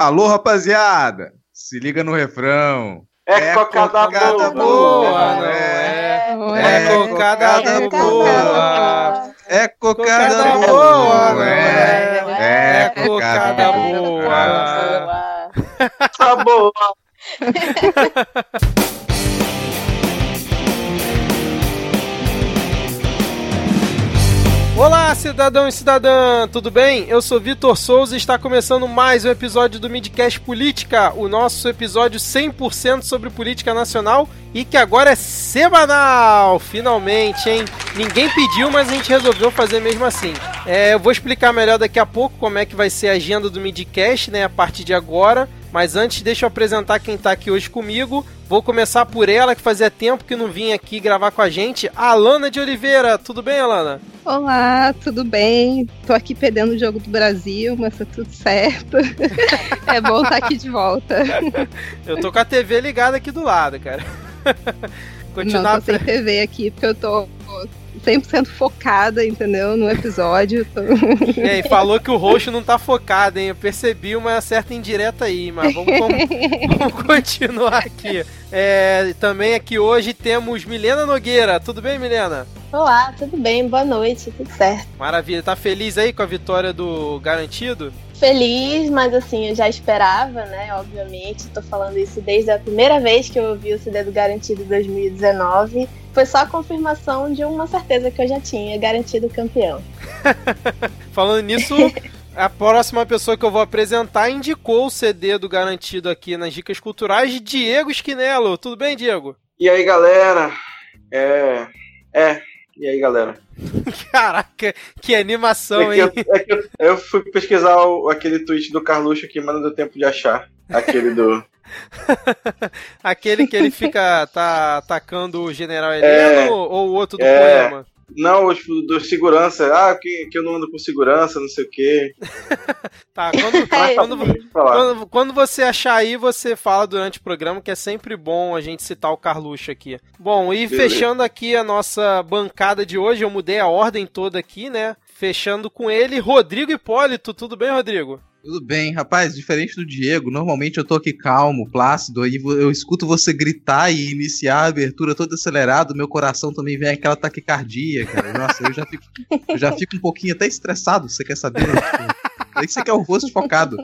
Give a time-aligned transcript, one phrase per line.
[0.00, 1.30] Alô, rapaziada!
[1.52, 3.02] Se liga no refrão.
[3.28, 6.56] É, é cocada, cocada boa, boa, não é?
[6.56, 9.34] É, é cocada boa.
[9.46, 12.24] É cocada boa, não é?
[12.40, 15.50] É cocada boa.
[16.16, 16.72] Tá boa.
[24.80, 27.04] Olá, cidadão e cidadã, tudo bem?
[27.06, 31.68] Eu sou Vitor Souza e está começando mais um episódio do Midcast Política, o nosso
[31.68, 37.66] episódio 100% sobre política nacional e que agora é semanal, finalmente, hein?
[37.94, 40.32] Ninguém pediu, mas a gente resolveu fazer mesmo assim.
[40.64, 43.50] É, eu vou explicar melhor daqui a pouco como é que vai ser a agenda
[43.50, 45.46] do Midcast, né, a partir de agora.
[45.72, 48.26] Mas antes, deixa eu apresentar quem está aqui hoje comigo.
[48.48, 51.88] Vou começar por ela, que fazia tempo que não vinha aqui gravar com a gente,
[51.94, 53.16] a Alana de Oliveira.
[53.16, 54.00] Tudo bem, Alana?
[54.24, 55.88] Olá, tudo bem?
[56.06, 58.96] Tô aqui perdendo o jogo do Brasil, mas tá tudo certo.
[59.86, 61.22] é bom estar tá aqui de volta.
[62.04, 64.04] eu tô com a TV ligada aqui do lado, cara.
[65.32, 67.28] Continuar Não, tô sem TV aqui, porque eu tô
[68.04, 69.76] 100% focada, entendeu?
[69.76, 70.66] No episódio.
[70.66, 70.80] Tô...
[71.40, 73.48] É, e falou que o roxo não tá focado, hein?
[73.48, 76.18] Eu percebi uma certa indireta aí, mas vamos, vamos,
[76.78, 78.24] vamos continuar aqui.
[78.52, 81.58] É, também aqui hoje temos Milena Nogueira.
[81.60, 82.46] Tudo bem, Milena?
[82.72, 83.68] Olá, tudo bem?
[83.68, 84.86] Boa noite, tudo certo.
[84.98, 85.42] Maravilha.
[85.42, 87.92] Tá feliz aí com a vitória do Garantido?
[88.20, 90.74] feliz, mas assim, eu já esperava, né?
[90.74, 94.62] Obviamente, tô falando isso desde a primeira vez que eu ouvi o CD do Garantido
[94.66, 95.88] 2019.
[96.20, 99.82] Foi só a confirmação de uma certeza que eu já tinha, garantido campeão.
[101.12, 101.74] falando nisso,
[102.36, 106.78] a próxima pessoa que eu vou apresentar indicou o CD do Garantido aqui nas Dicas
[106.78, 108.58] Culturais, Diego Esquinelo.
[108.58, 109.34] Tudo bem, Diego?
[109.58, 110.52] E aí, galera?
[111.10, 111.66] É.
[112.12, 112.42] É,
[112.80, 113.38] e aí, galera?
[114.10, 116.00] Caraca, que animação, é hein?
[116.00, 119.60] Eu, é que eu, eu, fui pesquisar o, aquele tweet do Carluxo aqui, mas não
[119.60, 120.48] deu tempo de achar.
[120.66, 121.44] Aquele do.
[123.04, 127.68] aquele que ele fica tá atacando o general Heleno é, ou o outro do é,
[127.68, 127.86] poema?
[128.16, 129.66] Não, tipo, do segurança.
[129.72, 132.14] Ah, que, que eu não ando com segurança, não sei o quê.
[133.14, 137.74] tá, quando, quando, quando, quando, você achar aí, você fala durante o programa, que é
[137.74, 139.98] sempre bom a gente citar o Carluxo aqui.
[140.18, 140.76] Bom, e Beleza.
[140.76, 144.96] fechando aqui a nossa bancada de hoje, eu mudei a ordem toda aqui, né?
[145.14, 147.34] Fechando com ele, Rodrigo Hipólito.
[147.34, 148.20] Tudo bem, Rodrigo?
[148.42, 153.06] Tudo bem, rapaz, diferente do Diego, normalmente eu tô aqui calmo, plácido, aí eu escuto
[153.06, 158.32] você gritar e iniciar a abertura todo acelerado, meu coração também vem aquela taquicardia, cara.
[158.32, 159.04] Nossa, eu já fico,
[159.46, 161.66] eu já fico um pouquinho até estressado, você quer saber?
[162.54, 163.76] Aí você quer o rosto focado.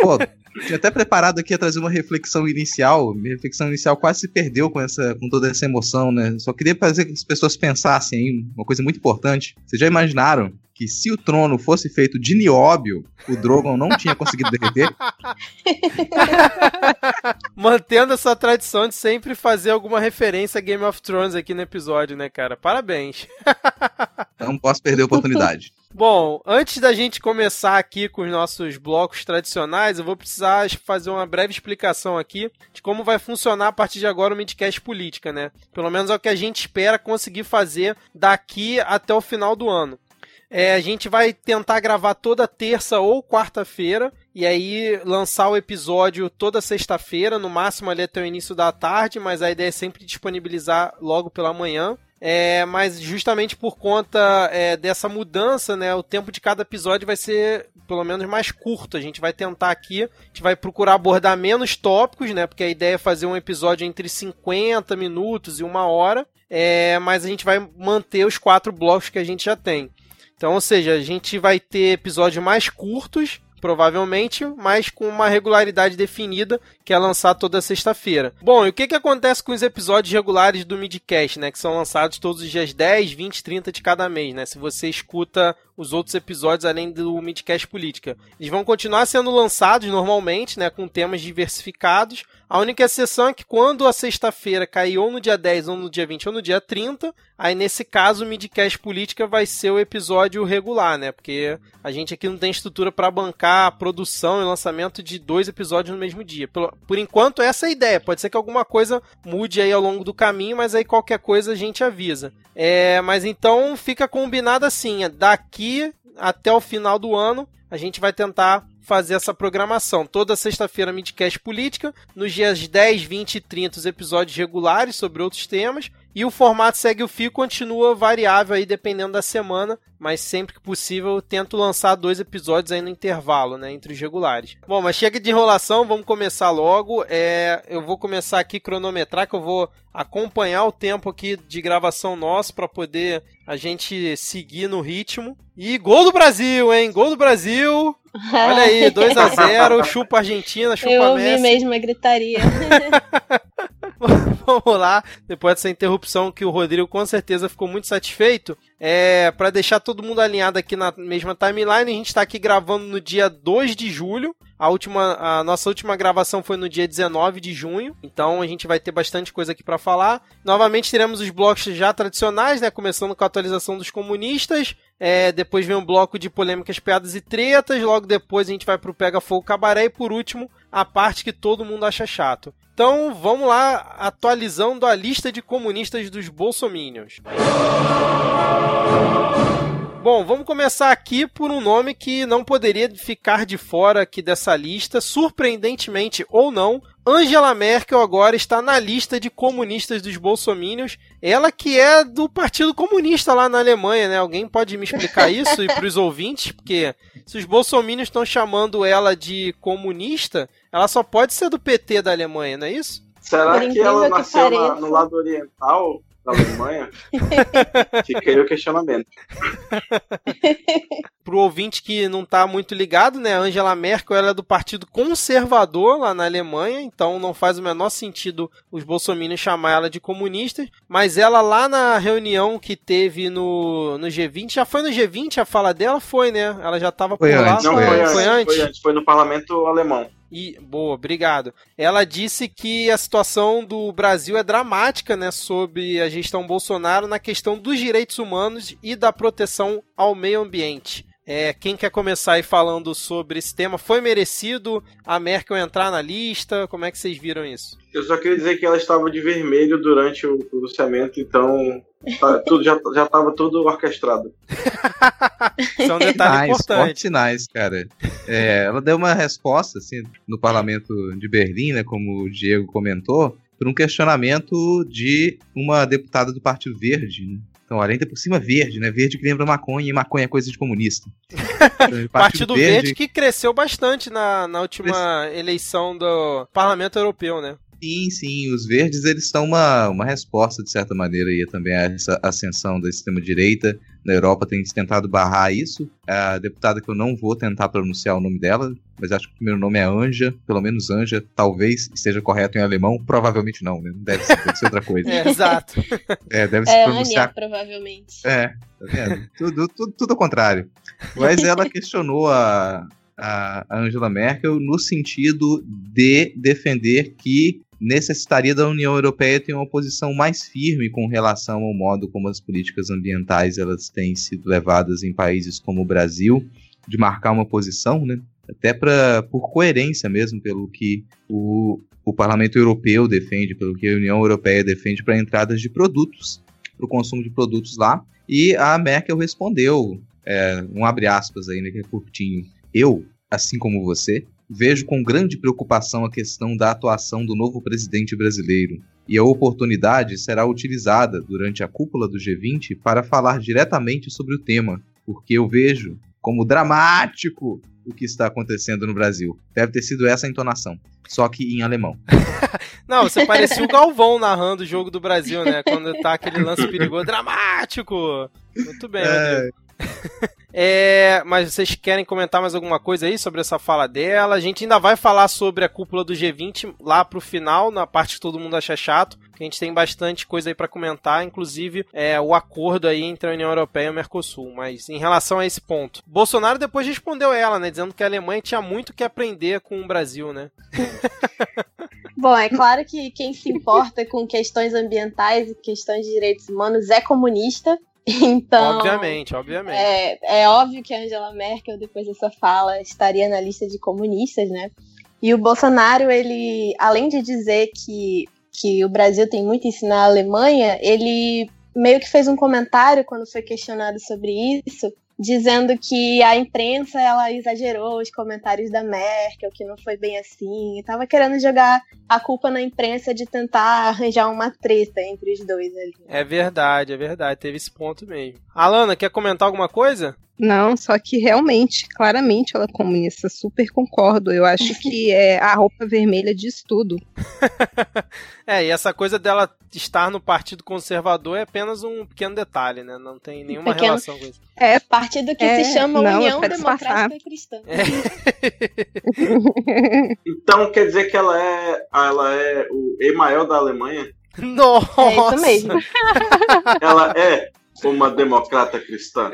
[0.00, 0.18] Pô,
[0.66, 3.14] tinha até preparado aqui a trazer uma reflexão inicial.
[3.14, 6.36] Minha reflexão inicial quase se perdeu com, essa, com toda essa emoção, né?
[6.38, 9.54] Só queria fazer que as pessoas pensassem em uma coisa muito importante.
[9.66, 14.14] Vocês já imaginaram que se o trono fosse feito de nióbio, o Drogon não tinha
[14.14, 14.88] conseguido derreter.
[17.56, 22.16] Mantendo essa tradição de sempre fazer alguma referência a Game of Thrones aqui no episódio,
[22.16, 22.56] né, cara?
[22.56, 23.26] Parabéns.
[24.38, 25.72] não posso perder a oportunidade.
[25.92, 31.10] Bom, antes da gente começar aqui com os nossos blocos tradicionais, eu vou precisar fazer
[31.10, 35.32] uma breve explicação aqui de como vai funcionar a partir de agora o Midcast Política,
[35.32, 35.50] né?
[35.72, 39.68] Pelo menos é o que a gente espera conseguir fazer daqui até o final do
[39.68, 39.98] ano.
[40.50, 46.30] É, a gente vai tentar gravar toda terça ou quarta-feira e aí lançar o episódio
[46.30, 50.04] toda sexta-feira, no máximo ali até o início da tarde, mas a ideia é sempre
[50.04, 51.98] disponibilizar logo pela manhã.
[52.20, 57.16] É, mas justamente por conta é, dessa mudança, né, o tempo de cada episódio vai
[57.16, 58.96] ser pelo menos mais curto.
[58.96, 62.68] A gente vai tentar aqui, a gente vai procurar abordar menos tópicos, né, porque a
[62.68, 67.44] ideia é fazer um episódio entre 50 minutos e uma hora, é, mas a gente
[67.44, 69.90] vai manter os quatro blocos que a gente já tem.
[70.38, 75.96] Então, ou seja, a gente vai ter episódios mais curtos, provavelmente, mas com uma regularidade
[75.96, 78.32] definida, que é lançar toda sexta-feira.
[78.40, 81.50] Bom, e o que, que acontece com os episódios regulares do Midcast, né?
[81.50, 84.46] Que são lançados todos os dias 10, 20, 30 de cada mês, né?
[84.46, 88.16] Se você escuta os outros episódios além do Midcast Política.
[88.38, 90.68] Eles vão continuar sendo lançados normalmente, né?
[90.68, 95.36] Com temas diversificados, a única exceção é que quando a sexta-feira cair ou no dia
[95.36, 99.26] 10, ou no dia 20, ou no dia 30, aí nesse caso o Midcast Política
[99.26, 101.12] vai ser o episódio regular, né?
[101.12, 105.46] Porque a gente aqui não tem estrutura para bancar a produção e lançamento de dois
[105.46, 106.48] episódios no mesmo dia.
[106.48, 108.00] Por, por enquanto, essa é a ideia.
[108.00, 111.52] Pode ser que alguma coisa mude aí ao longo do caminho, mas aí qualquer coisa
[111.52, 112.32] a gente avisa.
[112.54, 115.67] É, mas então fica combinado assim: daqui
[116.16, 120.06] até o final do ano, a gente vai tentar fazer essa programação.
[120.06, 121.94] Toda sexta-feira, Midcast Política.
[122.16, 125.90] Nos dias 10, 20 e 30, os episódios regulares sobre outros temas.
[126.18, 130.60] E o formato segue o fio continua variável aí dependendo da semana, mas sempre que
[130.60, 134.56] possível eu tento lançar dois episódios aí no intervalo, né, entre os regulares.
[134.66, 137.04] Bom, mas chega de enrolação, vamos começar logo.
[137.08, 142.16] É, eu vou começar aqui cronometrar que eu vou acompanhar o tempo aqui de gravação
[142.16, 145.38] nosso para poder a gente seguir no ritmo.
[145.56, 146.90] E gol do Brasil, hein?
[146.90, 147.94] Gol do Brasil.
[148.32, 151.42] Olha aí, 2 a 0 chupa Argentina, chupa Eu ouvi Messi.
[151.42, 152.40] mesmo a gritaria.
[154.46, 158.56] Vamos lá, depois dessa interrupção que o Rodrigo com certeza ficou muito satisfeito.
[158.80, 162.86] É, para deixar todo mundo alinhado aqui na mesma timeline, a gente está aqui gravando
[162.86, 164.34] no dia 2 de julho.
[164.58, 168.66] A, última, a nossa última gravação foi no dia 19 de junho, então a gente
[168.66, 170.20] vai ter bastante coisa aqui para falar.
[170.44, 172.70] Novamente teremos os blocos já tradicionais, né?
[172.70, 174.74] Começando com a atualização dos comunistas.
[175.00, 177.82] É, depois vem um bloco de polêmicas, piadas e tretas.
[177.82, 179.84] Logo depois a gente vai pro Pega Fogo Cabaré.
[179.84, 182.52] E por último, a parte que todo mundo acha chato.
[182.74, 187.20] Então vamos lá, atualizando a lista de comunistas dos bolsominions.
[190.00, 194.54] Bom, vamos começar aqui por um nome que não poderia ficar de fora aqui dessa
[194.54, 196.80] lista, surpreendentemente ou não.
[197.10, 200.98] Angela Merkel agora está na lista de comunistas dos bolsominions.
[201.22, 204.18] Ela que é do Partido Comunista lá na Alemanha, né?
[204.18, 206.52] Alguém pode me explicar isso e para os ouvintes?
[206.52, 206.94] Porque
[207.26, 212.12] se os bolsominions estão chamando ela de comunista, ela só pode ser do PT da
[212.12, 213.02] Alemanha, não é isso?
[213.20, 214.80] Será que ela que nasceu na- pareça.
[214.80, 216.02] no lado oriental
[216.32, 216.90] da Alemanha?
[218.04, 219.06] Fica aí o questionamento.
[221.24, 223.34] Pro ouvinte que não tá muito ligado, né?
[223.34, 227.62] A Angela Merkel ela é do Partido Conservador lá na Alemanha, então não faz o
[227.62, 230.66] menor sentido os bolsominions chamar ela de comunista.
[230.88, 235.44] Mas ela lá na reunião que teve no, no G20, já foi no G20 a
[235.44, 236.00] fala dela?
[236.00, 236.56] Foi, né?
[236.62, 237.54] Ela já tava Foi por lá.
[237.54, 238.08] antes, Não, foi foi, antes.
[238.08, 238.54] antes, Foi antes?
[238.56, 240.08] Foi antes, foi no parlamento alemão.
[240.30, 241.54] E, boa, obrigado.
[241.76, 247.18] Ela disse que a situação do Brasil é dramática, né, sobre a gestão Bolsonaro na
[247.18, 251.07] questão dos direitos humanos e da proteção ao meio ambiente.
[251.30, 253.76] É, quem quer começar aí falando sobre esse tema?
[253.76, 256.66] Foi merecido a Merkel entrar na lista?
[256.68, 257.76] Como é que vocês viram isso?
[257.92, 261.82] Eu só queria dizer que ela estava de vermelho durante o pronunciamento, então
[262.18, 264.32] tá- tudo, já, já estava tudo orquestrado.
[265.78, 267.00] Isso é um detalhe Sinais, importante.
[267.00, 267.86] sinais, cara.
[268.26, 273.36] É, ela deu uma resposta, assim, no parlamento de Berlim, né, como o Diego comentou,
[273.58, 277.38] por um questionamento de uma deputada do Partido Verde, né?
[277.68, 278.90] Então, olha, ainda por cima verde, né?
[278.90, 281.06] Verde que lembra maconha, e maconha é coisa de comunista.
[281.80, 287.56] Então, Partido Verde que cresceu bastante na, na última eleição do Parlamento Europeu, né?
[287.82, 291.82] Sim, sim, os verdes eles são uma, uma resposta, de certa maneira, aí também a
[291.82, 295.88] essa ascensão da extrema-direita na Europa tem se tentado barrar isso.
[296.06, 299.36] A deputada que eu não vou tentar pronunciar o nome dela, mas acho que o
[299.36, 303.90] primeiro nome é Anja, pelo menos Anja, talvez esteja correto em alemão, provavelmente não, né?
[303.94, 305.08] Não deve ser, deve ser outra coisa.
[305.12, 305.74] É, exato.
[306.30, 308.26] É, deve se É Ania, pronunciar provavelmente.
[308.26, 309.28] é, tá vendo?
[309.36, 310.70] tudo, tudo, tudo ao contrário.
[311.14, 312.86] Mas ela questionou a,
[313.18, 319.66] a a Angela Merkel no sentido de defender que necessitaria da União Europeia ter uma
[319.66, 325.02] posição mais firme com relação ao modo como as políticas ambientais elas têm sido levadas
[325.02, 326.44] em países como o Brasil,
[326.86, 328.20] de marcar uma posição, né?
[328.48, 333.96] Até pra, por coerência mesmo, pelo que o, o Parlamento Europeu defende, pelo que a
[333.96, 336.42] União Europeia defende para entradas de produtos,
[336.76, 338.02] para o consumo de produtos lá.
[338.26, 342.46] E a Merkel respondeu, é, um abre aspas aí, né, que é curtinho.
[342.72, 348.16] Eu, assim como você, vejo com grande preocupação a questão da atuação do novo presidente
[348.16, 348.82] brasileiro.
[349.06, 354.38] E a oportunidade será utilizada durante a cúpula do G20 para falar diretamente sobre o
[354.38, 359.38] tema, porque eu vejo como dramático o que está acontecendo no Brasil.
[359.54, 360.78] Deve ter sido essa a entonação,
[361.08, 361.96] só que em alemão.
[362.86, 365.62] Não, você parecia o Galvão narrando o jogo do Brasil, né?
[365.62, 368.30] Quando tá aquele lance perigoso, dramático!
[368.56, 369.67] Muito bem, Rodrigo.
[370.60, 374.34] É, mas vocês querem comentar mais alguma coisa aí sobre essa fala dela?
[374.34, 378.14] A gente ainda vai falar sobre a cúpula do G20 lá pro final, na parte
[378.14, 382.20] que todo mundo acha chato, a gente tem bastante coisa aí pra comentar, inclusive é,
[382.20, 384.52] o acordo aí entre a União Europeia e o Mercosul.
[384.52, 388.42] Mas em relação a esse ponto, Bolsonaro depois respondeu ela, né, dizendo que a Alemanha
[388.42, 390.50] tinha muito que aprender com o Brasil, né?
[392.16, 396.90] Bom, é claro que quem se importa com questões ambientais e questões de direitos humanos
[396.90, 397.78] é comunista.
[398.08, 399.76] Então, obviamente, obviamente.
[399.76, 404.48] É, é óbvio que a Angela Merkel, depois dessa fala, estaria na lista de comunistas,
[404.48, 404.70] né?
[405.20, 410.02] E o Bolsonaro, ele, além de dizer que, que o Brasil tem muito a ensinar
[410.02, 416.22] à Alemanha, ele meio que fez um comentário quando foi questionado sobre isso, dizendo que
[416.22, 420.82] a imprensa ela exagerou os comentários da Merkel, que não foi bem assim.
[420.86, 425.76] Tava querendo jogar a culpa na imprensa de tentar arranjar uma treta entre os dois
[425.76, 425.94] ali.
[426.06, 427.40] É verdade, é verdade.
[427.40, 428.38] Teve esse ponto mesmo.
[428.54, 430.16] Alana, quer comentar alguma coisa?
[430.38, 434.32] Não, só que realmente, claramente ela é comunista, super concordo.
[434.32, 436.96] Eu acho que é, a roupa vermelha diz tudo.
[438.46, 442.96] é, e essa coisa dela estar no Partido Conservador é apenas um pequeno detalhe, né?
[442.98, 443.86] Não tem nenhuma pequeno...
[443.86, 444.40] relação com isso.
[444.56, 447.58] É, partido que é, se chama não, União Democrática e Cristã.
[449.68, 450.12] É.
[450.26, 454.10] então quer dizer que ela é, ela é o Emael da Alemanha?
[454.38, 455.02] Nossa!
[455.02, 455.72] É isso mesmo.
[456.80, 457.50] ela é
[457.84, 459.30] uma democrata cristã.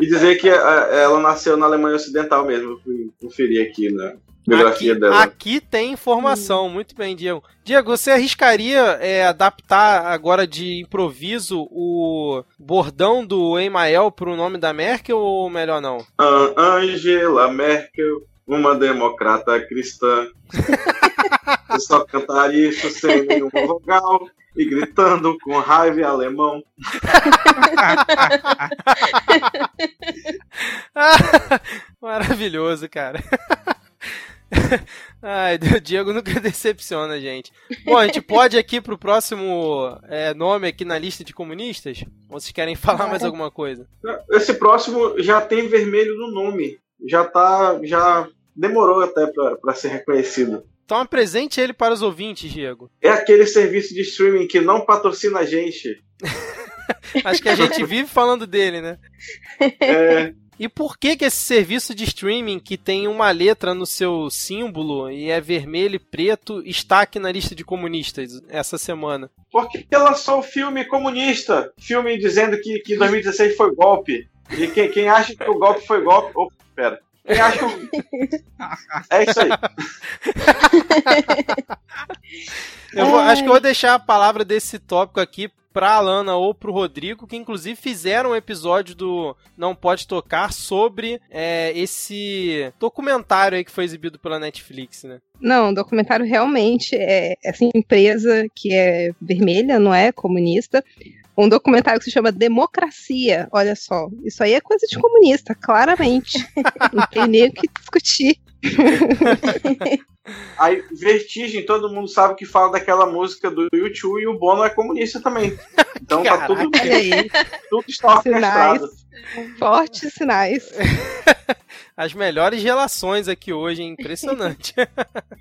[0.00, 2.78] e dizer que ela nasceu na Alemanha Ocidental mesmo.
[2.80, 4.14] Fui conferir aqui na
[4.46, 5.22] biografia aqui, dela.
[5.22, 7.42] Aqui tem informação, muito bem, Diego.
[7.64, 14.58] Diego, você arriscaria é, adaptar agora de improviso o bordão do Emael para o nome
[14.58, 15.98] da Merkel ou melhor não?
[16.56, 20.26] Angela Merkel, uma democrata cristã.
[21.70, 24.26] Eu só cantar isso sem nenhuma vogal
[24.58, 26.60] e gritando com raiva alemão.
[32.02, 33.22] Maravilhoso, cara.
[35.22, 37.52] Ai, o Diego nunca decepciona, gente.
[37.84, 42.02] Bom, a gente pode ir aqui pro próximo é, nome aqui na lista de comunistas?
[42.28, 43.86] Ou vocês querem falar mais alguma coisa?
[44.30, 46.78] Esse próximo já tem vermelho no nome.
[47.06, 47.78] Já tá.
[47.84, 50.64] Já demorou até para ser reconhecido.
[50.88, 52.90] Então apresente ele para os ouvintes, Diego.
[53.02, 56.02] É aquele serviço de streaming que não patrocina a gente.
[57.22, 58.98] Acho que a gente vive falando dele, né?
[59.82, 60.32] É.
[60.58, 65.10] E por que que esse serviço de streaming que tem uma letra no seu símbolo
[65.10, 69.30] e é vermelho e preto está aqui na lista de comunistas essa semana?
[69.52, 74.26] Porque lançou o filme comunista, filme dizendo que, que 2016 foi golpe.
[74.56, 76.32] E quem, quem acha que o golpe foi golpe.
[76.34, 76.98] Oh, pera.
[77.28, 77.64] Eu acho.
[79.10, 79.50] é isso aí.
[82.94, 86.54] Eu vou, acho que eu vou deixar a palavra desse tópico aqui pra Alana ou
[86.54, 93.56] pro Rodrigo, que inclusive fizeram um episódio do Não Pode Tocar sobre é, esse documentário
[93.56, 95.18] aí que foi exibido pela Netflix, né?
[95.40, 100.82] Não, o documentário realmente é essa empresa que é vermelha, não é comunista,
[101.38, 103.48] um documentário que se chama Democracia.
[103.52, 106.44] Olha só, isso aí é coisa de comunista, claramente.
[106.92, 108.36] Não tem nem o que discutir.
[110.58, 114.68] Aí, Vertigem, todo mundo sabe que fala daquela música do YouTube e o Bono é
[114.68, 115.58] comunista também.
[116.02, 117.30] Então tá Caraca, tá tudo aí.
[117.70, 118.90] Tudo está orquestrado.
[119.58, 120.70] Fortes sinais.
[121.96, 124.74] As melhores relações aqui hoje, impressionante.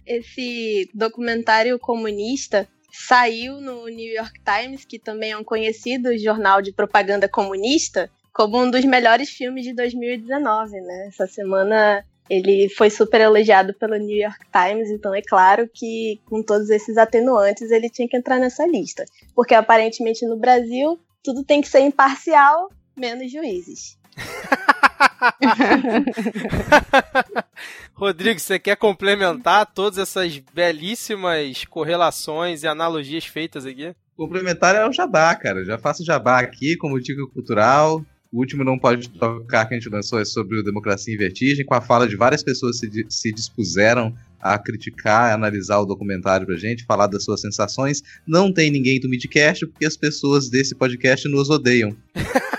[0.06, 2.66] Esse documentário comunista
[2.98, 8.60] saiu no New York Times, que também é um conhecido jornal de propaganda comunista, como
[8.62, 11.08] um dos melhores filmes de 2019, né?
[11.08, 16.44] Essa semana ele foi super elogiado pelo New York Times, então é claro que com
[16.44, 19.06] todos esses atenuantes ele tinha que entrar nessa lista.
[19.36, 23.98] Porque aparentemente no Brasil tudo tem que ser imparcial, menos juízes.
[27.94, 33.94] Rodrigo, você quer complementar todas essas belíssimas correlações e analogias feitas aqui?
[34.16, 35.64] Complementar é o jabá, cara.
[35.64, 38.04] Já faço jabá aqui como dica cultural.
[38.32, 41.66] O último não pode tocar que a gente lançou é sobre o Democracia em Vertigem,
[41.66, 45.86] com a fala de várias pessoas que se, se dispuseram a criticar, a analisar o
[45.86, 48.04] documentário pra gente, falar das suas sensações.
[48.28, 51.96] Não tem ninguém do Midcast, porque as pessoas desse podcast nos odeiam.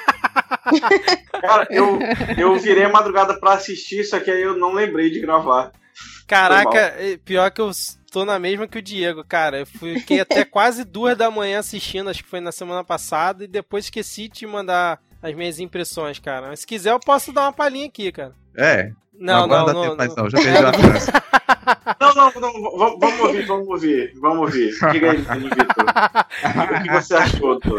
[1.41, 1.99] Cara, eu,
[2.37, 5.73] eu virei a madrugada pra assistir, só que aí eu não lembrei de gravar.
[6.27, 7.71] Caraca, é, pior que eu
[8.13, 9.61] tô na mesma que o Diego, cara.
[9.61, 13.49] Eu fiquei até quase duas da manhã assistindo, acho que foi na semana passada, e
[13.49, 16.49] depois esqueci de mandar as minhas impressões, cara.
[16.49, 18.35] Mas se quiser, eu posso dar uma palhinha aqui, cara.
[18.57, 18.93] É.
[19.19, 19.67] Não, não, não.
[19.67, 20.31] não, não, mais, não.
[20.31, 21.11] Já perdi a chance.
[22.01, 24.71] Não, não, não, vamos ouvir, vamos ouvir, vamos ouvir.
[24.91, 25.85] Diga aí, Vitor.
[26.79, 27.77] O que você achou do,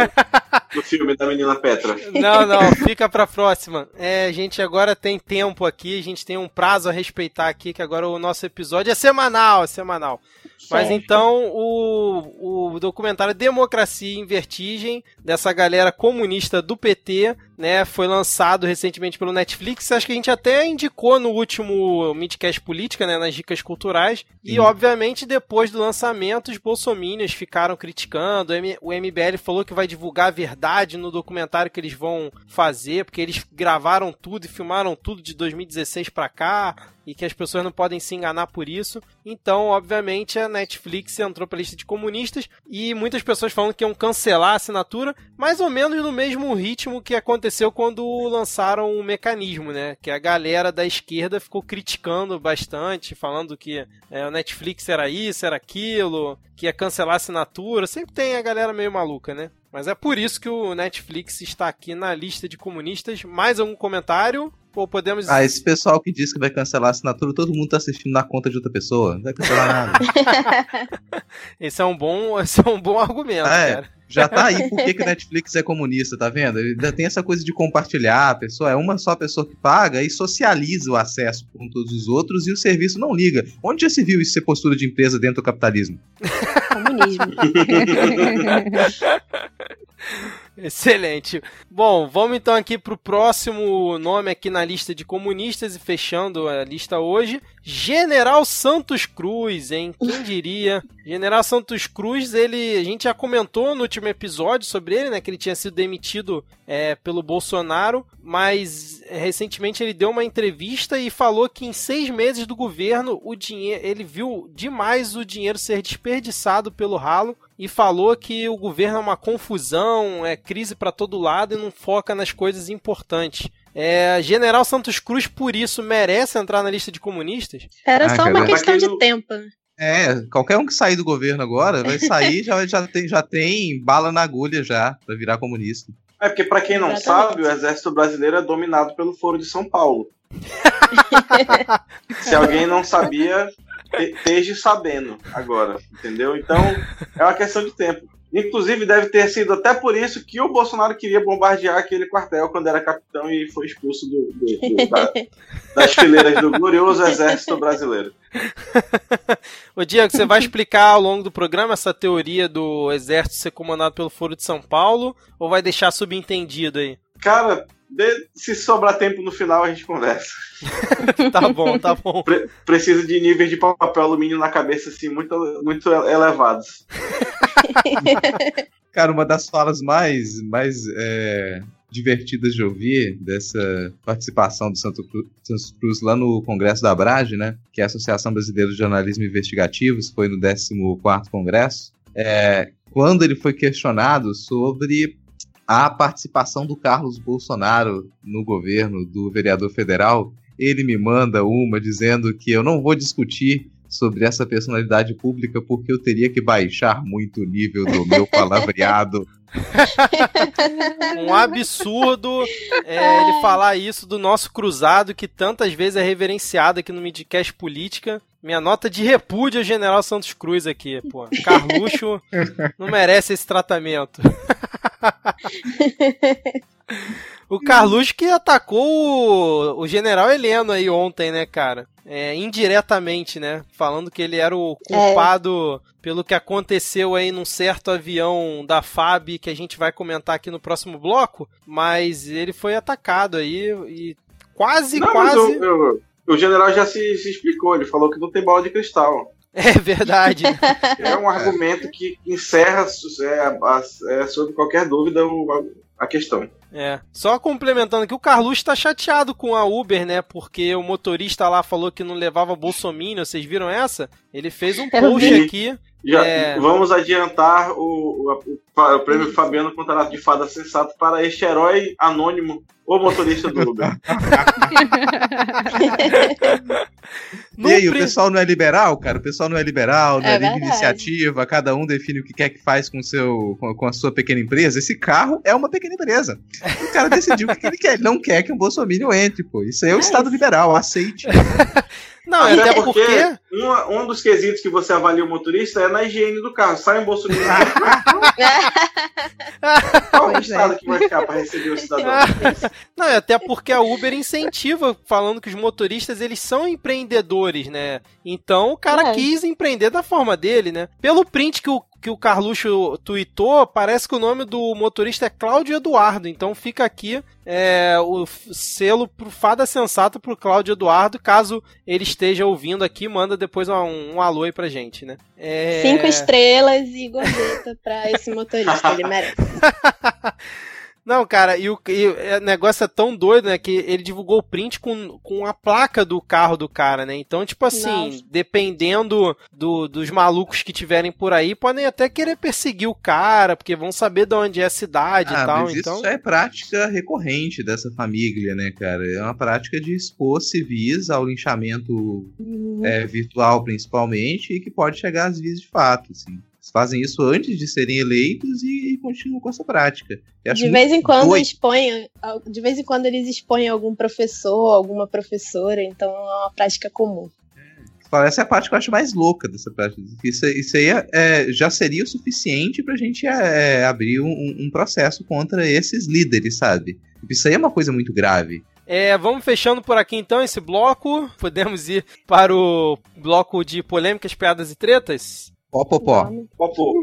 [0.73, 1.95] do filme da menina Petra?
[2.13, 3.87] Não, não, fica pra próxima.
[3.97, 7.73] É, a gente agora tem tempo aqui, a gente tem um prazo a respeitar aqui,
[7.73, 10.21] que agora o nosso episódio é semanal, é semanal.
[10.69, 18.07] Mas então o, o documentário Democracia em Vertigem, dessa galera comunista do PT, né, foi
[18.07, 19.91] lançado recentemente pelo Netflix.
[19.91, 24.25] Acho que a gente até indicou no último Midcast Política, né, nas dicas culturais.
[24.41, 28.53] E, obviamente, depois do lançamento, os bolsominions ficaram criticando.
[28.81, 33.19] O MBL falou que vai divulgar a verdade no documentário que eles vão fazer, porque
[33.19, 36.75] eles gravaram tudo e filmaram tudo de 2016 para cá
[37.09, 39.01] e que as pessoas não podem se enganar por isso.
[39.25, 43.83] Então, obviamente, a Netflix entrou para a lista de comunistas e muitas pessoas falam que
[43.83, 49.03] iam cancelar a assinatura, mais ou menos no mesmo ritmo que aconteceu quando lançaram o
[49.03, 49.97] mecanismo, né?
[50.03, 55.47] Que a galera da esquerda ficou criticando bastante, falando que é, o Netflix era isso,
[55.47, 57.87] era aquilo, que ia cancelar a assinatura.
[57.87, 59.49] Sempre tem a galera meio maluca, né?
[59.71, 63.23] Mas é por isso que o Netflix está aqui na lista de comunistas.
[63.23, 64.53] Mais algum comentário?
[64.79, 65.27] Ou podemos.
[65.27, 68.23] Ah, esse pessoal que diz que vai cancelar a assinatura, todo mundo tá assistindo na
[68.23, 69.15] conta de outra pessoa.
[69.15, 69.99] Não vai cancelar nada.
[71.59, 73.73] esse é um bom, esse é um bom argumento, ah, é.
[73.73, 73.89] cara.
[74.07, 76.57] Já tá aí por que, que Netflix é comunista, tá vendo?
[76.57, 80.09] Ainda tem essa coisa de compartilhar a pessoa, é uma só pessoa que paga e
[80.09, 83.45] socializa o acesso com todos os outros e o serviço não liga.
[83.61, 85.99] Onde já se viu isso ser postura de empresa dentro do capitalismo?
[86.73, 87.25] Comunismo.
[90.61, 91.41] Excelente.
[91.71, 96.49] Bom, vamos então aqui para o próximo nome aqui na lista de comunistas e fechando
[96.49, 97.41] a lista hoje.
[97.63, 99.93] General Santos Cruz, hein?
[99.97, 100.83] Quem diria?
[101.05, 105.21] General Santos Cruz, ele, a gente já comentou no último episódio sobre ele, né?
[105.21, 111.09] Que ele tinha sido demitido é, pelo Bolsonaro, mas recentemente ele deu uma entrevista e
[111.09, 115.81] falou que em seis meses do governo o dinheiro, ele viu demais o dinheiro ser
[115.81, 121.19] desperdiçado pelo ralo e falou que o governo é uma confusão, é crise para todo
[121.19, 123.49] lado e não foca nas coisas importantes.
[123.75, 127.67] É, General Santos Cruz, por isso, merece entrar na lista de comunistas?
[127.85, 129.33] Era ah, só uma questão de tempo.
[129.77, 133.83] É, qualquer um que sair do governo agora vai sair já, já, tem, já tem
[133.83, 135.91] bala na agulha já para virar comunista.
[136.21, 137.29] É porque, para quem não Exatamente.
[137.29, 140.09] sabe, o exército brasileiro é dominado pelo Foro de São Paulo.
[142.23, 143.49] Se alguém não sabia,
[143.97, 146.35] esteja sabendo agora, entendeu?
[146.35, 146.57] Então,
[147.17, 148.07] é uma questão de tempo.
[148.31, 152.67] Inclusive, deve ter sido até por isso que o Bolsonaro queria bombardear aquele quartel quando
[152.67, 155.11] era capitão e foi expulso do, do, do, da,
[155.75, 158.13] das fileiras do glorioso exército brasileiro.
[159.75, 163.95] Ô Diego, você vai explicar ao longo do programa essa teoria do exército ser comandado
[163.95, 166.99] pelo Foro de São Paulo ou vai deixar subentendido aí?
[167.19, 170.29] Cara, de, se sobrar tempo no final, a gente conversa.
[171.31, 172.21] tá bom, tá bom.
[172.23, 176.85] Pre preciso de níveis de papel alumínio na cabeça, assim, muito, muito elevados.
[178.91, 185.27] Cara, uma das falas mais, mais é, divertidas de ouvir dessa participação do Santo Cruz,
[185.43, 187.57] Santos Cruz lá no Congresso da Abrage, né?
[187.71, 191.93] Que é a Associação Brasileira de Jornalismo Investigativo, isso foi no 14º Congresso.
[192.15, 195.17] É, quando ele foi questionado sobre
[195.69, 202.33] a participação do Carlos Bolsonaro no governo do vereador federal, ele me manda uma dizendo
[202.33, 207.41] que eu não vou discutir sobre essa personalidade pública porque eu teria que baixar muito
[207.41, 209.27] o nível do meu palavreado.
[211.19, 212.43] um absurdo
[212.83, 217.53] é, ele falar isso do nosso cruzado que tantas vezes é reverenciado aqui no Midcast
[217.53, 218.19] Política.
[218.41, 221.27] Minha nota de repúdio ao General Santos Cruz aqui, pô.
[221.43, 222.19] Carluxo
[222.75, 224.19] não merece esse tratamento.
[227.49, 231.87] o Carluxo que atacou o, o General Heleno aí ontem, né, cara?
[232.05, 233.63] É, indiretamente, né?
[233.71, 235.89] Falando que ele era o culpado é.
[236.01, 240.49] pelo que aconteceu aí num certo avião da FAB que a gente vai comentar aqui
[240.49, 241.47] no próximo bloco.
[241.65, 244.17] Mas ele foi atacado aí e
[244.55, 245.37] quase, não, quase.
[245.37, 248.69] Eu, eu, o general já se, se explicou, ele falou que não tem bola de
[248.69, 249.33] cristal.
[249.53, 250.43] É verdade.
[250.99, 252.85] é um argumento que encerra
[253.21, 255.21] é, é, sobre qualquer dúvida
[255.97, 256.47] a questão.
[256.71, 256.99] É.
[257.11, 260.21] Só complementando que o Carluxo tá chateado com a Uber, né?
[260.21, 263.25] Porque o motorista lá falou que não levava bolsominion.
[263.25, 264.09] Vocês viram essa?
[264.33, 265.77] Ele fez um post aqui.
[266.05, 266.59] Já, é...
[266.59, 272.63] Vamos adiantar o, o, o prêmio Fabiano Contarato de Fada Sensato para este herói anônimo,
[272.97, 273.87] o motorista do Uber.
[277.57, 279.19] e aí, o pessoal não é liberal, cara?
[279.19, 282.33] O pessoal não é liberal, não é, é livre iniciativa, cada um define o que
[282.33, 284.79] quer que faz com, seu, com, a sua pequena empresa.
[284.79, 286.39] Esse carro é uma pequena empresa.
[286.81, 287.93] O cara decidiu o que ele quer.
[287.93, 289.63] Ele não quer que um Bolsonaro entre, pô.
[289.63, 291.27] Isso aí é o Estado liberal, aceite.
[292.29, 293.39] Não, até, até porque, porque...
[293.51, 296.77] Um, um dos quesitos que você avalia o motorista é na higiene do carro.
[296.77, 297.71] Sai um Bolsonaro.
[300.11, 300.77] Qual é o estado é.
[300.77, 302.05] que vai ficar para receber o cidadão?
[302.97, 308.01] Não, até porque a Uber incentiva, falando que os motoristas eles são empreendedores, né?
[308.25, 309.13] Então o cara é.
[309.13, 310.89] quis empreender da forma dele, né?
[311.01, 315.29] Pelo print que o que o Carluxo tweetou, parece que o nome do motorista é
[315.29, 316.27] Cláudio Eduardo.
[316.27, 321.19] Então fica aqui é, o selo pro Fada Sensato pro Cláudio Eduardo.
[321.19, 325.17] Caso ele esteja ouvindo aqui, manda depois um, um alô aí pra gente, né?
[325.37, 325.81] É...
[325.81, 329.35] Cinco estrelas e gorjeta pra esse motorista, ele merece.
[331.09, 333.57] Não, cara, e o, e o negócio é tão doido, né?
[333.57, 337.15] Que ele divulgou o print com, com a placa do carro do cara, né?
[337.15, 338.23] Então, tipo assim, Nossa.
[338.29, 343.75] dependendo do, dos malucos que tiverem por aí, podem até querer perseguir o cara, porque
[343.75, 345.63] vão saber de onde é a cidade Ah, e tal.
[345.63, 345.95] mas então.
[345.95, 349.03] isso é prática recorrente dessa família, né, cara?
[349.11, 352.29] É uma prática de expor civis ao linchamento
[352.83, 356.39] é, virtual, principalmente, e que pode chegar às vias de fato, assim.
[356.71, 360.19] Fazem isso antes de serem eleitos e, continuam com essa prática.
[360.45, 361.41] Eu acho De vez em quando doido.
[361.43, 362.09] expõem,
[362.47, 367.29] de vez em quando eles expõem algum professor, alguma professora, então é uma prática comum.
[368.11, 370.01] Essa é a parte que eu acho mais louca dessa prática.
[370.23, 374.69] Isso, isso aí é- é, já seria o suficiente pra gente é, abrir um, um
[374.71, 376.97] processo contra esses líderes, sabe?
[377.29, 378.63] Isso aí é uma coisa muito grave.
[378.87, 381.29] É, vamos fechando por aqui então esse bloco.
[381.37, 385.51] Podemos ir para o bloco de polêmicas, piadas e tretas?
[385.71, 386.23] Pó, pó, pó.
[386.23, 386.47] Vamos.
[386.57, 386.93] Popô.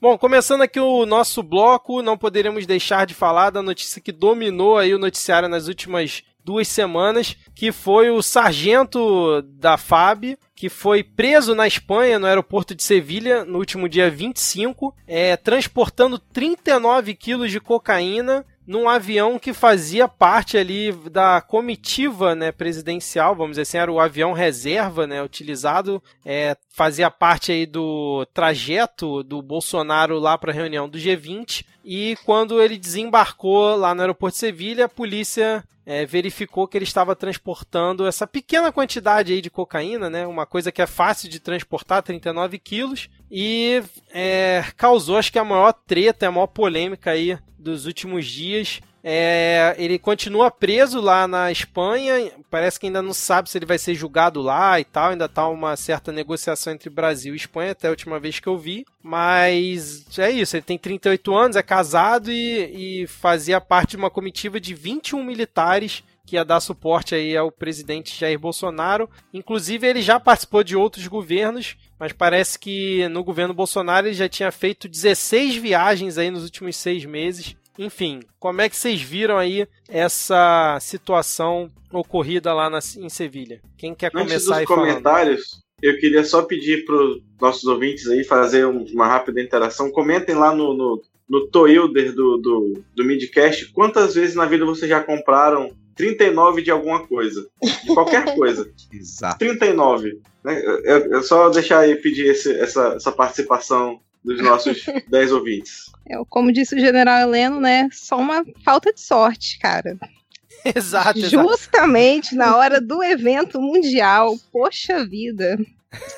[0.00, 4.78] Bom, começando aqui o nosso bloco, não poderíamos deixar de falar da notícia que dominou
[4.78, 11.04] aí o noticiário nas últimas duas semanas, que foi o sargento da FAB, que foi
[11.04, 17.50] preso na Espanha, no aeroporto de Sevilha, no último dia 25, é, transportando 39 quilos
[17.50, 23.78] de cocaína num avião que fazia parte ali da comitiva né, presidencial, vamos dizer assim,
[23.78, 30.38] era o avião reserva né, utilizado, é, fazia parte aí do trajeto do Bolsonaro lá
[30.38, 34.88] para a reunião do G20, e quando ele desembarcou lá no aeroporto de Sevilha, a
[34.88, 40.46] polícia é, verificou que ele estava transportando essa pequena quantidade aí de cocaína, né, uma
[40.46, 45.72] coisa que é fácil de transportar, 39 quilos, e é, causou acho que a maior
[45.72, 48.80] treta, a maior polêmica aí dos últimos dias.
[49.04, 52.30] É, ele continua preso lá na Espanha.
[52.50, 55.10] Parece que ainda não sabe se ele vai ser julgado lá e tal.
[55.10, 58.56] Ainda tá uma certa negociação entre Brasil e Espanha, até a última vez que eu
[58.56, 58.84] vi.
[59.02, 60.56] Mas é isso.
[60.56, 65.24] Ele tem 38 anos, é casado e, e fazia parte de uma comitiva de 21
[65.24, 69.10] militares que ia dar suporte aí ao presidente Jair Bolsonaro.
[69.34, 74.28] Inclusive, ele já participou de outros governos, mas parece que no governo Bolsonaro ele já
[74.28, 77.56] tinha feito 16 viagens aí nos últimos seis meses.
[77.78, 83.60] Enfim, como é que vocês viram aí essa situação ocorrida lá na- em Sevilha?
[83.78, 84.86] Quem quer Antes começar aí falando?
[84.88, 89.90] comentários, eu queria só pedir para os nossos ouvintes aí fazer um- uma rápida interação.
[89.90, 94.88] Comentem lá no, no, no Toilder do, do, do Midcast quantas vezes na vida vocês
[94.88, 97.46] já compraram 39 de alguma coisa.
[97.84, 98.70] De qualquer coisa.
[98.92, 99.38] Exato.
[99.38, 100.20] 39.
[100.44, 100.60] Né?
[100.84, 105.90] Eu, eu só deixar aí pedir esse- essa, essa participação dos nossos 10 ouvintes.
[106.08, 107.88] É, como disse o general Heleno, né?
[107.92, 109.96] Só uma falta de sorte, cara.
[110.64, 111.48] exato, exato.
[111.48, 114.36] Justamente na hora do evento mundial.
[114.52, 115.58] Poxa vida.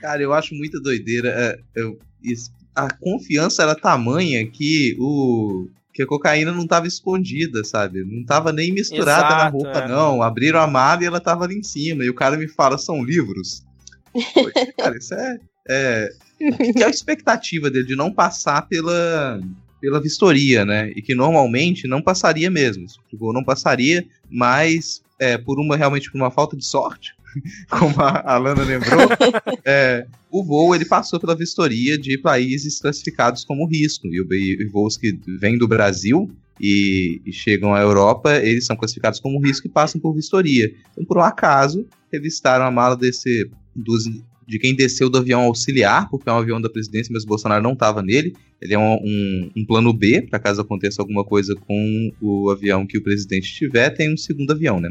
[0.00, 1.28] Cara, eu acho muita doideira.
[1.30, 7.64] é, eu- isso- a confiança era tamanha que o que a cocaína não tava escondida,
[7.64, 8.04] sabe?
[8.04, 9.88] Não tava nem misturada na Exato, roupa, é.
[9.88, 10.22] não.
[10.22, 12.04] Abriram a mala e ela tava ali em cima.
[12.04, 13.64] E o cara me fala, são livros.
[14.12, 15.38] Poxa, cara, isso é.
[15.68, 16.08] É
[16.76, 19.40] que é a expectativa dele de não passar pela,
[19.80, 20.90] pela vistoria, né?
[20.94, 22.84] E que normalmente não passaria mesmo.
[23.08, 27.12] Tipo, não passaria, mas é, por uma realmente por uma falta de sorte,
[27.70, 29.08] como a Alana lembrou,
[29.64, 34.06] é, o voo ele passou pela vistoria de países classificados como risco.
[34.08, 38.76] E, o- e voos que vêm do Brasil e, e chegam à Europa, eles são
[38.76, 40.70] classificados como risco e passam por vistoria.
[40.92, 44.04] Então, por um acaso, revistaram a mala desse, dos,
[44.46, 47.62] de quem desceu do avião auxiliar, porque é um avião da presidência, mas o Bolsonaro
[47.62, 48.34] não estava nele.
[48.60, 52.86] Ele é um, um- um plano B, para caso aconteça alguma coisa com o avião
[52.86, 54.90] que o presidente tiver, tem um segundo avião, né?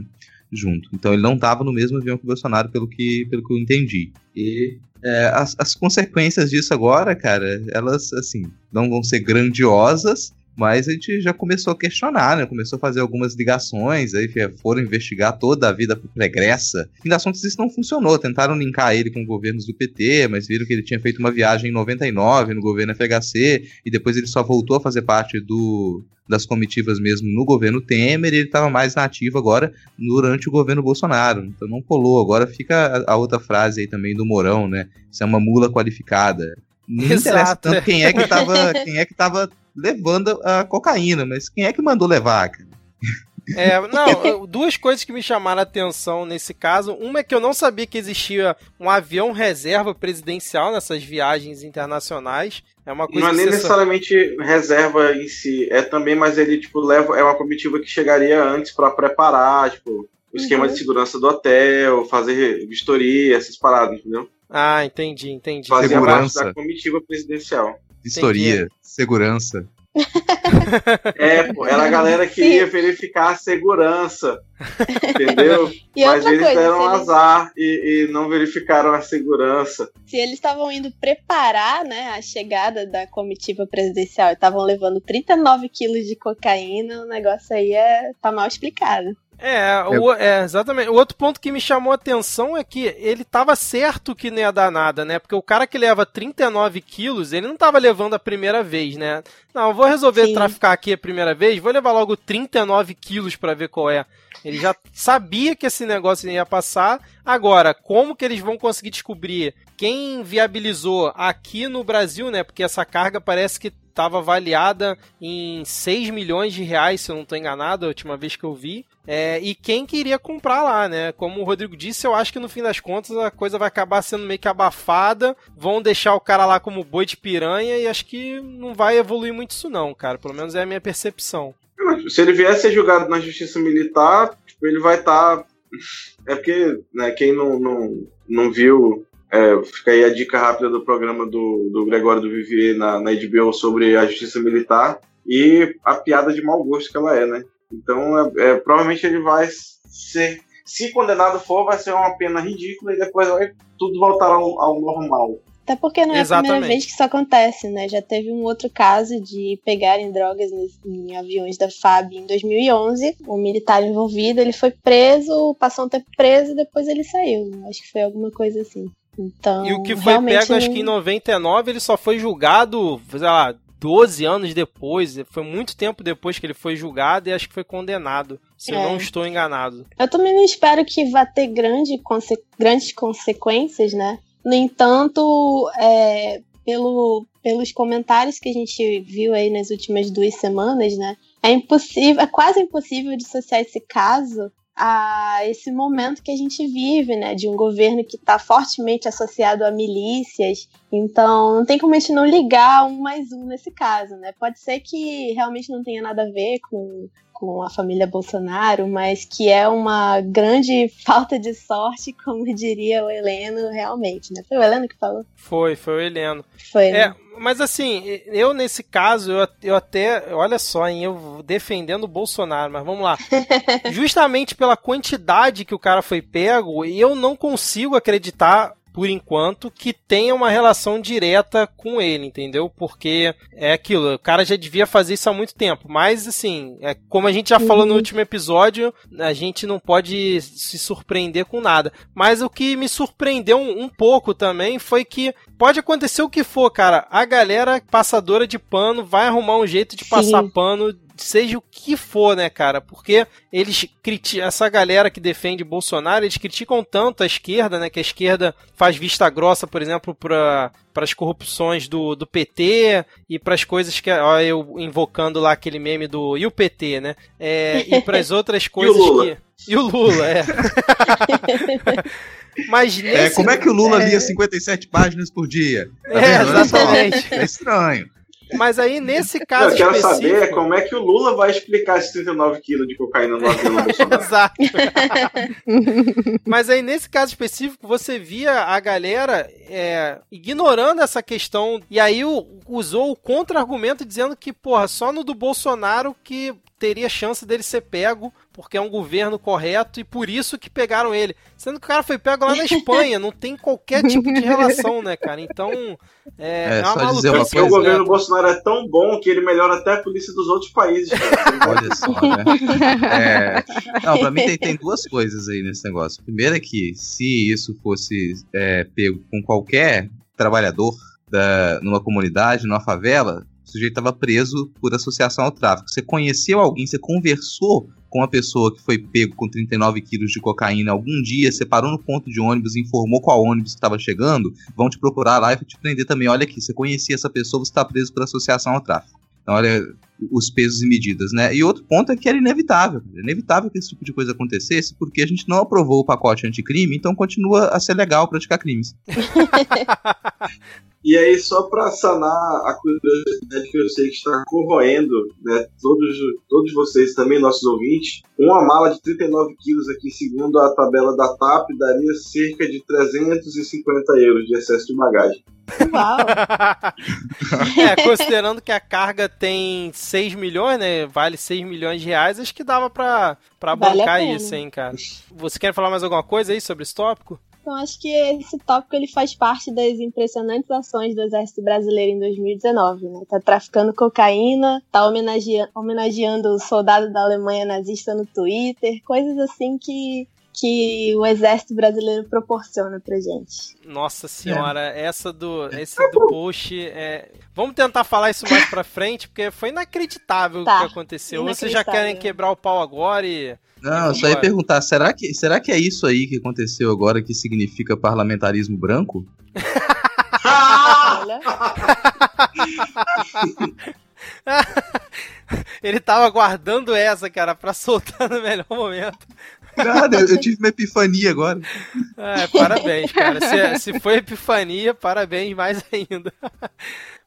[0.52, 0.90] Junto.
[0.94, 3.58] Então ele não estava no mesmo avião que o Bolsonaro, pelo que, pelo que eu
[3.58, 4.12] entendi.
[4.36, 10.88] E é, as, as consequências disso agora, cara, elas, assim, não vão ser grandiosas, mas
[10.88, 12.46] a gente já começou a questionar, né?
[12.46, 14.30] Começou a fazer algumas ligações, aí
[14.62, 16.90] foram investigar toda a vida pregressa.
[17.02, 18.18] Fim das contas, isso não funcionou.
[18.18, 21.70] Tentaram linkar ele com governos do PT, mas viram que ele tinha feito uma viagem
[21.70, 26.46] em 99 no governo FHC, e depois ele só voltou a fazer parte do, das
[26.46, 31.44] comitivas mesmo no governo Temer, e ele estava mais nativo agora durante o governo Bolsonaro.
[31.46, 32.22] Então não colou.
[32.22, 34.88] Agora fica a, a outra frase aí também do Morão, né?
[35.12, 36.58] Isso é uma mula qualificada.
[36.88, 37.70] Não interessa Exato.
[37.70, 41.74] tanto quem é que tava, quem é que tava levando a cocaína, mas quem é
[41.74, 42.68] que mandou levar, cara?
[43.56, 46.94] É, não, duas coisas que me chamaram a atenção nesse caso.
[46.94, 52.64] Uma é que eu não sabia que existia um avião reserva presidencial nessas viagens internacionais.
[52.86, 56.38] É uma coisa Não é nem você só- necessariamente reserva em si, é também, mas
[56.38, 60.72] ele tipo leva é uma comitiva que chegaria antes para preparar, tipo, o esquema Uhum.
[60.72, 64.28] de segurança do hotel, fazer vistoria, essas paradas, entendeu?
[64.50, 65.68] Ah, entendi, entendi.
[65.68, 66.40] Fazia Segurança.
[66.44, 67.80] parte da comitiva presidencial.
[68.06, 69.68] Vistoria, segurança.
[71.18, 74.40] É, pô, era a galera que ia verificar a segurança.
[75.10, 75.72] Entendeu?
[75.96, 79.90] E Mas outra eles coisa, deram eles- azar e, e não verificaram a segurança.
[80.06, 85.70] se eles estavam indo preparar né, a chegada da comitiva presidencial e estavam levando 39
[85.70, 89.16] quilos de cocaína, o negócio aí é, tá mal explicado.
[89.38, 90.90] É, o, é, exatamente.
[90.90, 94.40] O outro ponto que me chamou a atenção é que ele tava certo que não
[94.40, 95.20] ia dar nada, né?
[95.20, 99.24] Porque o cara que leva 39 quilos, ele não tava levando a primeira vez, né?
[99.54, 100.34] Não, eu vou resolver Sim.
[100.34, 104.06] traficar aqui a primeira vez, vou levar logo 39 quilos pra ver qual é.
[104.44, 107.00] Ele já sabia que esse negócio ia passar.
[107.26, 112.44] Agora, como que eles vão conseguir descobrir quem viabilizou aqui no Brasil, né?
[112.44, 117.24] Porque essa carga parece que estava avaliada em 6 milhões de reais, se eu não
[117.24, 118.86] estou enganado, a última vez que eu vi.
[119.08, 121.14] É, e quem queria comprar lá, né?
[121.14, 124.02] Como o Rodrigo disse, eu acho que no fim das contas a coisa vai acabar
[124.02, 125.36] sendo meio que abafada.
[125.56, 129.34] Vão deixar o cara lá como boi de piranha e acho que não vai evoluir
[129.34, 130.18] muito isso, não, cara.
[130.18, 131.56] Pelo menos é a minha percepção.
[132.10, 135.46] Se ele vier a ser julgado na justiça militar, tipo, ele vai estar.
[136.28, 140.84] É porque, né, quem não, não, não viu, é, fica aí a dica rápida do
[140.86, 145.96] programa do, do Gregório do Vivier na, na HBO sobre a justiça militar e a
[145.96, 147.44] piada de mau gosto que ela é, né?
[147.72, 150.40] Então, é, é, provavelmente ele vai ser.
[150.66, 154.82] Se condenado for, vai ser uma pena ridícula e depois vai tudo voltar ao, ao
[154.82, 155.40] normal.
[155.64, 156.52] Até porque não é a Exatamente.
[156.52, 157.90] primeira vez que isso acontece, né?
[157.90, 163.16] Já teve um outro caso de pegarem drogas nos- em aviões da FAB em 2011.
[163.28, 167.50] O militar envolvido, ele foi preso, passou um tempo preso e depois ele saiu.
[167.68, 168.86] Acho que foi alguma coisa assim.
[169.18, 173.02] Então, E o que foi realmente pego, acho que em 99, ele só foi julgado,
[173.10, 175.18] sei lá, 12 anos depois.
[175.32, 178.40] Foi muito tempo depois que ele foi julgado e acho que foi condenado.
[178.58, 178.84] Se eu É.
[178.84, 179.86] não estou enganado.
[180.00, 184.20] Eu também não espero que vá ter grande conse- grandes consequências, né?
[184.44, 190.98] No entanto, é, pelo, pelos comentários que a gente viu aí nas últimas duas semanas,
[190.98, 191.16] né?
[191.44, 197.16] É impossível, é quase impossível dissociar esse caso a esse momento que a gente vive,
[197.16, 197.34] né?
[197.34, 200.68] De um governo que está fortemente associado a milícias.
[200.92, 204.34] Então, não tem como a gente não ligar um mais um nesse caso, né?
[204.34, 209.26] Pode ser que realmente não tenha nada a ver com com a família Bolsonaro, mas
[209.26, 214.42] que é uma grande falta de sorte, como diria o Heleno, realmente, né?
[214.48, 215.24] Foi o Heleno que falou?
[215.36, 216.44] Foi, foi o Heleno.
[216.72, 216.88] Foi.
[216.88, 217.16] É, né?
[217.38, 222.72] mas assim, eu nesse caso, eu, eu até, olha só, hein, eu defendendo o Bolsonaro,
[222.72, 223.18] mas vamos lá.
[223.92, 229.92] Justamente pela quantidade que o cara foi pego, eu não consigo acreditar por enquanto, que
[229.92, 232.70] tenha uma relação direta com ele, entendeu?
[232.70, 235.84] Porque é aquilo, o cara já devia fazer isso há muito tempo.
[235.90, 237.98] Mas, assim, é, como a gente já falou no Uhum.
[237.98, 241.92] último episódio, a gente não pode se surpreender com nada.
[242.14, 246.46] Mas o que me surpreendeu um, um pouco também foi que pode acontecer o que
[246.46, 247.06] for, cara.
[247.12, 250.10] A galera passadora de pano vai arrumar um jeito de Sim.
[250.10, 252.82] passar pano seja o que for, né, cara?
[252.82, 258.00] Porque eles criticam essa galera que defende Bolsonaro, eles criticam tanto a esquerda, né, que
[258.00, 263.38] a esquerda faz vista grossa, por exemplo, para para as corrupções do, do PT e
[263.38, 267.16] para as coisas que ó, eu invocando lá aquele meme do e o PT, né?
[267.38, 269.36] É, e para as outras coisas Lula?
[269.58, 270.46] que e o Lula, é.
[272.70, 274.10] Mas nesse É, como é que o Lula É.
[274.10, 275.90] lia 57 páginas por dia?
[276.04, 277.34] Tá É, exatamente.
[277.34, 278.10] É estranho.
[278.54, 282.00] Mas aí nesse Eu caso quero específico, saber como é que o Lula vai explicar
[282.00, 284.22] esses 39 quilos de cocaína no avião do Bolsonaro.
[284.24, 284.56] Exato.
[286.46, 291.82] Mas aí, nesse caso específico, você via a galera é, ignorando essa questão.
[291.90, 292.22] E aí
[292.68, 297.82] usou o contra-argumento dizendo que, porra, só no do Bolsonaro que teria chance dele ser
[297.82, 301.36] pego, porque é um governo correto e por isso que pegaram ele.
[301.58, 305.02] Sendo que o cara foi pego lá na Espanha, não tem qualquer tipo de relação,
[305.02, 305.40] né, cara?
[305.40, 305.98] Então,
[306.38, 308.04] é, É, é uma só dizer uma maluquice Porque o governo completa.
[308.06, 311.18] Bolsonaro é tão bom que ele melhora até a polícia dos outros países.
[311.18, 311.60] cara.
[311.70, 312.44] Olha só, né?
[313.12, 313.64] É,
[314.06, 316.24] não, pra mim tem, tem duas coisas aí nesse negócio.
[316.24, 320.94] Primeiro é que se isso fosse é, pego com qualquer trabalhador
[321.30, 325.90] da, numa comunidade, numa favela, sujeito estava preso por associação ao tráfico.
[325.90, 330.40] Você conheceu alguém, você conversou com uma pessoa que foi pego com 39 quilos de
[330.40, 334.90] cocaína algum dia, você parou no ponto de ônibus, informou qual ônibus estava chegando, vão
[334.90, 336.28] te procurar lá e te prender também.
[336.28, 339.20] Olha aqui, você conhecia essa pessoa, você está preso por associação ao tráfico.
[339.42, 339.82] Então, olha,
[340.32, 341.56] os pesos e medidas, né?
[341.56, 343.02] E outro ponto é que era inevitável.
[343.14, 346.48] Era inevitável que esse tipo de coisa acontecesse, porque a gente não aprovou o pacote
[346.48, 348.96] anticrime, então continua a ser legal praticar crimes.
[351.06, 352.32] E aí, só para sanar
[352.66, 356.18] a curiosidade que eu sei que está corroendo né, todos,
[356.50, 361.28] todos vocês também, nossos ouvintes, uma mala de 39 quilos aqui, segundo a tabela da
[361.38, 365.44] TAP, daria cerca de 350 euros de excesso de bagagem.
[365.94, 366.18] Uau!
[367.78, 371.06] é, considerando que a carga tem 6 milhões, né?
[371.06, 374.96] Vale 6 milhões de reais, acho que dava pra, pra Vale bancar isso, hein, cara.
[375.32, 377.40] Você quer falar mais alguma coisa aí sobre esse tópico?
[377.66, 382.20] Então acho que esse tópico ele faz parte das impressionantes ações do Exército Brasileiro em
[382.20, 383.22] 2019, né?
[383.28, 389.80] Tá traficando cocaína, tá homenageando, homenageando o soldado da Alemanha nazista no Twitter, coisas assim
[389.80, 390.28] que
[390.60, 393.76] que o Exército Brasileiro proporciona pra gente.
[393.86, 397.32] Nossa senhora, essa do esse do post é...
[397.54, 401.42] Vamos tentar falar isso mais pra frente, porque foi inacreditável Tá, o que aconteceu.
[401.42, 405.12] Ou Vocês já querem quebrar o pau agora e Não, eu só ia perguntar, será
[405.14, 409.26] que, será que é isso aí que aconteceu agora que significa parlamentarismo branco?
[410.46, 411.40] Olha,
[415.82, 419.26] ele tava guardando essa, cara, pra soltar no melhor momento.
[419.78, 421.60] Nada, eu, eu tive uma epifania agora.
[422.18, 423.40] É, parabéns, cara.
[423.42, 426.34] Se, se foi epifania, parabéns mais ainda.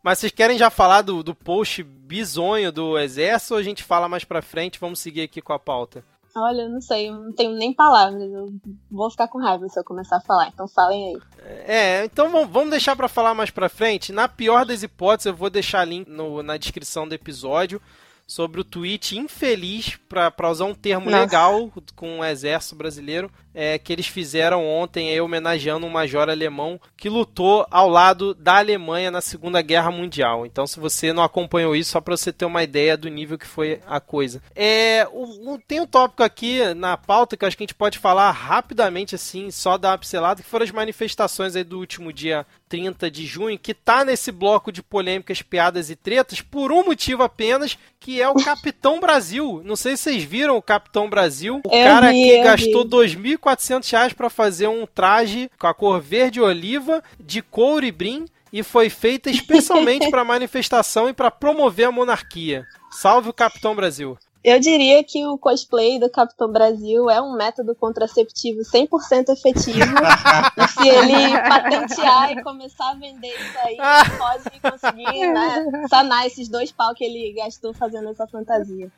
[0.03, 4.09] Mas vocês querem já falar do, do post bizonho do exército ou a gente fala
[4.09, 4.79] mais pra frente?
[4.81, 6.05] Vamos seguir aqui com a pauta.
[6.37, 8.49] olha, eu não sei, eu não tenho nem palavras, eu
[8.91, 11.21] vou ficar com raiva se eu começar a falar, então falem aí.
[11.67, 14.13] É, então vamos, deixar pra falar mais pra frente.
[14.13, 17.81] Na pior das hipóteses, eu vou deixar link no- na descrição do episódio
[18.29, 21.23] sobre o tweet infeliz, pra usar um termo Nossa.
[21.23, 23.31] legal com o exército brasileiro,
[23.61, 28.59] é, que eles fizeram ontem, aí, homenageando um major alemão que lutou ao lado da
[28.59, 30.47] Alemanha na Segunda Guerra Mundial.
[30.47, 33.49] Então, se você não acompanhou isso, só para você ter uma ideia do nível que
[33.49, 34.41] foi a coisa.
[34.55, 37.75] É, o, o, tem um tópico aqui na pauta que eu acho que a gente
[37.75, 42.13] pode falar rapidamente, assim, só dar uma pincelada, que foram as manifestações aí do último
[42.13, 46.85] dia 30 de junho, que tá nesse bloco de polêmicas, piadas e tretas, por um
[46.85, 49.63] motivo apenas, que é o Capitão Brasil.
[49.65, 53.91] Não sei se vocês viram o Capitão Brasil, o cara vi, que gastou 2.400 400
[53.91, 58.63] reais para fazer um traje com a cor verde oliva, de couro e brim, e
[58.63, 62.67] foi feita especialmente para manifestação e para promover a monarquia.
[62.91, 64.19] Salve o Capitão Brasil.
[64.49, 69.93] Eu diria que o cosplay do Capitão Brasil é um método contraceptivo 100% efetivo.
[70.57, 76.27] e se ele patentear e começar a vender isso aí, ele pode conseguir né, sanar
[76.27, 78.91] esses dois pau que ele gastou fazendo essa fantasia.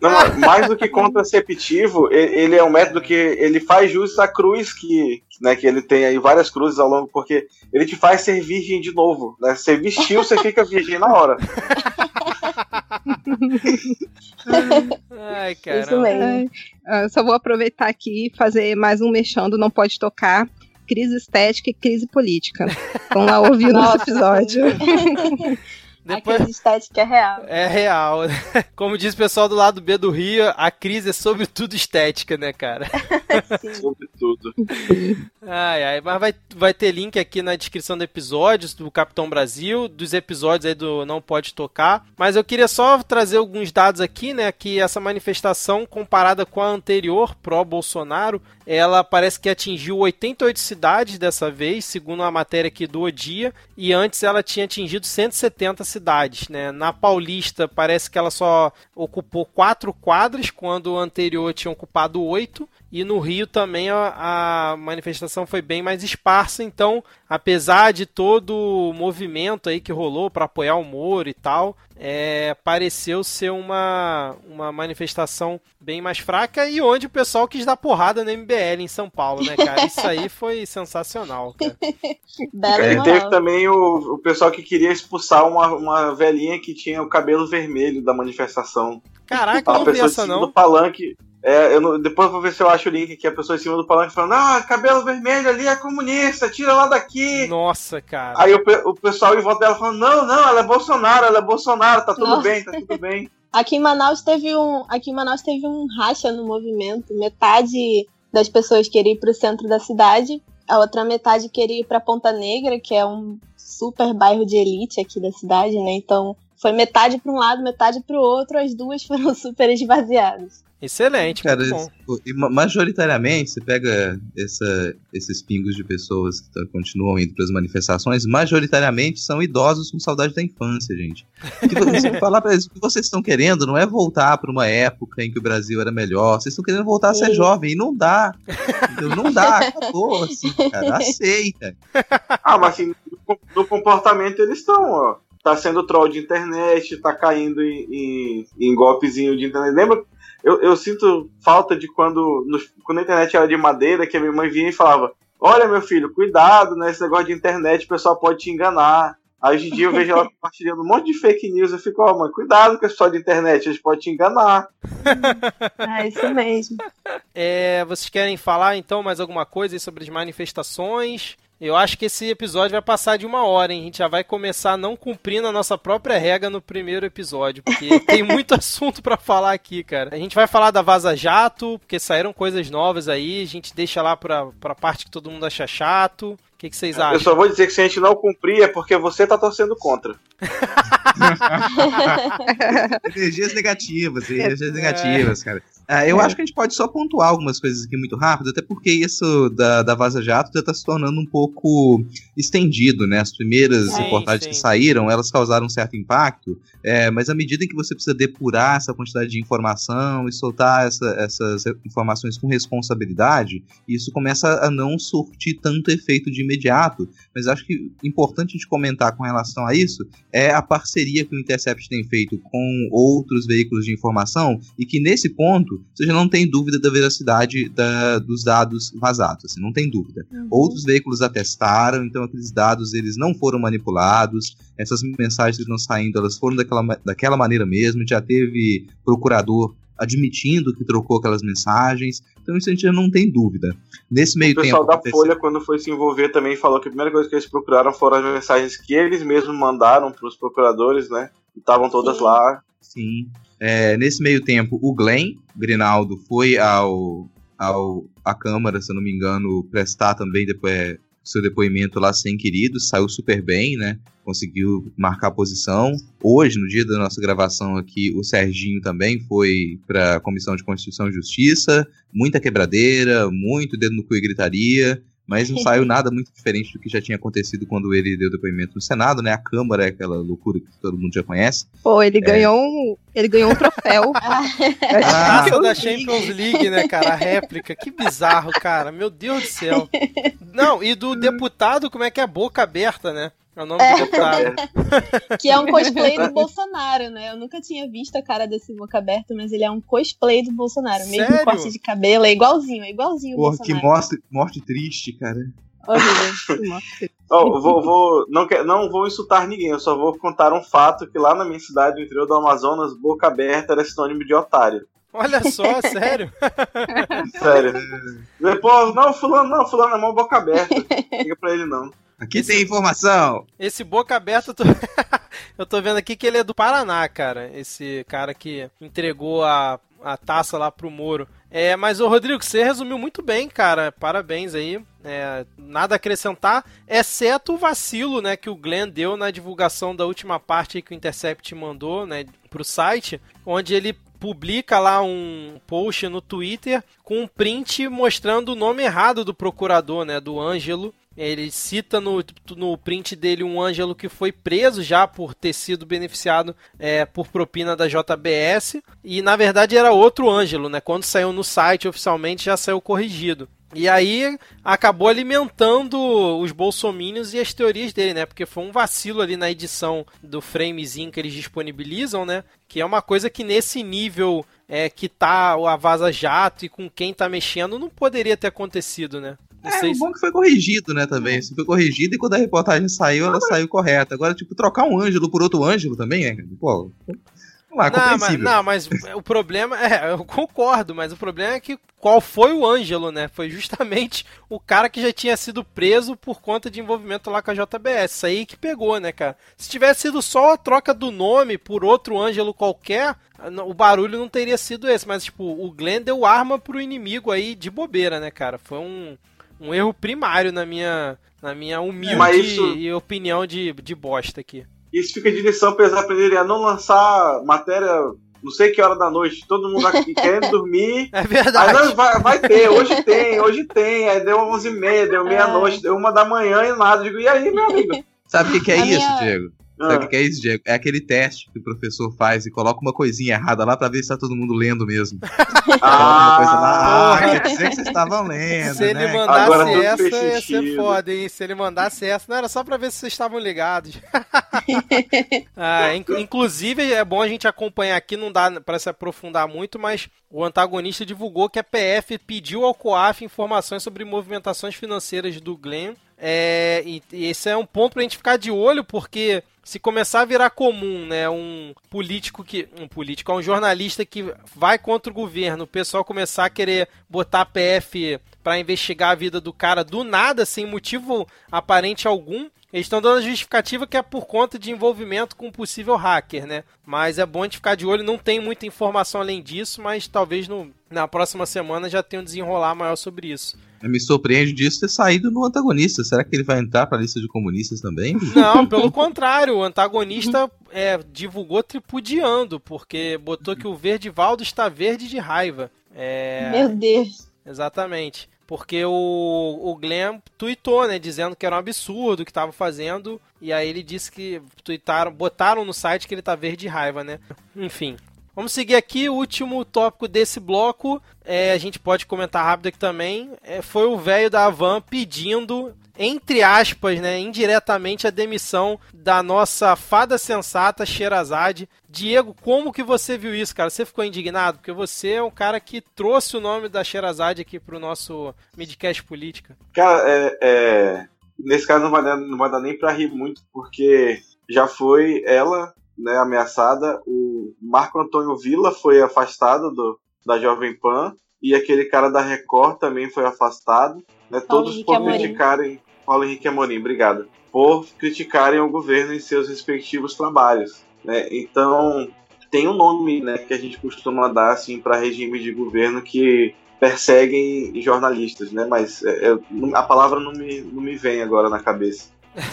[0.00, 4.72] Não, mais do que contraceptivo, ele é um método que ele faz jus à cruz
[4.72, 8.40] que, né, que ele tem aí várias cruzes ao longo, porque ele te faz ser
[8.40, 9.54] virgem de novo, né?
[9.54, 11.36] Você vestiu, você fica virgem na hora.
[15.10, 16.02] Ai, Isso caramba.
[16.02, 16.50] mesmo.
[16.86, 20.48] Ah, eu só vou aproveitar aqui e fazer mais um mexendo, não pode tocar.
[20.86, 22.66] Crise estética e crise política.
[23.12, 24.42] Vão lá ouvir o nosso Nossa,
[26.12, 26.12] episódio.
[26.12, 26.36] A Depois...
[26.36, 27.44] crise estética é real.
[27.46, 28.20] É real.
[28.74, 32.52] Como diz o pessoal do lado B do Rio, a crise é sobretudo estética, né,
[32.52, 32.86] cara?
[33.74, 34.54] Sobretudo.
[35.42, 39.88] Ai, ai, mas vai, vai ter link aqui na descrição do episódio do Capitão Brasil,
[39.88, 42.04] dos episódios aí do Não Pode Tocar.
[42.16, 44.50] Mas eu queria só trazer alguns dados aqui, né?
[44.50, 51.50] Que essa manifestação, comparada com a anterior, pró-Bolsonaro, ela parece que atingiu 88 cidades dessa
[51.50, 55.97] vez, segundo a matéria aqui do O Dia, e antes ela tinha atingido 170 cidades,
[56.48, 56.72] né?
[56.72, 62.68] Na Paulista parece que ela só ocupou quatro quadras, quando o anterior tinha ocupado oito.
[62.90, 68.54] E no Rio também a, a manifestação foi bem mais esparsa, então, apesar de todo
[68.56, 74.36] o movimento aí que rolou para apoiar o Moro e tal, é, pareceu ser uma,
[74.48, 78.88] uma manifestação bem mais fraca e onde o pessoal quis dar porrada no MBL em
[78.88, 79.84] São Paulo, né, cara?
[79.84, 81.76] Isso aí foi sensacional, cara.
[82.80, 87.08] É, teve também o, o pessoal que queria expulsar uma, uma velhinha que tinha o
[87.08, 89.02] cabelo vermelho da manifestação.
[89.26, 90.40] Caraca, A não pessoa cima não.
[90.40, 91.16] do palanque.
[91.42, 93.26] É, eu não- depois eu vou ver se eu acho o link aqui.
[93.26, 96.86] A pessoa em cima do palanque falando: Ah, cabelo vermelho ali é comunista, tira lá
[96.86, 97.46] daqui.
[97.46, 98.34] Nossa, cara.
[98.36, 101.42] Aí o, o pessoal em volta dela falando: Não, não, ela é Bolsonaro, ela é
[101.42, 102.42] Bolsonaro, tá tudo Nossa.
[102.42, 103.30] bem, tá tudo bem.
[103.50, 107.14] Aqui em Manaus teve um, aqui em Manaus teve um racha no movimento.
[107.14, 111.84] Metade das pessoas queria ir para o centro da cidade, a outra metade queria ir
[111.84, 115.92] para Ponta Negra, que é um super bairro de elite aqui da cidade, né?
[115.92, 120.66] Então Foi metade para um lado, metade para o outro, as duas foram super esvaziadas.
[120.80, 121.88] Excelente, Cara, muito bom.
[122.14, 127.34] isso- e ma- majoritariamente, você pega essa- esses pingos de pessoas que tá- continuam indo
[127.34, 131.26] para as manifestações, majoritariamente são idosos com saudade da infância, gente.
[131.68, 134.68] Se você falar pra eles, o que vocês estão querendo não é voltar para uma
[134.68, 137.34] época em que o Brasil era melhor, vocês estão querendo voltar a ser Sim.
[137.34, 138.32] jovem, e não dá.
[138.92, 139.16] Entendeu?
[139.16, 141.76] Não dá, acabou, assim, cara, aceita.
[142.44, 142.94] Ah, mas assim,
[143.28, 145.16] no- no comportamento eles estão, ó.
[145.42, 149.74] Tá sendo troll de internet, tá caindo em, em, em golpezinho de internet.
[149.74, 150.02] Lembra?
[150.44, 154.20] Eu, eu sinto falta de quando, nos- quando a internet era de madeira, que a
[154.20, 156.90] minha mãe vinha e falava: Olha, meu filho, cuidado, né?
[156.90, 159.16] Esse negócio de internet, o pessoal pode te enganar.
[159.40, 161.70] Aí hoje em dia eu vejo ela compartilhando um monte de fake news.
[161.72, 164.66] Eu fico, ó, mãe, cuidado com esse pessoal de internet, eles podem te enganar.
[165.78, 166.76] É isso mesmo.
[167.34, 171.36] É, vocês querem falar então mais alguma coisa aí sobre as manifestações?
[171.60, 173.80] Eu acho que esse episódio vai passar de uma hora, hein?
[173.80, 177.98] A gente já vai começar não cumprindo a nossa própria regra no primeiro episódio, porque
[178.06, 180.14] tem muito assunto pra falar aqui, cara.
[180.14, 184.00] A gente vai falar da Vaza Jato, porque saíram coisas novas aí, a gente deixa
[184.00, 186.34] lá pra, pra parte que todo mundo acha chato.
[186.34, 187.20] O que, que vocês Eu acham?
[187.20, 190.14] só vou dizer que se a gente não cumprir é porque você tá torcendo contra.
[193.16, 195.60] Energias negativas, energias negativas, cara.
[195.90, 198.60] Ah, eu acho que a gente pode só pontuar algumas coisas aqui muito rápido, até
[198.60, 202.04] porque isso da, da Vaza Jato já tá se tornando um pouco
[202.36, 203.20] estendido, né?
[203.20, 204.50] As primeiras Sim, reportagens sim.
[204.50, 208.14] que saíram, elas causaram um certo impacto, é, mas à medida em que você precisa
[208.14, 214.70] depurar essa quantidade de informação e soltar essa- essas informações com responsabilidade, isso começa a
[214.70, 217.08] não surtir tanto efeito de imediato.
[217.34, 221.34] Mas acho que importante a gente comentar com relação a isso é a parceria que
[221.34, 226.12] o Intercept tem feito com outros veículos de informação e que nesse ponto você já
[226.12, 230.26] não tem dúvida da veracidade da- dos dados vazados, assim, não tem dúvida.
[230.50, 236.18] Outros veículos atestaram, então aqueles dados eles não foram manipulados, essas mensagens que estão saindo
[236.18, 242.56] elas foram daquela, daquela maneira mesmo, já teve procurador admitindo que trocou aquelas mensagens, então
[242.56, 243.76] isso a gente já não tem dúvida.
[244.08, 245.02] Nesse meio O pessoal tempo...
[245.04, 247.92] da Folha, quando foi se envolver, também falou que a primeira coisa que eles procuraram
[247.92, 251.30] foram as mensagens que eles mesmos mandaram para os procuradores, né?
[251.54, 252.22] E estavam todas Sim.
[252.22, 252.62] lá.
[252.80, 253.28] Sim.
[253.60, 257.28] É, nesse meio tempo, o Glenn Grinaldo foi ao,
[257.58, 260.96] ao à Câmara, se eu não me engano, prestar também depois
[261.28, 263.98] seu depoimento lá sem queridos, saiu super bem, né?
[264.24, 265.92] Conseguiu marcar posição.
[266.22, 270.64] Hoje, no dia da nossa gravação aqui, o Serginho também foi para a Comissão de
[270.64, 271.86] Constituição e Justiça.
[272.12, 275.02] Muita quebradeira, muito dedo no cu e gritaria.
[275.28, 278.72] Mas não saiu nada muito diferente do que já tinha acontecido quando ele deu depoimento
[278.74, 279.32] no Senado, né?
[279.32, 281.66] A Câmara é aquela loucura que todo mundo já conhece.
[281.82, 284.12] Pô, ele ganhou um, ele ganhou um troféu.
[285.04, 287.12] Ah, Taça da Champions League, né, cara?
[287.12, 287.74] A réplica.
[287.74, 288.90] Que bizarro, cara.
[288.90, 289.88] Meu Deus do céu.
[290.52, 292.26] Não, e do deputado, como é que é?
[292.26, 293.32] Boca aberta, né?
[293.58, 294.54] É o nome do deputado.
[295.40, 297.30] Que é um cosplay do Bolsonaro, né?
[297.32, 300.52] Eu nunca tinha visto a cara desse boca aberto, mas ele é um cosplay do
[300.52, 301.04] Bolsonaro.
[301.08, 301.44] Mesmo Sério?
[301.44, 303.86] corte de cabelo, é igualzinho, é igualzinho o Porra, que Bolsonaro.
[303.86, 305.38] morte, morte triste, cara.
[305.88, 306.78] Horrível.
[307.30, 311.06] Eu vou, vou- não, que- não vou insultar ninguém, eu só vou contar um fato
[311.06, 314.86] que lá na minha cidade, no interior do Amazonas, boca aberta era sinônimo de otário.
[315.12, 316.32] Olha só, sério.
[317.38, 317.74] Sério.
[318.40, 320.74] Depois, não, fulano, não, fulano é mão boca aberta.
[321.12, 321.90] Liga pra ele não.
[322.18, 323.46] Aqui tem informação.
[323.58, 324.64] Esse boca aberta, eu tô...
[325.56, 327.50] eu tô vendo aqui que ele é do Paraná, cara.
[327.54, 331.28] Esse cara que entregou a, a taça lá pro Moro.
[331.50, 333.92] É, mas o Rodrigo, você resumiu muito bem, cara.
[333.92, 334.82] Parabéns aí.
[335.04, 340.04] É, nada a acrescentar, exceto o vacilo, né, que o Glenn deu na divulgação da
[340.04, 346.08] última parte que o Intercept mandou, né, pro site, onde ele publica lá um post
[346.08, 350.92] no Twitter com um print mostrando o nome errado do procurador, né, do Ângelo.
[351.18, 352.24] Ele cita no,
[352.56, 357.26] no print dele um Ângelo que foi preso já por ter sido beneficiado é, por
[357.26, 358.76] propina da JBS.
[359.02, 360.80] E na verdade era outro Ângelo, né?
[360.80, 363.48] Quando saiu no site oficialmente já saiu corrigido.
[363.74, 365.98] E aí acabou alimentando
[366.40, 368.24] os bolsomínios e as teorias dele, né?
[368.26, 372.44] Porque foi um vacilo ali na edição do framezinho que eles disponibilizam, né?
[372.66, 376.88] Que é uma coisa que nesse nível é, que tá a Vaza Jato e com
[376.88, 379.36] quem tá mexendo não poderia ter acontecido, né?
[379.62, 380.00] Não É, sei se...
[380.00, 381.38] bom que foi corrigido, né, também.
[381.38, 384.14] Isso foi corrigido e quando a reportagem saiu, ela saiu correta.
[384.14, 386.44] Agora, tipo, trocar um Ângelo por outro Ângelo também, né?
[386.60, 386.90] Pô,
[387.70, 391.60] vamos lá, Não mas, não, mas o problema é, eu concordo, mas o problema é
[391.60, 393.28] que qual foi o Ângelo, né?
[393.28, 397.50] Foi justamente o cara que já tinha sido preso por conta de envolvimento lá com
[397.50, 398.12] a JBS.
[398.14, 399.36] Isso aí que pegou, né, cara?
[399.56, 403.16] Se tivesse sido só a troca do nome por outro Ângelo qualquer,
[403.66, 405.06] o barulho não teria sido esse.
[405.08, 408.58] Mas, tipo, o Glenn deu arma pro inimigo aí de bobeira, né, cara?
[408.58, 409.16] Foi um,
[409.60, 414.64] um erro primário na minha, na minha humilde isso- e opinião de, de bosta aqui.
[414.92, 417.88] Isso fica de lição para eles aprenderem a não lançar matéria
[418.42, 421.08] não sei que hora da noite, todo mundo aqui querendo dormir.
[421.12, 421.76] É verdade.
[421.76, 424.08] Aí não, vai, vai, ter, hoje tem, hoje tem.
[424.08, 427.00] Aí deu 11 e meia, deu meia-noite, deu uma da manhã e nada.
[427.02, 428.04] Eu digo, e aí, meu amigo?
[428.28, 429.52] Sabe o que, que é A isso, minha- Diego?
[429.78, 430.62] Sabe o que, que é isso, Diego?
[430.66, 434.02] É aquele teste que o professor faz e coloca uma coisinha errada lá pra ver
[434.02, 435.18] se tá todo mundo lendo mesmo.
[435.68, 437.40] Coloca uma coisa lá, ah, porra.
[437.40, 439.12] quer dizer que vocês estavam lendo, Se ele né?
[439.12, 441.28] mandasse Agora essa, ia ser foda, hein?
[441.28, 443.94] Se ele mandasse essa, não era só pra ver se vocês estavam ligados.
[445.56, 449.78] Ah, inc- inclusive, é bom a gente acompanhar aqui, não dá pra se aprofundar muito,
[449.78, 455.56] mas o antagonista divulgou que a PF pediu ao COAF informações sobre movimentações financeiras do
[455.56, 455.94] Glenn.
[456.18, 460.22] É, e, e esse é um ponto pra gente ficar de olho, porque se começar
[460.22, 462.66] a virar comum, né, um político que.
[462.80, 464.24] Um político, um jornalista que
[464.56, 469.14] vai contra o governo, o pessoal começar a querer botar a PF pra investigar a
[469.14, 472.48] vida do cara do nada, sem motivo aparente algum.
[472.72, 476.46] Eles estão dando a justificativa que é por conta de envolvimento com um possível hacker,
[476.46, 476.64] né?
[476.84, 480.06] Mas é bom a gente ficar de olho, não tem muita informação além disso, mas
[480.06, 483.56] talvez no, na próxima semana já tenha um desenrolar maior sobre isso.
[483.82, 486.02] Me surpreende disso ter saído no antagonista.
[486.02, 488.16] Será que ele vai entrar pra lista de comunistas também?
[488.34, 495.08] Não, pelo contrário, o antagonista é, divulgou tripudiando, porque botou que o Verdivaldo está verde
[495.08, 495.70] de raiva.
[495.94, 497.28] É, Meu Deus.
[497.46, 498.28] Exatamente.
[498.48, 500.98] Porque o, o Glenn tweetou, né?
[500.98, 503.20] Dizendo que era um absurdo o que estava fazendo.
[503.42, 507.04] E aí ele disse que tweetaram, botaram no site que ele tá verde de raiva,
[507.04, 507.20] né?
[507.54, 507.98] Enfim.
[508.34, 509.06] Vamos seguir aqui.
[509.06, 511.02] O último tópico desse bloco.
[511.26, 513.30] É, a gente pode comentar rápido aqui também.
[513.42, 517.18] é, foi o velho da Havan pedindo, entre aspas, né?
[517.18, 521.68] Indiretamente a demissão da nossa fada sensata Sherazade.
[521.88, 523.68] Diego, como que você viu isso, cara?
[523.68, 524.58] Você ficou indignado?
[524.58, 529.02] Porque você é um cara que trouxe o nome da Sherazade aqui pro nosso Midcast
[529.02, 529.56] Política.
[529.74, 533.42] Cara, é, é, nesse caso não vai, dar, não vai dar nem pra rir muito,
[533.52, 540.78] porque já foi ela né, ameaçada, o Marco Antônio Villa foi afastado do, da Jovem
[540.78, 543.96] Pan, e aquele cara da Record também foi afastado,
[544.30, 545.18] né, Paulo todos Henrique por Amorim.
[545.18, 550.82] criticarem, Paulo Henrique Amorim, obrigado, por criticarem o governo em seus respectivos trabalhos.
[551.04, 551.28] Né?
[551.30, 552.08] Então,
[552.50, 556.54] tem um nome né, que a gente costuma dar assim, para regime de governo que
[556.80, 558.64] perseguem jornalistas, né?
[558.64, 559.38] Mas é, é,
[559.74, 562.08] a palavra não me, não me vem agora na cabeça.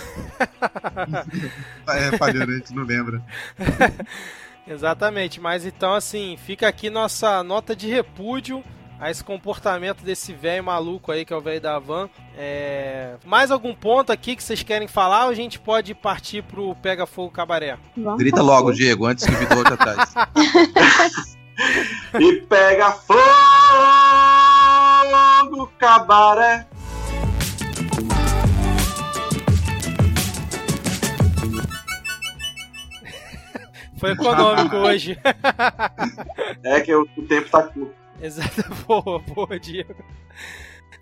[1.87, 3.21] É, a gente não lembra.
[4.67, 8.63] Exatamente, mas então assim, fica aqui nossa nota de repúdio
[8.99, 12.09] a esse comportamento desse velho maluco aí que é o velho da van.
[12.37, 13.15] É...
[13.25, 17.05] Mais algum ponto aqui que vocês querem falar ou a gente pode partir pro Pega
[17.05, 17.77] Fogo Cabaré?
[17.95, 18.71] Vamos Grita logo.
[18.71, 20.13] Diego, antes que o Vitor volte atrás.
[22.19, 23.17] E pega fogo,
[25.77, 26.67] cabaré.
[33.97, 35.17] Foi econômico hoje.
[36.63, 38.04] É que o, o tempo tá curto.
[38.21, 39.95] Exato, boa, boa, Diego.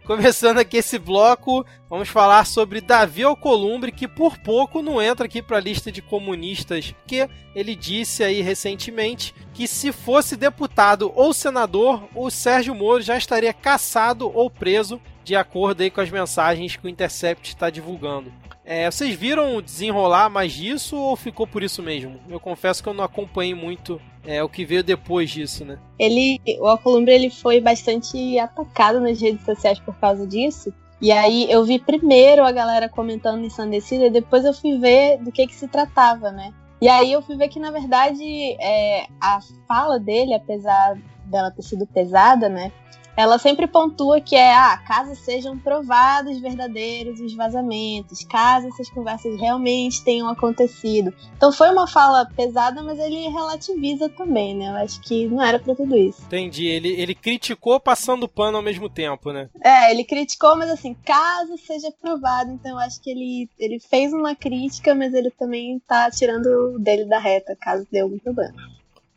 [0.05, 5.41] Começando aqui esse bloco, vamos falar sobre Davi Alcolumbre, que por pouco não entra aqui
[5.41, 11.34] para a lista de comunistas, porque ele disse aí recentemente que se fosse deputado ou
[11.34, 16.76] senador, o Sérgio Moro já estaria caçado ou preso, de acordo aí com as mensagens
[16.76, 18.30] que o Intercept está divulgando.
[18.66, 22.20] É, vocês viram desenrolar mais disso ou ficou por isso mesmo?
[22.30, 25.78] Eu confesso que eu não acompanhei muito é, o que veio depois disso, né?
[25.99, 30.74] Ele, o Alcolumbre ele foi bastante atacado nas redes sociais por causa disso.
[31.01, 35.32] E aí eu vi primeiro a galera comentando ensandecida e depois eu fui ver do
[35.32, 36.53] que que se tratava, né?
[36.82, 38.24] E aí eu fui ver que na verdade
[38.61, 42.71] é, a fala dele, apesar dela ter sido pesada, né?
[43.16, 49.39] Ela sempre pontua que é, ah, caso sejam provados verdadeiros os vazamentos, caso essas conversas
[49.39, 51.14] realmente tenham acontecido.
[51.38, 54.70] Então foi uma fala pesada, mas ele relativiza também, né?
[54.70, 56.24] Eu acho que não era pra tudo isso.
[56.26, 56.66] Entendi.
[56.66, 59.49] Ele, ele criticou passando pano ao mesmo tempo, né?
[59.64, 64.11] É, ele criticou, mas assim, caso seja provado, então eu acho que ele, ele fez
[64.11, 68.55] uma crítica, mas ele também tá tirando o dele da reta, caso dê algum problema.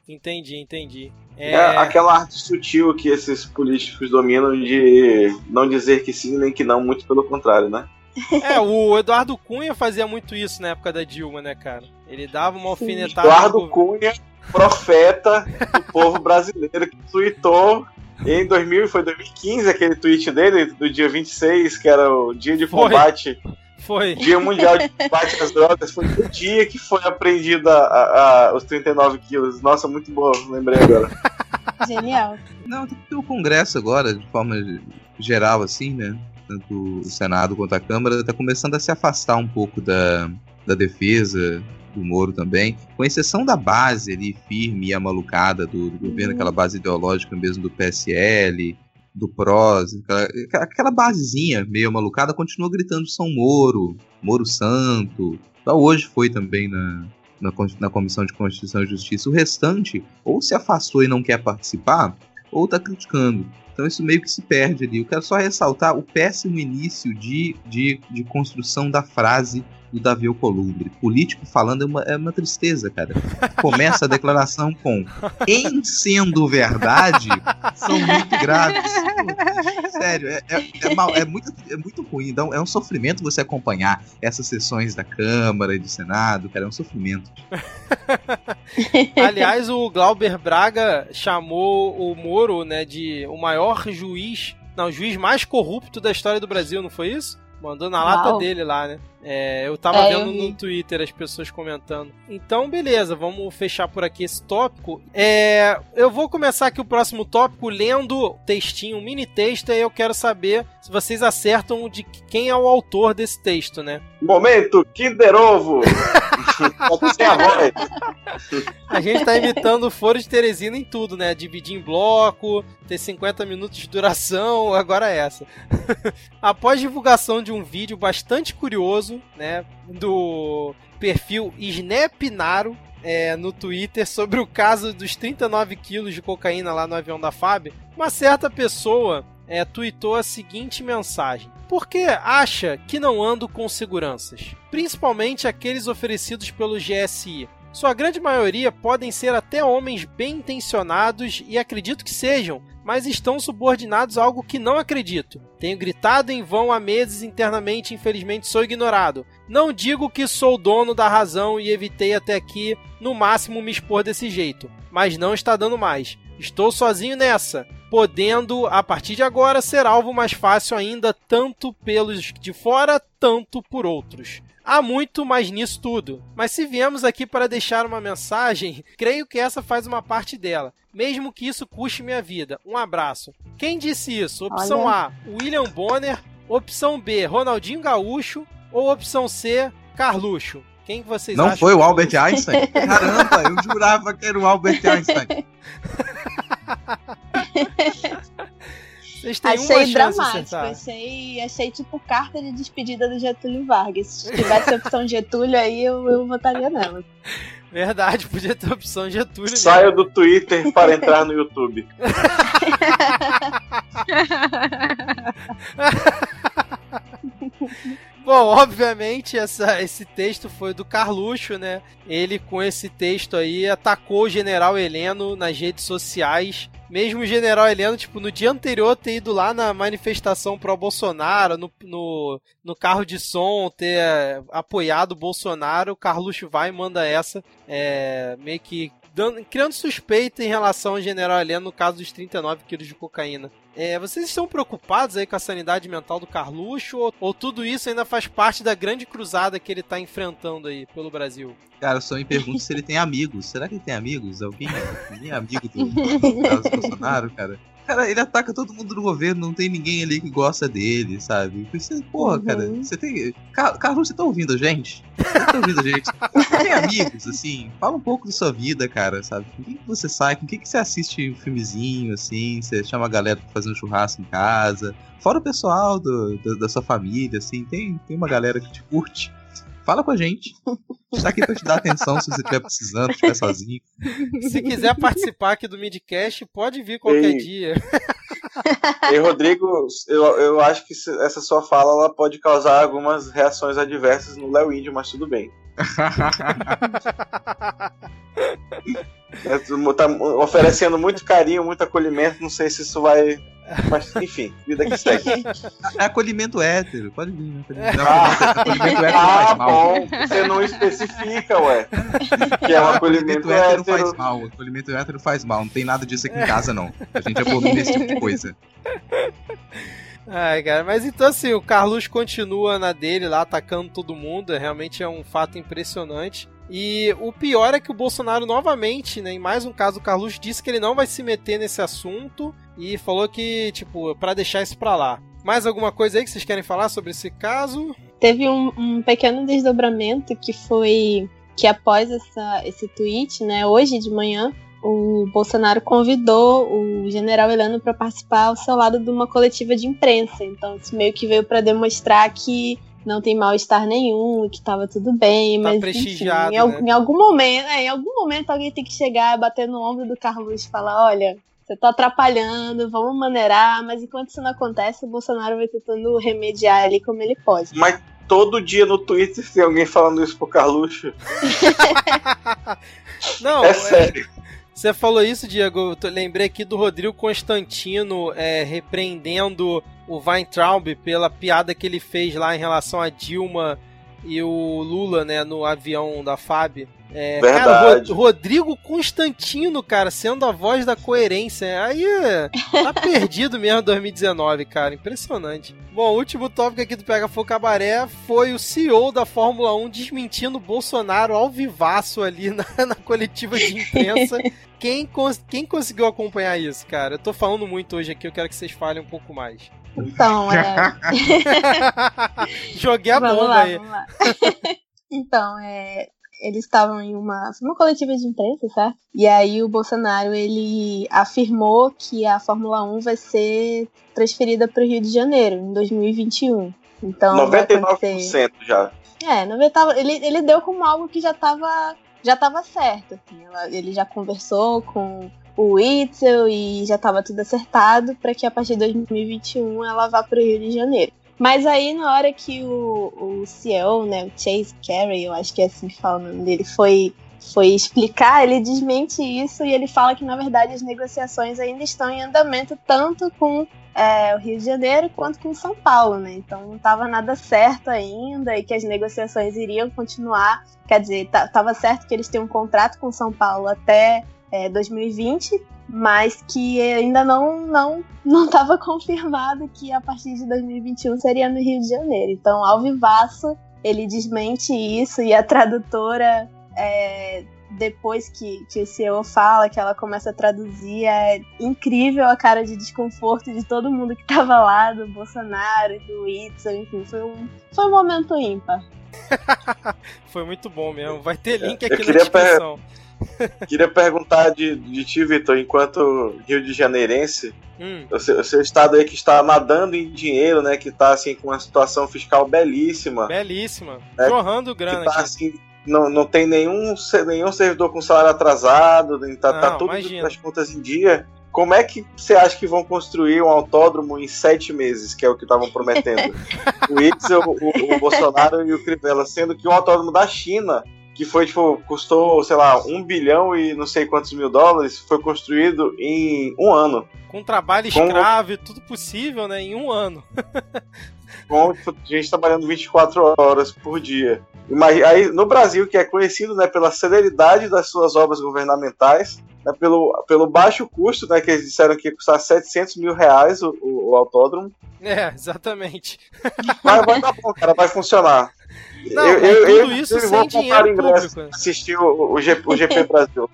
[0.09, 1.13] Entendi, entendi.
[1.37, 1.53] É...
[1.53, 6.65] É, aquela arte sutil que esses políticos dominam de não dizer que sim nem que
[6.65, 7.87] não, muito pelo contrário, né?
[8.43, 11.85] é, o Eduardo Cunha fazia muito isso na época da Dilma, né, cara?
[12.09, 13.29] Ele dava uma alfinetada.
[13.29, 14.15] Eduardo Cunha,
[14.51, 17.87] profeta do povo brasileiro, que tweetou
[18.25, 22.67] em 2000, foi 2015 aquele tweet dele, do dia 26, que era o dia de
[22.67, 22.91] Foi.
[23.87, 24.15] Foi.
[24.15, 28.65] dia mundial de combate às drogas, foi o dia que foi apreendida a- a- os
[28.65, 29.61] 39 quilos.
[29.63, 31.11] Nossa, muito bom, lembrei agora.
[31.87, 32.37] Genial.
[32.67, 34.57] Não, tem que ter o Congresso agora, de forma
[35.19, 36.17] geral, assim, né?
[36.49, 40.31] Tanto o Senado quanto a Câmara, tá começando a se afastar um pouco da,
[40.67, 41.63] da defesa
[41.95, 46.53] do Moro também, com exceção da base ali firme e amalucada do, do governo, aquela
[46.53, 48.77] base ideológica mesmo do PSL,
[49.17, 55.39] do PROS, aquela, aquela basezinha meio malucada, continua gritando São Moro, Moro Santo.
[55.67, 57.07] Hoje foi também na,
[57.41, 57.51] na,
[57.81, 59.31] na Comissão de Constituição e Justiça.
[59.31, 62.15] O restante, ou se afastou e não quer participar,
[62.53, 63.47] ou está criticando.
[63.73, 64.99] Então isso meio que se perde ali.
[64.99, 69.65] Eu quero só ressaltar o péssimo início de, de, de construção da frase
[69.97, 70.91] do Davi Alcolumbre.
[71.01, 73.15] Político falando é uma, é uma tristeza, cara.
[73.61, 75.05] Começa a declaração com
[75.47, 77.29] em sendo verdade,
[77.75, 78.93] são muito graves.
[79.91, 82.29] Sério, é, é, é, mal, é, muito, é muito ruim.
[82.29, 86.69] Então, é um sofrimento você acompanhar essas sessões da Câmara e do Senado, cara, é
[86.69, 87.31] um sofrimento.
[89.17, 95.17] Aliás, o Glauber Braga chamou o Moro, né, de o maior juiz, não, o juiz
[95.17, 97.39] mais corrupto da história do Brasil, não foi isso?
[97.63, 98.17] Mandou na Uau.
[98.17, 98.99] lata dele lá, né?
[99.29, 102.13] É, eu tava é, vendo eu no Twitter as pessoas comentando.
[102.29, 105.03] Então, beleza, vamos fechar por aqui esse tópico.
[105.13, 109.91] É, eu vou começar aqui o próximo tópico lendo textinho, um mini texto, e eu
[109.91, 114.01] quero saber se vocês acertam de quem é o autor desse texto, né?
[114.23, 115.81] Momento, Kinder Ovo!
[118.89, 121.35] a gente tá imitando o Foro de Teresina em tudo, né?
[121.35, 125.45] Dividir em bloco, ter 50 minutos de duração, agora é essa.
[126.41, 129.65] Após divulgação de um vídeo bastante curioso, né?
[129.89, 136.87] Do perfil Snapnaro, é, no Twitter sobre o caso dos 39 quilos de cocaína lá
[136.87, 142.79] no avião da FAB, uma certa pessoa é, tweetou a seguinte mensagem: Por que acha
[142.89, 144.55] que não ando com seguranças?
[144.71, 147.49] Principalmente aqueles oferecidos pelo GSI.
[147.73, 153.41] Sua grande maioria podem ser até homens bem intencionados e acredito que sejam, mas estão
[153.41, 155.41] subordinados a algo que não acredito.
[155.59, 159.27] Tenho gritado em vão há meses internamente, infelizmente sou ignorado.
[159.49, 164.05] Não digo que sou dono da razão e evitei até aqui, no máximo, me expor
[164.05, 166.17] desse jeito, mas não está dando mais.
[166.39, 172.33] Estou sozinho nessa, podendo, a partir de agora, ser alvo mais fácil ainda, tanto pelos
[172.41, 174.41] de fora, tanto por outros.
[174.67, 176.21] Há muito mais nisso tudo.
[176.35, 180.75] Mas se viemos aqui para deixar uma mensagem, creio que essa faz uma parte dela.
[180.93, 182.59] Mesmo que isso custe minha vida.
[182.67, 183.33] Um abraço.
[183.57, 184.45] Quem disse isso?
[184.45, 184.97] Opção Olha.
[184.97, 186.19] A, William Bonner.
[186.49, 188.45] Opção B, Ronaldinho Gaúcho.
[188.73, 190.65] Ou opção C, Carluxo.
[190.85, 191.53] Quem vocês Não acham?
[191.53, 192.67] Não foi o Albert Einstein?
[192.75, 195.47] Caramba, eu jurava que era o Albert Einstein.
[199.27, 204.07] Vocês têm achei dramático, achei, achei tipo carta de despedida do Getúlio Vargas.
[204.07, 207.03] Se tivesse a opção Getúlio aí, eu, eu votaria nela.
[207.73, 209.57] Verdade, podia ter a opção Getúlio.
[209.57, 211.89] Saia do Twitter para entrar no YouTube.
[218.27, 221.81] Bom, obviamente essa, esse texto foi do Carluxo, né?
[222.09, 227.69] Ele com esse texto aí atacou o general Heleno nas redes sociais mesmo o general
[227.69, 232.77] Heleno, tipo, no dia anterior ter ido lá na manifestação pro Bolsonaro, no, no, no
[232.77, 238.37] carro de som, ter é, apoiado o Bolsonaro, o Carluxo vai e manda essa, é,
[238.39, 242.87] meio que dando, criando suspeita em relação ao general Heleno no caso dos 39 quilos
[242.87, 243.51] de cocaína.
[243.77, 247.91] É, vocês estão preocupados aí com a sanidade mental do Carluxo ou, ou, tudo isso
[247.91, 251.55] ainda faz parte da grande cruzada que ele está enfrentando aí pelo Brasil?
[251.79, 253.45] Cara, só me pergunto se ele tem amigos.
[253.45, 254.41] Será que ele tem amigos?
[254.41, 254.69] Alguém,
[255.11, 257.61] alguém é amigo do Carlos Bolsonaro, cara?
[257.87, 261.69] Cara, ele ataca todo mundo do governo, não tem ninguém ali que gosta dele, sabe?
[261.73, 262.45] Você, porra, uhum.
[262.45, 263.33] cara, você tem.
[263.53, 265.05] Carlos, você tá ouvindo a gente?
[265.17, 266.11] Você tá ouvindo a gente?
[266.35, 267.71] Você tem amigos, assim?
[267.79, 269.47] Fala um pouco da sua vida, cara, sabe?
[269.57, 270.35] Com quem que você sai?
[270.35, 272.61] Com quem que você assiste um filmezinho, assim?
[272.61, 274.93] Você chama a galera pra fazer um churrasco em casa?
[275.21, 278.83] Fora o pessoal do, do da sua família, assim, tem, tem uma galera que te
[278.85, 279.33] curte
[279.87, 280.53] fala com a gente.
[280.67, 283.81] A gente tá aqui pra te dar atenção se você estiver precisando, estiver sozinho.
[284.51, 287.37] Se quiser participar aqui do Midcast, pode vir qualquer Ei.
[287.39, 287.75] dia.
[289.13, 294.37] E Rodrigo, eu, eu acho que essa sua fala ela pode causar algumas reações adversas
[294.37, 295.53] no Léo Índio, mas tudo bem.
[299.97, 303.39] Tá oferecendo muito carinho, muito acolhimento, não sei se isso vai
[303.91, 305.45] mas, enfim, vida que segue.
[305.99, 307.65] É acolhimento hétero, pode vir.
[307.69, 307.93] Né?
[307.99, 309.55] Ah, acolhimento hétero ah.
[309.55, 311.89] Bom, você não especifica, ué.
[312.65, 313.85] Que é um acolhimento, acolhimento hétero, hétero.
[313.85, 314.45] faz mal.
[314.45, 315.61] Acolhimento hétero faz mal.
[315.61, 316.93] Não tem nada disso aqui em casa, não.
[317.13, 318.57] A gente abomina esse tipo de coisa.
[320.27, 324.57] Ai, cara, mas então assim, o Carlos continua na dele lá, atacando todo mundo.
[324.57, 326.49] Realmente é um fato impressionante.
[326.69, 330.39] E o pior é que o Bolsonaro novamente, né, em mais um caso, o Carlos
[330.39, 334.63] disse que ele não vai se meter nesse assunto e falou que, tipo, para deixar
[334.63, 335.23] isso pra lá.
[335.45, 337.95] Mais alguma coisa aí que vocês querem falar sobre esse caso?
[338.19, 344.11] Teve um, um pequeno desdobramento que foi que após essa, esse tweet, né, hoje de
[344.11, 344.53] manhã,
[344.87, 349.87] o Bolsonaro convidou o general Heleno para participar ao seu lado de uma coletiva de
[349.87, 350.45] imprensa.
[350.45, 355.13] Então, isso meio que veio para demonstrar que não tem mal-estar nenhum, que estava tudo
[355.13, 356.81] bem, Tá mas prestigiado, enfim, em, né?
[356.83, 360.17] em algum momento, é, em algum momento alguém tem que chegar, bater no ombro do
[360.17, 365.09] Carlos e falar, olha, você tá atrapalhando, vamos maneirar, mas enquanto isso não acontece, o
[365.09, 367.71] Bolsonaro vai tentando remediar ali como ele pode.
[367.75, 371.13] Mas todo dia no Twitter tem alguém falando isso pro Carluxo.
[373.41, 374.29] Não, É é- sério.
[374.77, 375.97] Você falou isso, Diego.
[376.03, 382.35] Eu lembrei aqui do Rodrigo Constantino é, repreendendo o Weintraub pela piada que ele fez
[382.35, 383.79] lá em relação a Dilma
[384.23, 386.87] e o Lula, né, no avião da FAB.
[387.15, 387.53] É, cara,
[387.91, 388.13] Verdade.
[388.13, 391.83] Ro- Rodrigo Constantino, cara, sendo a voz da coerência.
[391.85, 392.49] Aí é,
[392.83, 394.95] tá perdido mesmo 2019, cara.
[394.95, 395.75] Impressionante.
[395.93, 399.89] Bom, o último tópico aqui do Pega Fogo Cabaré foi o CEO da Fórmula 1
[399.89, 404.39] desmentindo o Bolsonaro ao vivaço ali na, na coletiva de imprensa.
[404.79, 407.15] Quem, cons- quem conseguiu acompanhar isso, cara?
[407.15, 409.71] Eu tô falando muito hoje aqui, eu quero que vocês falem um pouco mais.
[409.97, 410.95] Então, é,
[412.75, 413.77] Joguei a vamos bomba lá, aí.
[413.79, 414.07] vamos lá.
[415.11, 416.09] então, é,
[416.41, 418.97] eles estavam em uma, uma coletiva de imprensa, certo?
[419.15, 424.87] E aí o Bolsonaro, ele afirmou que a Fórmula 1 vai ser transferida para o
[424.87, 426.73] Rio de Janeiro em 2021.
[427.03, 428.17] Então, vai acontecer...
[428.17, 428.93] 99% já.
[429.25, 433.15] É, 90, ele, ele deu como algo que já estava já tava certo.
[433.15, 433.45] assim.
[433.45, 438.51] Ela- Ele já conversou com o Itzel e já estava tudo acertado para que a
[438.51, 441.13] partir de 2021 ela vá para o Rio de Janeiro.
[441.39, 445.63] Mas aí, na hora que o, o CEO, né, o Chase Carey, eu acho que
[445.63, 447.15] é assim que fala o nome dele, foi,
[447.53, 452.09] foi explicar, ele desmente isso e ele fala que, na verdade, as negociações ainda estão
[452.09, 453.67] em andamento tanto com
[453.97, 456.35] é, o Rio de Janeiro quanto com São Paulo, né?
[456.35, 460.65] Então não estava nada certo ainda e que as negociações iriam continuar.
[460.87, 464.25] Quer dizer, estava certo que eles têm um contrato com São Paulo até
[464.65, 471.19] é, 2020, mas que ainda não não não estava confirmado que a partir de 2021
[471.19, 472.33] seria no Rio de Janeiro.
[472.33, 479.23] Então, ao vivaço, ele desmente isso e a tradutora é, depois que, que o CEO
[479.23, 484.15] fala, que ela começa a traduzir, é incrível a cara de desconforto de todo mundo
[484.17, 488.83] que tava lá, do Bolsonaro, do Itzel, enfim, foi um, foi um momento ímpar.
[490.29, 491.23] Foi muito bom mesmo.
[491.23, 492.79] Vai ter link Eu aqui na queria per- descrição.
[493.69, 498.61] Queria perguntar de, de ti, Vitor, enquanto Rio de Janeirense, Hum, o seu, o seu
[498.61, 500.77] estado aí que está nadando em dinheiro, né?
[500.77, 503.27] Que está assim, com uma situação fiscal belíssima.
[503.27, 503.99] belíssima.
[504.19, 505.21] É, Jorrando que grana tá aqui.
[505.21, 505.55] assim,
[505.87, 506.95] não, não tem nenhum,
[507.27, 510.27] nenhum servidor com salário atrasado, tá, tá Não, tudo imagina.
[510.27, 511.27] as contas em dia.
[511.53, 515.29] Como é que você acha que vão construir um autódromo em sete meses, que é
[515.29, 516.35] o que estavam prometendo?
[516.91, 520.85] o Itzel, o, o Bolsonaro e o Crivella, sendo que um autódromo da China,
[521.17, 525.19] que foi, tipo, custou, sei lá, um bilhão e não sei quantos mil dólares, foi
[525.19, 527.09] construído em um ano.
[527.29, 529.63] Com trabalho escravo e tudo possível, né?
[529.63, 530.23] Em um ano.
[531.49, 534.43] com tipo, gente trabalhando 24 horas por dia.
[534.69, 539.73] Mas aí no Brasil, que é conhecido né, pela celeridade das suas obras governamentais, né,
[539.79, 543.77] pelo, pelo baixo custo, né, que eles disseram que ia custar 700 mil reais o,
[543.83, 546.19] o- o autódromo, É, exatamente.
[546.85, 548.51] mas vai dar bom, cara, vai funcionar.
[549.11, 551.35] Não, mas tudo isso inclusive, sem vou comprar dinheiro ingresso público.
[551.35, 553.51] pra assistir o, o, G- o GP Brasil.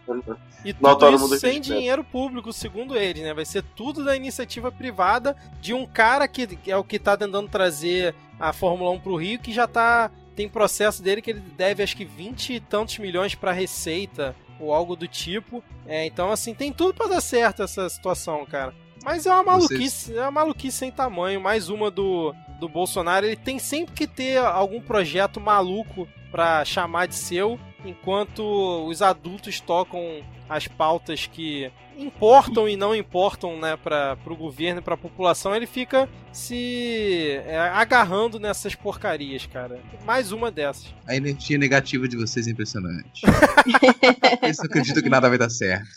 [0.64, 3.34] E No tudo Autódromo isso sem dinheiro público, segundo eles, né?
[3.34, 7.48] Vai ser tudo da iniciativa privada de um cara que, é o que tá tentando
[7.48, 10.10] trazer a Fórmula 1 pro Rio, que já tá.
[10.34, 14.72] Tem processo dele que ele deve acho que 20 e tantos milhões pra Receita ou
[14.72, 15.62] algo do tipo.
[15.86, 18.72] É, então, assim, tem tudo pra dar certo essa situação, cara.
[19.04, 21.40] Mas é uma maluquice, é uma maluquice sem tamanho.
[21.40, 23.26] Mais uma do, do Bolsonaro.
[23.26, 28.42] Ele tem sempre que ter algum projeto maluco pra chamar de seu, enquanto
[28.86, 34.82] os adultos tocam as pautas que importam e não importam, né, para o governo e
[34.82, 39.80] para a população, ele fica se é, agarrando nessas porcarias, cara.
[40.04, 40.94] Mais uma dessas.
[41.06, 43.22] A energia negativa de vocês é impressionante.
[44.42, 45.88] Eles não acreditam que nada vai dar certo.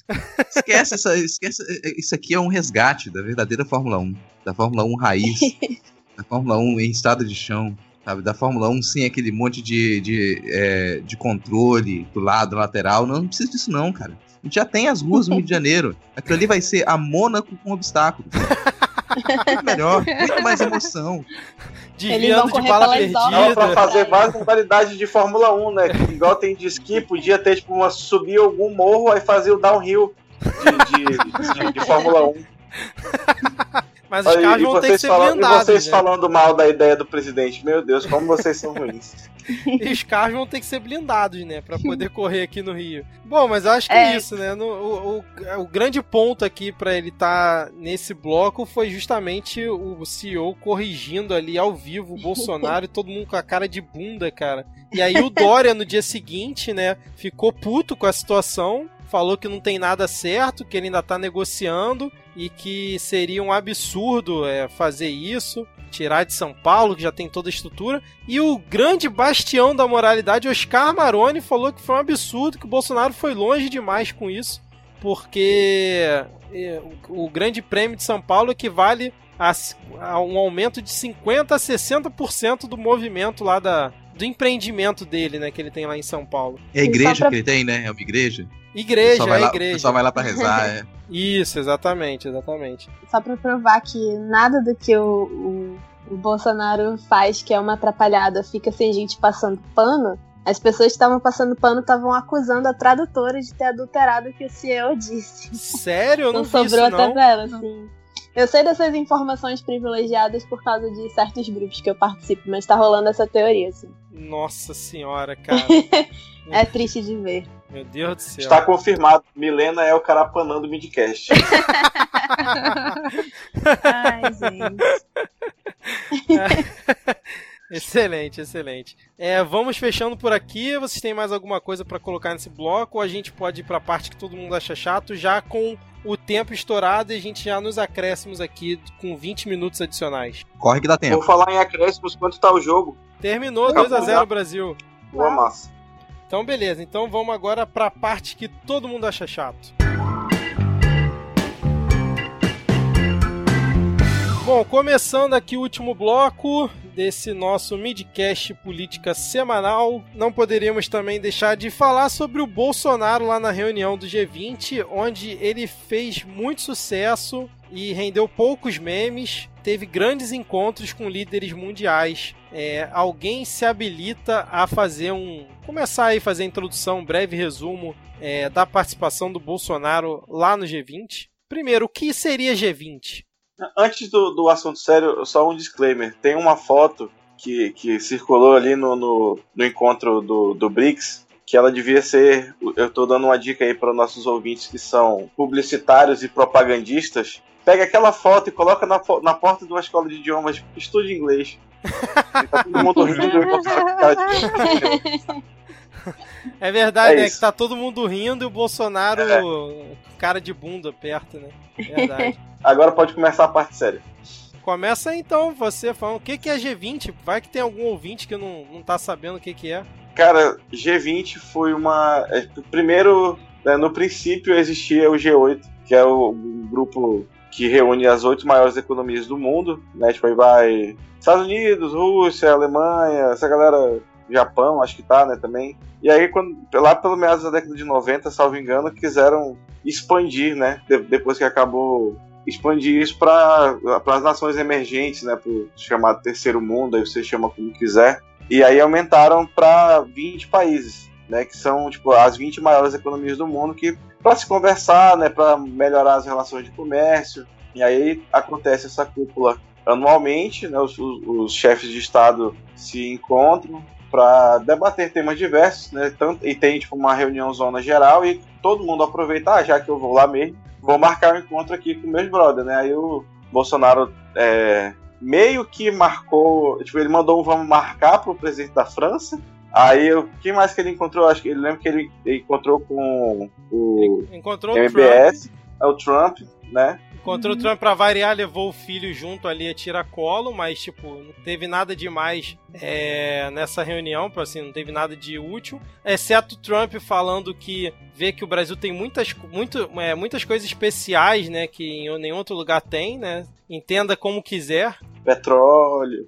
[0.56, 1.64] Esquece, essa, esquece.
[1.98, 4.16] Isso aqui é um resgate da verdadeira Fórmula 1.
[4.44, 5.40] Da Fórmula 1 raiz.
[6.18, 7.76] da Fórmula 1 em estado de chão.
[8.04, 8.22] Sabe?
[8.22, 13.08] Da Fórmula 1 sem aquele monte de, de, é, de controle do lado, lateral.
[13.08, 14.16] Não, não precisa disso, não, cara.
[14.50, 15.96] Já tem as ruas no Rio de Janeiro.
[16.16, 18.32] Aquilo ali vai ser a Mônaco com obstáculos.
[18.36, 21.24] Muito melhor, muito mais emoção.
[21.98, 23.12] Desviando de bala obras.
[23.12, 23.74] pra perdida.
[23.74, 25.84] fazer várias modalidades de Fórmula 1, né?
[26.12, 30.14] Igual tem de esqui, podia ter, tipo, uma, subir algum morro, aí fazer o downhill
[30.42, 32.34] de, de, de- de Fórmula 1.
[34.10, 35.66] Mas os carros vão ter que vocês, ser falando, e blindados.
[35.66, 35.92] vocês né?
[35.92, 37.66] falando mal da ideia do presidente.
[37.66, 39.14] Meu Deus, como vocês são ruins.
[39.68, 41.62] E os carros vão ter que ser blindados, né?
[41.62, 43.06] Pra poder correr aqui no Rio.
[43.24, 44.14] Bom, mas eu acho que É.
[44.14, 44.56] é isso, né?
[44.56, 45.24] No- o, o,
[45.62, 51.60] o grande ponto aqui pra ele estar nesse bloco foi justamente o CEO corrigindo ali
[51.60, 54.66] ao vivo o Bolsonaro e todo mundo com a cara de bunda, cara.
[54.92, 59.48] E aí o Dória no dia seguinte, né, ficou puto com a situação, falou que
[59.48, 64.68] não tem nada certo, que ele ainda tá negociando e que seria um absurdo é,
[64.68, 68.02] fazer isso, tirar de São Paulo, que já tem toda a estrutura.
[68.28, 72.70] E o grande bastião da moralidade, Oscar Maroni, falou que foi um absurdo, que o
[72.70, 74.62] Bolsonaro foi longe demais com isso,
[75.00, 76.02] porque
[76.52, 81.52] é, o, Grande Prêmio de São Paulo equivale a, s- a um aumento de 50%
[81.52, 86.02] a 60% do movimento lá da, do empreendimento dele, né, que ele tem lá em
[86.04, 86.60] São Paulo.
[86.74, 87.84] É a só igreja pra- que ele tem, né?
[87.86, 88.48] É uma igreja.
[88.74, 89.74] Igreja, é lá- O igreja.
[89.76, 90.84] pessoal vai lá pra rezar, é.
[91.10, 92.90] Isso, exatamente, exatamente.
[93.12, 95.78] Só pra provar que nada do que o,
[96.10, 100.18] o, o Bolsonaro faz, que é uma atrapalhada, fica sem gente passando pano.
[100.44, 104.46] As pessoas que estavam passando pano estavam acusando a tradutora de ter adulterado o que
[104.46, 105.56] o CEO disse.
[105.56, 106.26] Sério?
[106.26, 107.20] Eu não, Não, sobrou isso, até não.
[107.22, 107.90] ela, sim.
[108.36, 112.76] Eu sei dessas informações privilegiadas por causa de certos grupos que eu participo, mas tá
[112.76, 113.90] rolando essa teoria, assim.
[114.12, 115.64] Nossa senhora, cara.
[116.50, 117.48] É triste de ver.
[117.70, 118.44] Meu Deus do céu.
[118.44, 119.24] Está confirmado.
[119.36, 121.32] Milena é o carapanã do Midcast.
[123.84, 124.84] Ai, gente.
[127.72, 128.98] excelente, excelente.
[129.18, 130.78] É, vamos fechando por aqui.
[130.78, 132.98] Vocês têm mais alguma coisa pra colocar nesse bloco?
[132.98, 136.16] Ou a gente pode ir pra parte que todo mundo acha chato, já com o
[136.16, 140.44] tempo estourado e a gente já nos acréscimos aqui com 20 minutos adicionais.
[140.60, 141.16] Corre que dá tempo.
[141.16, 142.98] Vou falar em acréscimos quanto tá o jogo.
[143.20, 144.00] Terminou Acabou.
[144.00, 144.78] 2x0 Brasil.
[145.12, 145.74] Boa massa.
[146.28, 146.82] Então, beleza.
[146.82, 149.75] Então vamos agora pra parte que todo mundo acha chato.
[154.46, 161.58] Bom, começando aqui o último bloco desse nosso midcast política semanal, não poderíamos também deixar
[161.58, 167.50] de falar sobre o Bolsonaro lá na reunião do G20, onde ele fez muito sucesso
[167.72, 172.36] e rendeu poucos memes, teve grandes encontros com líderes mundiais.
[172.54, 175.48] É, alguém se habilita a fazer um.
[175.66, 180.56] começar aí a fazer a introdução, um breve resumo é, da participação do Bolsonaro lá
[180.56, 181.30] no G20?
[181.50, 183.25] Primeiro, o que seria G20?
[183.78, 186.14] Antes do, do assunto sério, só um disclaimer.
[186.22, 191.56] Tem uma foto que, que circulou ali no, no, no encontro do, do BRICS, que
[191.56, 192.56] ela devia ser.
[192.76, 197.42] Eu tô dando uma dica aí para os nossos ouvintes que são publicitários e propagandistas.
[197.64, 201.58] Pega aquela foto e coloca na, na porta de uma escola de idiomas, estude inglês.
[202.52, 203.46] Tá todo mundo rindo e de-
[206.62, 207.26] É verdade, É né?
[207.26, 207.36] isso.
[207.36, 209.42] Que tá todo mundo rindo e o Bolsonaro, É.
[210.18, 211.50] cara de bunda perto, né?
[211.78, 212.40] Verdade.
[212.64, 214.02] Agora pode começar a parte séria.
[214.62, 217.14] Começa então, você falando o que, que é G20.
[217.24, 219.84] Vai que tem algum ouvinte que não, não tá sabendo o que, que é.
[220.16, 222.26] Cara, G20 foi uma.
[222.30, 226.32] é, Primeiro, né, no princípio existia o G8, que é o
[226.70, 230.12] grupo que reúne as oito maiores economias do mundo, né?
[230.12, 234.00] Tipo, aí vai Estados Unidos, Rússia, Alemanha, essa galera,
[234.30, 235.78] Japão, acho que tá, né, também.
[236.04, 240.82] E aí, quando, lá pelo meados da década de 90, salvo engano, quiseram expandir, né?
[240.88, 245.36] de- depois que acabou expandir isso para as nações emergentes, né?
[245.36, 248.22] Pro chamado terceiro mundo, aí você chama como quiser.
[248.50, 253.48] E aí aumentaram para 20 países, né, que são tipo as 20 maiores economias do
[253.48, 257.46] mundo que para se conversar, né, para melhorar as relações de comércio.
[257.76, 259.56] E aí acontece essa cúpula
[259.86, 266.44] anualmente, né, os, os- chefes de estado se encontram para debater temas diversos, né, tanto,
[266.48, 270.00] e tem tipo uma reunião zona geral e todo mundo aproveita, ah, já que eu
[270.00, 272.76] vou lá mesmo, vou marcar um encontro aqui com meus brothers, né?
[272.78, 278.74] Aí o Bolsonaro é, meio que marcou, tipo, ele mandou um vamos marcar pro presidente
[278.74, 279.40] da França.
[279.76, 281.28] Aí, eu, quem mais que ele encontrou?
[281.28, 284.96] Acho que ele lembra que ele, ele encontrou com o Encontrou o Trump.
[284.96, 285.52] MBS,
[285.82, 286.38] é o Trump,
[286.72, 286.98] né?
[287.14, 291.34] Encontrou o Trump pra variar, levou o filho junto ali a tiracolo, mas, tipo, não
[291.44, 295.82] teve nada demais é, nessa reunião, assim, não teve nada de útil.
[296.06, 300.66] Exceto o Trump falando que vê que o Brasil tem muitas, muito, é, muitas coisas
[300.66, 303.46] especiais, né, que em nenhum outro lugar tem, né?
[303.70, 304.98] Entenda como quiser.
[305.26, 306.26] Petróleo.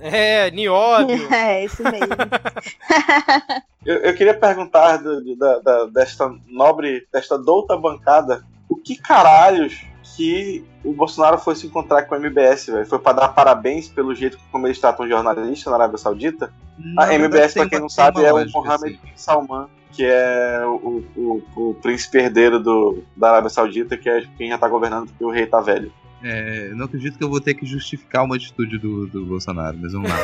[0.00, 1.28] É, nióbio.
[1.32, 2.06] É, isso mesmo.
[3.84, 8.96] Eu, eu queria perguntar do- do- da- da- desta nobre, desta douta bancada, o que
[8.96, 9.80] caralhos
[10.16, 12.86] que o Bolsonaro foi se encontrar com o MBS, velho?
[12.86, 16.52] Foi pra dar parabéns pelo jeito como eles tratam jornalista na Arábia Saudita?
[16.76, 18.98] Na A MBS, pra quem não sabe, é o Mohammed assim.
[19.04, 24.24] bin Salman, que é o, o, o príncipe herdeiro do, da Arábia Saudita, que é
[24.36, 25.92] quem já tá governando porque o rei tá velho.
[26.28, 29.92] É, não acredito que eu vou ter que justificar uma atitude do, do Bolsonaro, mas
[29.92, 30.18] vamos lá.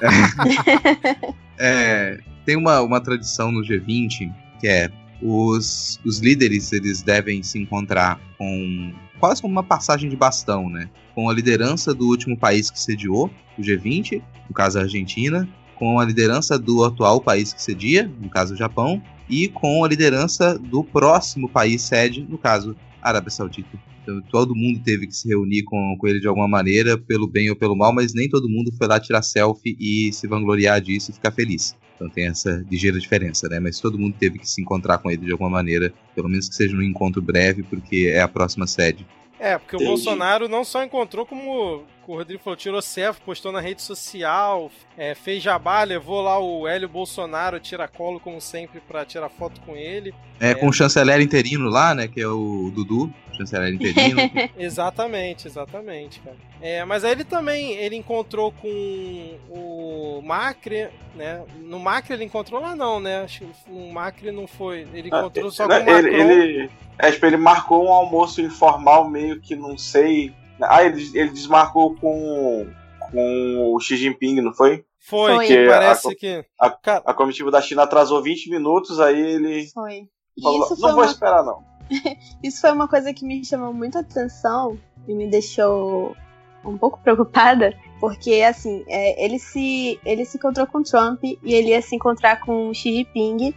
[1.58, 4.90] é, tem uma, uma tradição no G20 que é
[5.20, 10.88] os, os líderes eles devem se encontrar com quase como uma passagem de bastão, né?
[11.14, 16.00] Com a liderança do último país que sediou o G20, no caso a Argentina, com
[16.00, 20.58] a liderança do atual país que cedia, no caso o Japão, e com a liderança
[20.58, 22.74] do próximo país sede, no caso
[23.04, 23.78] Arábia Saudita.
[24.02, 27.50] Então, todo mundo teve que se reunir com, com ele de alguma maneira, pelo bem
[27.50, 31.10] ou pelo mal, mas nem todo mundo foi lá tirar selfie e se vangloriar disso
[31.10, 31.76] e ficar feliz.
[31.94, 33.60] Então tem essa ligeira diferença, né?
[33.60, 36.54] Mas todo mundo teve que se encontrar com ele de alguma maneira, pelo menos que
[36.54, 39.06] seja num encontro breve, porque é a próxima sede.
[39.44, 39.90] É, porque Entendi.
[39.90, 44.70] o Bolsonaro não só encontrou, como o Rodrigo falou, tirou selfie, postou na rede social,
[44.96, 49.76] é, fez jabá, levou lá o Hélio Bolsonaro, tiracolo, como sempre, para tirar foto com
[49.76, 50.14] ele.
[50.40, 54.20] É, é, com o chanceler interino lá, né, que é o Dudu, chanceler interino.
[54.56, 56.36] exatamente, exatamente, cara.
[56.60, 62.60] É, mas aí ele também, ele encontrou com o Macri, né, no Macri ele encontrou
[62.60, 63.26] lá não, né,
[63.68, 65.98] o Macri não foi, ele ah, encontrou ah, só com o Macron.
[65.98, 70.32] Ele, ele, é, tipo, ele marcou um almoço informal meio que, não sei
[70.62, 72.66] ah, ele, ele desmarcou com,
[73.10, 74.84] com o Xi Jinping, não foi?
[75.00, 75.46] Foi, foi.
[75.46, 76.44] que parece a, que.
[76.60, 76.66] A,
[77.06, 79.68] a, comitiva da China atrasou 20 minutos, aí ele.
[79.68, 80.08] Foi.
[80.42, 81.06] Falou, não vou uma...
[81.06, 81.62] esperar, não.
[82.42, 86.16] Isso foi uma coisa que me chamou muita atenção e me deixou
[86.64, 91.68] um pouco preocupada, porque assim, é, ele, se, ele se encontrou com Trump e ele
[91.68, 93.54] ia se encontrar com Xi Jinping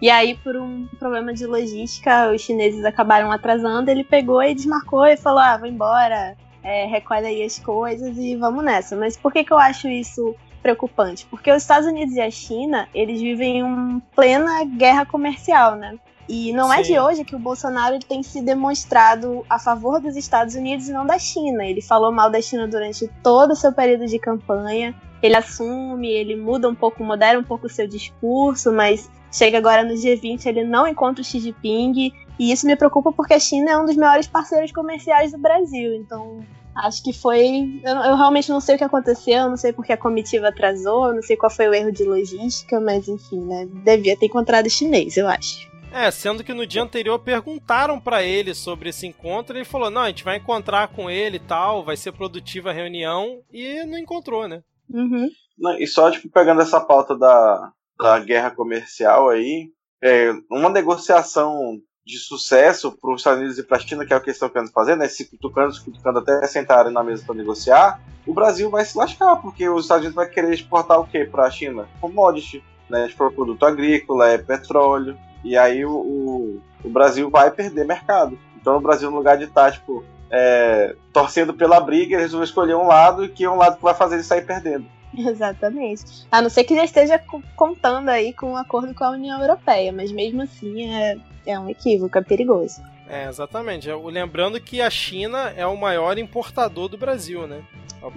[0.00, 3.90] e aí, por um problema de logística, os chineses acabaram atrasando.
[3.90, 8.34] Ele pegou e desmarcou e falou: ah, vou embora, é, recolhe aí as coisas e
[8.34, 8.96] vamos nessa.
[8.96, 11.26] Mas por que, que eu acho isso preocupante?
[11.26, 15.98] Porque os Estados Unidos e a China, eles vivem em plena guerra comercial, né?
[16.32, 16.74] E não Sim.
[16.74, 20.92] é de hoje que o Bolsonaro tem se demonstrado a favor dos Estados Unidos e
[20.92, 21.66] não da China.
[21.66, 24.94] Ele falou mal da China durante todo o seu período de campanha.
[25.20, 29.82] Ele assume, ele muda um pouco, modera um pouco o seu discurso, mas chega agora
[29.82, 33.72] no G20, ele não encontra o Xi Jinping, e isso me preocupa porque a China
[33.72, 35.96] é um dos maiores parceiros comerciais do Brasil.
[35.96, 36.38] Então,
[36.76, 37.80] acho que foi.
[37.84, 41.22] Eu, eu realmente não sei o que aconteceu, não sei porque a comitiva atrasou, não
[41.22, 43.66] sei qual foi o erro de logística, mas enfim, né?
[43.84, 45.69] Devia ter encontrado o chinês, eu acho.
[45.92, 49.90] É, sendo que no dia anterior perguntaram para ele sobre esse encontro e ele falou:
[49.90, 53.84] não, a gente vai encontrar com ele e tal, vai ser produtiva a reunião, e
[53.84, 54.62] não encontrou, né?
[54.88, 55.28] Uhum.
[55.58, 59.70] Não, e só, tipo, pegando essa pauta da, da guerra comercial aí,
[60.02, 64.16] é, uma negociação de sucesso para os Estados Unidos e para a China, que é
[64.16, 67.22] o que eles estão querendo fazer, né, se cutucando, se cutucando até sentarem na mesa
[67.24, 71.06] para negociar, o Brasil vai se lascar, porque os Estados Unidos vai querer exportar o
[71.06, 71.88] quê para a China?
[72.00, 77.86] Commodity, né, expor produto agrícola, é petróleo, e aí o, o, o, Brasil vai perder
[77.86, 78.38] mercado.
[78.60, 82.42] Então o Brasil, no lugar de estar, tá, tipo, é, torcendo pela briga, eles vão
[82.42, 84.86] escolher um lado e que é um lado que vai fazer ele sair perdendo.
[85.16, 86.26] Exatamente.
[86.30, 87.20] A não ser que já esteja
[87.56, 91.16] contando aí com um acordo com a União Europeia, mas mesmo assim é,
[91.46, 92.80] é um equívoco, é perigoso.
[93.08, 93.88] É, exatamente.
[93.90, 97.60] Lembrando que a China é o maior importador do Brasil, né?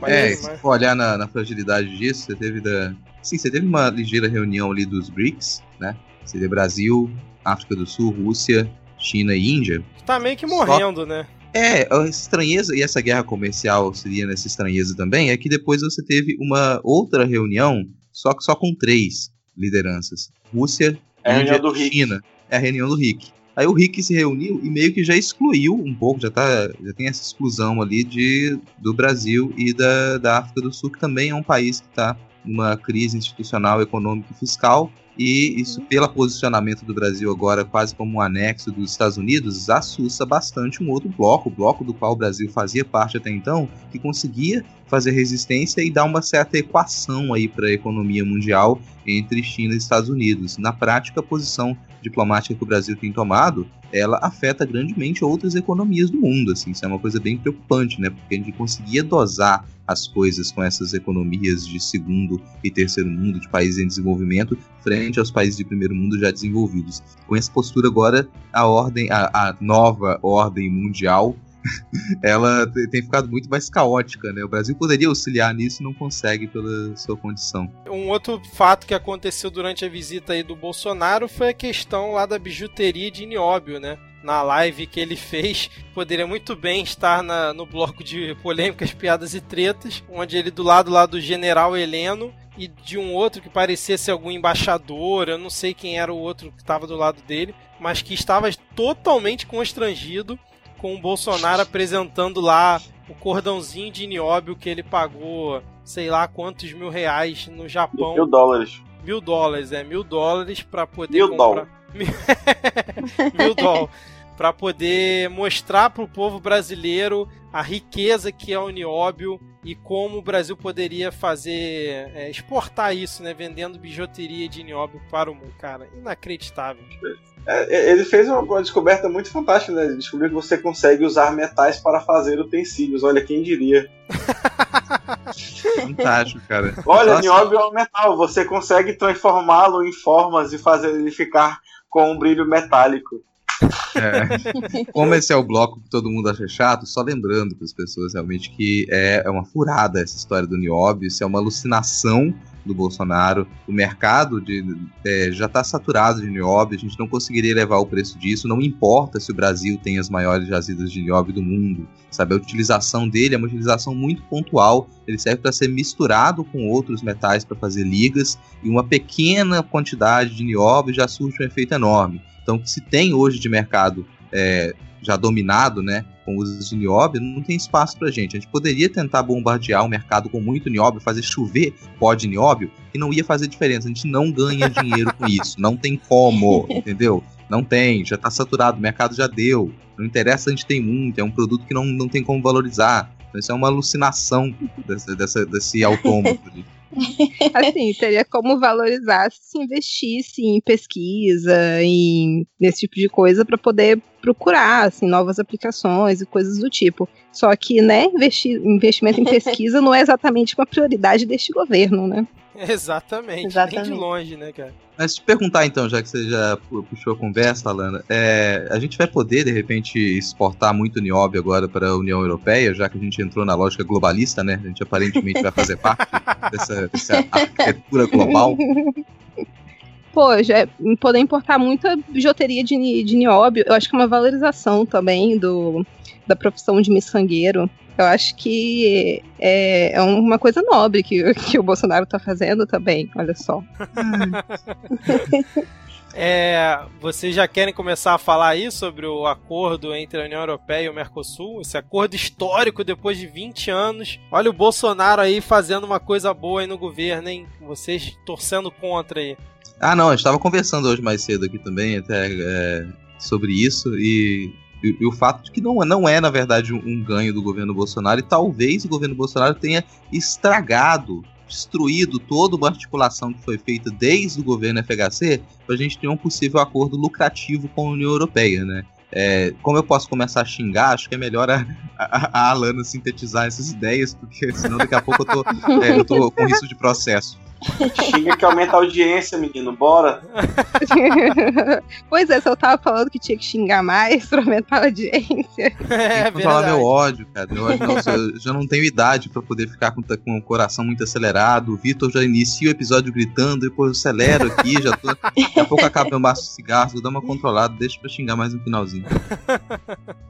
[0.03, 2.93] É, é se for olhar na, na, fragilidade disso, você teve da.
[3.21, 5.95] Sim, você teve uma ligeira reunião ali dos BRICS, né?
[6.25, 7.09] Seria Brasil,
[7.43, 9.83] África do Sul, Rússia, China e Índia.
[10.05, 11.05] Tá meio que morrendo, Só...
[11.05, 11.27] né?
[11.53, 16.03] É, a estranheza, e essa guerra comercial seria nessa estranheza também, é que depois você
[16.03, 20.31] teve uma outra reunião, só que só com três lideranças.
[20.51, 22.23] Rússia, é Índia e China.
[22.49, 23.31] É a reunião do RIC.
[23.55, 26.93] Aí o Rick se reuniu e meio que já excluiu um pouco, já, tá, já
[26.93, 31.29] tem essa exclusão ali de, do Brasil e da, da África do Sul, que também
[31.29, 36.83] é um país que está numa crise institucional, econômica e fiscal, e isso, pelo posicionamento
[36.83, 41.49] do Brasil agora quase como um anexo dos Estados Unidos, assusta bastante um outro bloco,
[41.49, 45.91] o bloco do qual o Brasil fazia parte até então, que conseguia fazer resistência e
[45.91, 50.57] dar uma certa equação aí para a economia mundial entre China e Estados Unidos.
[50.57, 56.09] Na prática, a posição diplomática que o Brasil tem tomado, ela afeta grandemente outras economias
[56.09, 58.09] do mundo, assim, isso é uma coisa bem preocupante, né?
[58.09, 63.39] Porque a gente conseguia dosar as coisas com essas economias de segundo e terceiro mundo,
[63.39, 67.03] de países em desenvolvimento, frente aos países de primeiro mundo já desenvolvidos.
[67.27, 71.35] Com essa postura agora, a ordem, a, a nova ordem mundial
[72.21, 74.43] ela tem ficado muito mais caótica, né?
[74.43, 77.71] O Brasil poderia auxiliar nisso não consegue pela sua condição.
[77.87, 82.25] Um outro fato que aconteceu durante a visita aí do Bolsonaro foi a questão lá
[82.25, 83.97] da bijuteria de Nióbio, né?
[84.23, 89.35] na live que ele fez, poderia muito bem estar na, no bloco de polêmicas, piadas
[89.35, 93.49] e tretas, onde ele do lado lá do general Heleno e de um outro que
[93.49, 97.21] parecia ser algum embaixador, eu não sei quem era o outro que estava do lado
[97.23, 100.39] dele, mas que estava totalmente constrangido
[100.83, 106.73] com o Bolsonaro apresentando lá o cordãozinho de nióbio que ele pagou, sei lá quantos
[106.73, 108.13] mil reais no Japão.
[108.15, 108.83] Mil dólares.
[109.01, 111.69] Mil dólares, é, mil dólares para poder Mil comprar.
[111.95, 113.89] mil dólares.
[114.35, 120.17] Para poder mostrar para o povo brasileiro a riqueza que é o nióbio e como
[120.17, 123.33] o Brasil poderia fazer, é, exportar isso, né?
[123.33, 125.53] Vendendo bijuteria de nióbio para o mundo.
[125.59, 126.83] Cara, inacreditável.
[127.05, 127.32] É,
[127.67, 129.85] ele fez uma descoberta muito fantástica, né?
[129.85, 133.03] Ele descobriu que você consegue usar metais para fazer utensílios.
[133.03, 133.89] Olha, quem diria.
[135.81, 136.73] Fantástico, cara.
[136.85, 138.15] Olha, nióbio é um metal.
[138.15, 143.21] Você consegue transformá-lo em formas e fazer ele ficar com um brilho metálico.
[143.95, 144.85] É.
[144.91, 148.13] Como esse é o bloco que todo mundo acha chato, só lembrando para as pessoas
[148.13, 152.33] realmente que é, é uma furada essa história do nióbio, isso é uma alucinação
[152.65, 153.47] do Bolsonaro.
[153.67, 154.63] O mercado de,
[155.05, 158.47] é, já está saturado de nióbio, a gente não conseguiria levar o preço disso.
[158.47, 162.33] Não importa se o Brasil tem as maiores jazidas de nióbio do mundo, sabe?
[162.33, 164.87] A utilização dele é uma utilização muito pontual.
[165.07, 170.35] Ele serve para ser misturado com outros metais para fazer ligas e uma pequena quantidade
[170.35, 172.21] de nióbio já surte um efeito enorme.
[172.43, 176.69] Então, o que se tem hoje de mercado é, já dominado, né, com o uso
[176.69, 178.37] de nióbio, não tem espaço pra gente.
[178.37, 182.71] A gente poderia tentar bombardear o mercado com muito nióbio, fazer chover pó de nióbio,
[182.93, 183.87] e não ia fazer diferença.
[183.87, 185.59] A gente não ganha dinheiro com isso.
[185.59, 187.23] Não tem como, entendeu?
[187.49, 189.73] Não tem, já tá saturado, o mercado já deu.
[189.97, 193.13] Não interessa, a gente tem muito, é um produto que não, não tem como valorizar.
[193.29, 194.53] Então, isso é uma alucinação
[194.87, 196.39] dessa, dessa, desse autômato.
[197.53, 204.01] assim, teria como valorizar se investisse em pesquisa, em nesse tipo de coisa para poder
[204.21, 207.07] procurar assim, novas aplicações e coisas do tipo.
[207.31, 212.27] Só que, né, investir, investimento em pesquisa não é exatamente uma prioridade deste governo, né?
[212.55, 213.89] Exatamente, Exatamente.
[213.89, 214.73] nem de longe, né, cara?
[214.97, 216.57] Mas te perguntar então, já que você já
[216.89, 221.67] puxou a conversa, Alana, é, a gente vai poder, de repente, exportar muito nióbio agora
[221.67, 224.59] para a União Europeia, já que a gente entrou na lógica globalista, né?
[224.63, 226.07] A gente aparentemente vai fazer parte
[226.51, 228.55] dessa, dessa arquitetura global.
[230.13, 230.67] Pô, já é,
[230.99, 235.83] poder importar muita bijuteria de, de nióbio, eu acho que é uma valorização também do,
[236.27, 237.67] da profissão de miçangueiro.
[237.97, 243.09] Eu acho que é, é uma coisa nobre que, que o Bolsonaro está fazendo também,
[243.15, 243.63] olha só.
[246.15, 250.85] É, vocês já querem começar a falar aí sobre o acordo entre a União Europeia
[250.85, 251.59] e o Mercosul?
[251.59, 254.19] Esse acordo histórico depois de 20 anos.
[254.31, 257.47] Olha o Bolsonaro aí fazendo uma coisa boa aí no governo, hein?
[257.59, 259.35] Vocês torcendo contra aí.
[259.79, 262.87] Ah, não, a gente estava conversando hoje mais cedo aqui também até é,
[263.17, 266.77] sobre isso e e, e, o fato de que não, não é, na verdade, um,
[266.77, 272.67] um ganho do governo Bolsonaro, e talvez o governo Bolsonaro tenha estragado destruído toda uma
[272.67, 276.97] articulação que foi feita desde o governo FHC para a gente ter um possível acordo
[276.97, 278.83] lucrativo com a União Europeia, né?
[279.15, 281.63] É, como eu posso começar a xingar, acho que é melhor a,
[281.95, 286.03] a, a Alana sintetizar essas ideias, porque senão daqui a pouco eu tô, é, eu
[286.03, 287.39] tô com risco de processo.
[287.63, 290.21] Xinga que aumenta a audiência, menino, bora.
[292.09, 295.73] pois é, se eu tava falando que tinha que xingar mais pra aumentar a audiência.
[295.93, 297.47] É, pra falar meu ódio, cara.
[297.51, 300.83] Meu ódio, nossa, eu já não tenho idade pra poder ficar com, com o coração
[300.83, 301.73] muito acelerado.
[301.73, 305.07] O Vitor já inicia o episódio gritando, depois eu acelero aqui, já tô.
[305.07, 308.35] Daqui a pouco acaba meu maço de cigarro, vou dar uma controlada, deixa pra xingar
[308.35, 309.05] mais no finalzinho.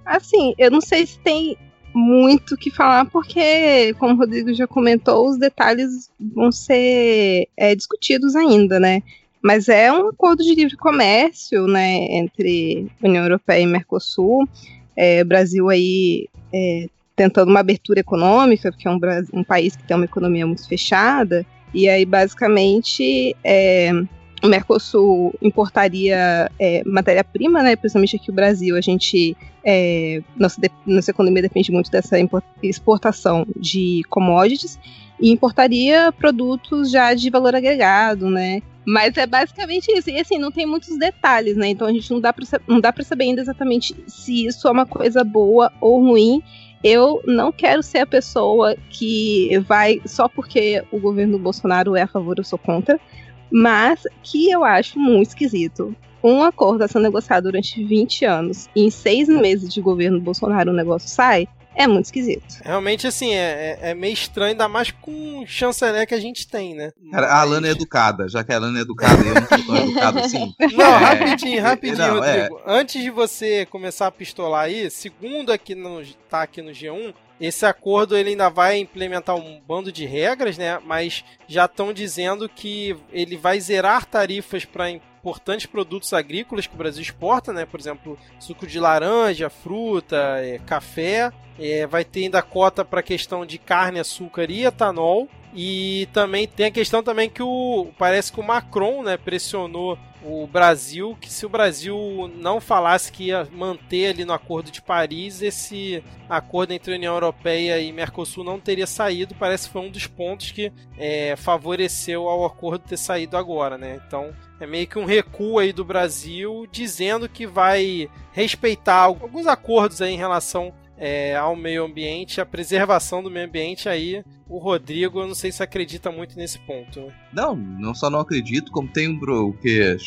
[0.05, 1.57] Assim, eu não sei se tem
[1.93, 8.35] muito que falar, porque, como o Rodrigo já comentou, os detalhes vão ser é, discutidos
[8.35, 9.01] ainda, né?
[9.41, 14.47] Mas é um acordo de livre comércio, né, entre União Europeia e Mercosul.
[14.95, 18.99] É, Brasil aí é, tentando uma abertura econômica, porque é um,
[19.33, 21.45] um, país que tem uma economia muito fechada.
[21.73, 23.91] E aí, basicamente, é,
[24.43, 27.77] o Mercosul importaria é, matéria-prima, né?
[27.77, 29.37] Principalmente aqui no Brasil, a gente.
[29.63, 32.17] É, nossa, nossa economia depende muito dessa
[32.61, 34.77] exportação de commodities
[35.17, 38.61] e importaria produtos já de valor agregado, né?
[38.85, 40.09] Mas é basicamente isso.
[40.09, 41.69] E assim, não tem muitos detalhes, né?
[41.69, 44.71] Então a gente não dá para não dá para saber ainda exatamente se isso é
[44.71, 46.43] uma coisa boa ou ruim.
[46.83, 52.07] Eu não quero ser a pessoa que vai só porque o governo Bolsonaro é a
[52.07, 52.99] favor, eu sou contra
[53.53, 55.95] mas que eu acho muito esquisito.
[56.23, 60.71] Um acordo a ser negociado durante 20 anos e em seis meses de governo Bolsonaro
[60.71, 62.61] o negócio sai, é muito esquisito.
[62.63, 66.47] Realmente, assim, é, é, é meio estranho, ainda mais com o chanceler que a gente
[66.47, 66.91] tem, né?
[67.11, 69.75] Cara, a Alana é educada, já que a Alana é educada eu não sou tão
[69.77, 70.53] educado assim.
[70.73, 70.97] Não, é...
[70.97, 72.43] rapidinho, rapidinho, não, é.
[72.43, 72.61] Rodrigo.
[72.65, 72.79] É...
[72.79, 77.13] Antes de você começar a pistolar aí, segundo aqui no, tá aqui no G1,
[77.45, 80.79] esse acordo ele ainda vai implementar um bando de regras, né?
[80.85, 86.77] Mas já estão dizendo que ele vai zerar tarifas para importantes produtos agrícolas que o
[86.77, 87.65] Brasil exporta, né?
[87.65, 91.33] Por exemplo, suco de laranja, fruta, é, café.
[91.59, 95.27] É, vai ter ainda cota para questão de carne, açúcar e etanol.
[95.55, 100.47] E também tem a questão também que o parece que o Macron, né, pressionou o
[100.47, 105.41] Brasil que se o Brasil não falasse que ia manter ali no Acordo de Paris,
[105.41, 109.35] esse acordo entre a União Europeia e Mercosul não teria saído.
[109.35, 114.01] Parece que foi um dos pontos que é, favoreceu ao acordo ter saído agora, né?
[114.07, 120.01] Então é meio que um recuo aí do Brasil dizendo que vai respeitar alguns acordos
[120.01, 125.19] aí em relação é, ao meio ambiente, a preservação do meio ambiente, aí o Rodrigo,
[125.19, 127.01] eu não sei se acredita muito nesse ponto.
[127.01, 127.13] Né?
[127.33, 129.97] Não, não só não acredito, como tem um o que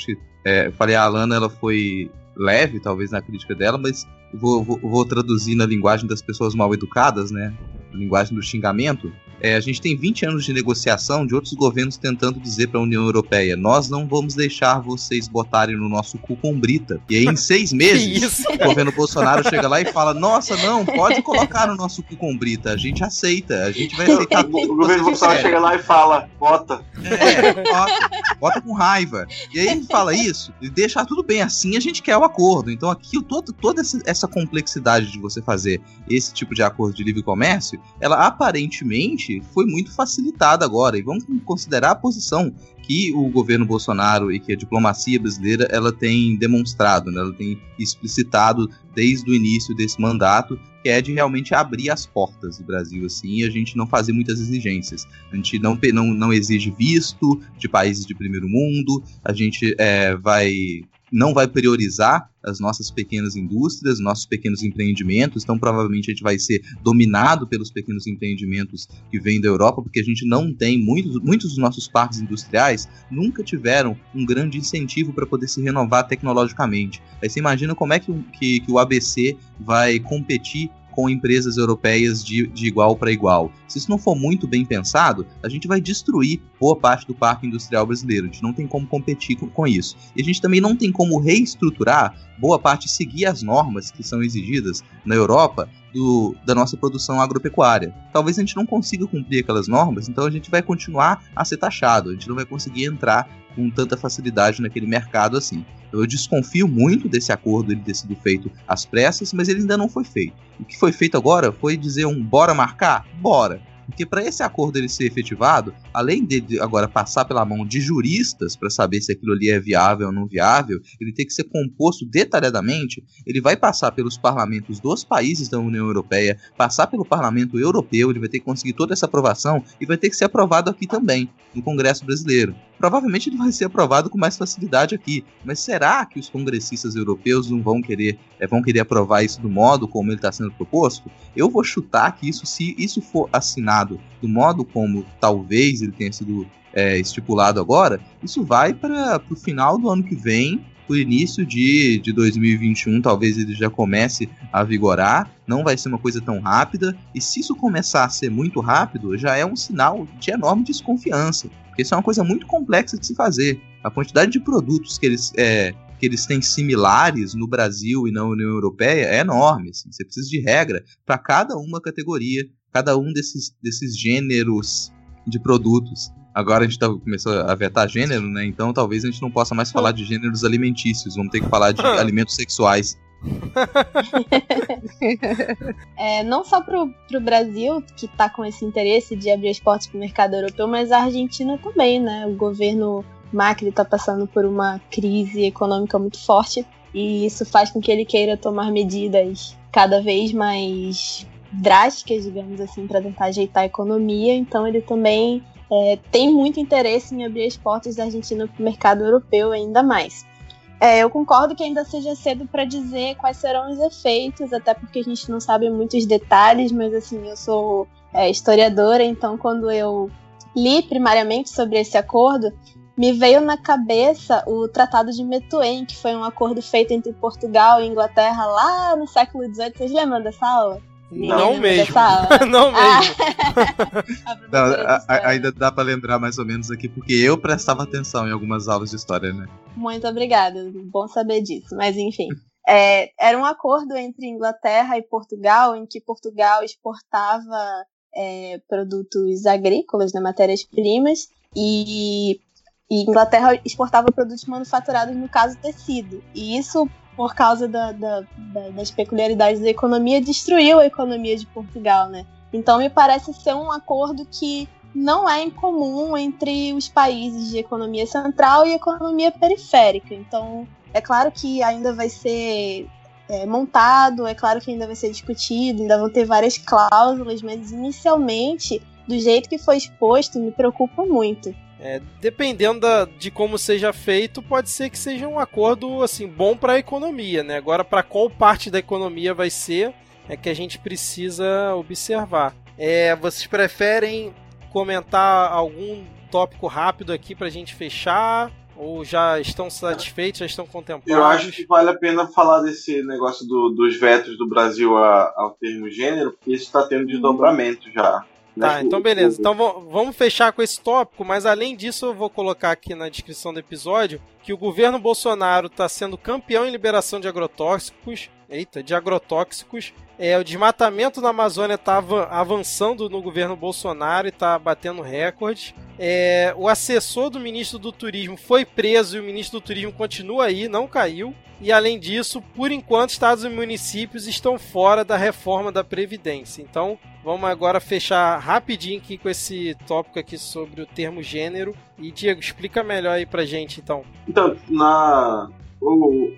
[0.44, 5.04] é, falei, a Alana ela foi leve, talvez, na crítica dela, mas vou, vou, vou
[5.04, 7.52] traduzir na linguagem das pessoas mal educadas, né?
[7.92, 12.40] linguagem do xingamento, é, a gente tem 20 anos de negociação de outros governos tentando
[12.40, 16.58] dizer para a União Europeia: nós não vamos deixar vocês botarem no nosso cu com
[16.58, 17.00] brita.
[17.08, 21.22] E aí, em seis meses, o governo Bolsonaro chega lá e fala: nossa, não, pode
[21.22, 24.72] colocar no nosso cu com brita, a gente aceita, a gente vai aceitar tudo.
[24.72, 26.84] O governo Bolsonaro chega lá e fala: bota.
[27.04, 28.10] É, bota,
[28.40, 29.26] bota com raiva.
[29.52, 32.70] E aí ele fala isso, e deixa tudo bem assim, a gente quer o acordo.
[32.70, 37.22] Então, aqui, todo, toda essa complexidade de você fazer esse tipo de acordo de livre
[37.22, 40.98] comércio ela aparentemente foi muito facilitada agora.
[40.98, 45.92] E vamos considerar a posição que o governo Bolsonaro e que a diplomacia brasileira ela
[45.92, 47.20] tem demonstrado, né?
[47.20, 52.58] ela tem explicitado desde o início desse mandato, que é de realmente abrir as portas
[52.58, 55.06] do Brasil assim, e a gente não fazer muitas exigências.
[55.32, 60.14] A gente não, não, não exige visto de países de primeiro mundo, a gente é,
[60.16, 60.84] vai
[61.16, 66.38] não vai priorizar as nossas pequenas indústrias, nossos pequenos empreendimentos, então provavelmente a gente vai
[66.38, 71.18] ser dominado pelos pequenos empreendimentos que vêm da Europa, porque a gente não tem, muitos,
[71.22, 77.02] muitos dos nossos parques industriais nunca tiveram um grande incentivo para poder se renovar tecnologicamente.
[77.22, 82.24] Aí você imagina como é que, que, que o ABC vai competir com empresas europeias
[82.24, 83.52] de, de igual para igual.
[83.68, 87.46] Se isso não for muito bem pensado, a gente vai destruir boa parte do parque
[87.46, 88.24] industrial brasileiro.
[88.24, 89.94] A gente não tem como competir com, com isso.
[90.16, 94.22] E a gente também não tem como reestruturar boa parte, seguir as normas que são
[94.22, 97.94] exigidas na Europa do, da nossa produção agropecuária.
[98.10, 101.58] Talvez a gente não consiga cumprir aquelas normas, então a gente vai continuar a ser
[101.58, 105.64] taxado, a gente não vai conseguir entrar com tanta facilidade naquele mercado assim.
[106.00, 109.88] Eu desconfio muito desse acordo ele ter sido feito às pressas, mas ele ainda não
[109.88, 110.34] foi feito.
[110.58, 113.06] O que foi feito agora foi dizer um bora marcar?
[113.20, 113.60] Bora.
[113.86, 118.56] Porque para esse acordo ele ser efetivado, além de agora passar pela mão de juristas
[118.56, 122.04] para saber se aquilo ali é viável ou não viável, ele tem que ser composto
[122.04, 123.02] detalhadamente.
[123.26, 128.20] Ele vai passar pelos parlamentos dos países da União Europeia, passar pelo parlamento europeu, ele
[128.20, 131.30] vai ter que conseguir toda essa aprovação e vai ter que ser aprovado aqui também,
[131.54, 132.54] no Congresso brasileiro.
[132.78, 137.50] Provavelmente ele vai ser aprovado com mais facilidade aqui, mas será que os congressistas europeus
[137.50, 141.10] não vão querer, é, vão querer aprovar isso do modo como ele está sendo proposto?
[141.34, 146.12] Eu vou chutar que isso, se isso for assinado do modo como talvez ele tenha
[146.12, 151.44] sido é, estipulado agora, isso vai para o final do ano que vem o início
[151.44, 156.40] de, de 2021 talvez ele já comece a vigorar, não vai ser uma coisa tão
[156.40, 160.64] rápida, e se isso começar a ser muito rápido, já é um sinal de enorme
[160.64, 163.60] desconfiança, porque isso é uma coisa muito complexa de se fazer.
[163.82, 168.24] A quantidade de produtos que eles, é, que eles têm similares no Brasil e na
[168.24, 169.70] União Europeia é enorme.
[169.70, 169.90] Assim.
[169.90, 172.46] Você precisa de regra para cada uma categoria,
[172.76, 174.92] cada um desses, desses gêneros
[175.26, 176.12] de produtos.
[176.34, 178.44] Agora a gente tá, começou a vetar gênero, né?
[178.44, 181.16] Então talvez a gente não possa mais falar de gêneros alimentícios.
[181.16, 182.98] Vamos ter que falar de alimentos sexuais.
[185.96, 189.86] é, não só pro, pro Brasil, que tá com esse interesse de abrir as portas
[189.86, 192.26] pro mercado europeu, mas a Argentina também, né?
[192.26, 197.80] O governo Macri tá passando por uma crise econômica muito forte e isso faz com
[197.80, 203.66] que ele queira tomar medidas cada vez mais drásticas, digamos assim, para tentar ajeitar a
[203.66, 204.34] economia.
[204.34, 208.64] Então ele também é, tem muito interesse em abrir as portas da Argentina para o
[208.64, 210.24] mercado europeu ainda mais.
[210.78, 214.98] É, eu concordo que ainda seja cedo para dizer quais serão os efeitos, até porque
[214.98, 220.10] a gente não sabe muitos detalhes, mas assim, eu sou é, historiadora, então quando eu
[220.54, 222.52] li primariamente sobre esse acordo,
[222.96, 227.80] me veio na cabeça o Tratado de Methuen, que foi um acordo feito entre Portugal
[227.80, 229.72] e Inglaterra lá no século XVIII.
[229.76, 230.80] Vocês lembram dessa aula?
[231.10, 231.94] Não, não mesmo.
[232.50, 233.14] não mesmo.
[234.26, 234.36] Ah.
[234.52, 238.28] não, a, a, ainda dá para lembrar mais ou menos aqui, porque eu prestava atenção
[238.28, 239.46] em algumas aulas de história, né?
[239.74, 240.70] Muito obrigada.
[240.74, 241.74] Bom saber disso.
[241.76, 242.28] Mas enfim.
[242.68, 250.12] É, era um acordo entre Inglaterra e Portugal, em que Portugal exportava é, produtos agrícolas,
[250.12, 252.40] né, matérias-primas, e
[252.90, 256.22] E Inglaterra exportava produtos manufaturados, no caso tecido.
[256.34, 261.46] E isso, por causa da, da, da, das peculiaridades da economia, destruiu a economia de
[261.46, 262.26] Portugal, né?
[262.52, 268.06] Então me parece ser um acordo que não é incomum entre os países de economia
[268.06, 270.14] central e economia periférica.
[270.14, 272.88] Então, é claro que ainda vai ser
[273.28, 277.72] é, montado, é claro que ainda vai ser discutido, ainda vão ter várias cláusulas, mas
[277.72, 281.54] inicialmente, do jeito que foi exposto, me preocupa muito.
[281.86, 286.56] É, dependendo da, de como seja feito, pode ser que seja um acordo assim bom
[286.56, 287.56] para a economia, né?
[287.56, 289.94] Agora, para qual parte da economia vai ser,
[290.28, 292.56] é que a gente precisa observar.
[292.76, 294.34] É, vocês preferem
[294.72, 298.50] comentar algum tópico rápido aqui para a gente fechar?
[298.76, 301.08] Ou já estão satisfeitos, já estão contemplados?
[301.08, 305.32] Eu acho que vale a pena falar desse negócio do, dos vetos do Brasil a,
[305.36, 308.24] ao termo gênero, porque isso está tendo desdobramento já.
[308.58, 309.38] Tá, então beleza.
[309.38, 313.52] Então vamos fechar com esse tópico, mas além disso eu vou colocar aqui na descrição
[313.52, 318.30] do episódio que o governo Bolsonaro está sendo campeão em liberação de agrotóxicos.
[318.48, 319.92] Eita, de agrotóxicos.
[320.18, 325.74] É, o desmatamento na Amazônia está avançando no governo Bolsonaro e está batendo recorde.
[325.98, 330.46] É, o assessor do ministro do Turismo foi preso e o ministro do Turismo continua
[330.46, 331.34] aí, não caiu.
[331.60, 336.62] E além disso, por enquanto, estados e municípios estão fora da reforma da Previdência.
[336.62, 341.74] Então, vamos agora fechar rapidinho aqui com esse tópico aqui sobre o termo gênero.
[341.98, 344.04] E Diego, explica melhor aí pra gente, então.
[344.28, 345.50] Então, na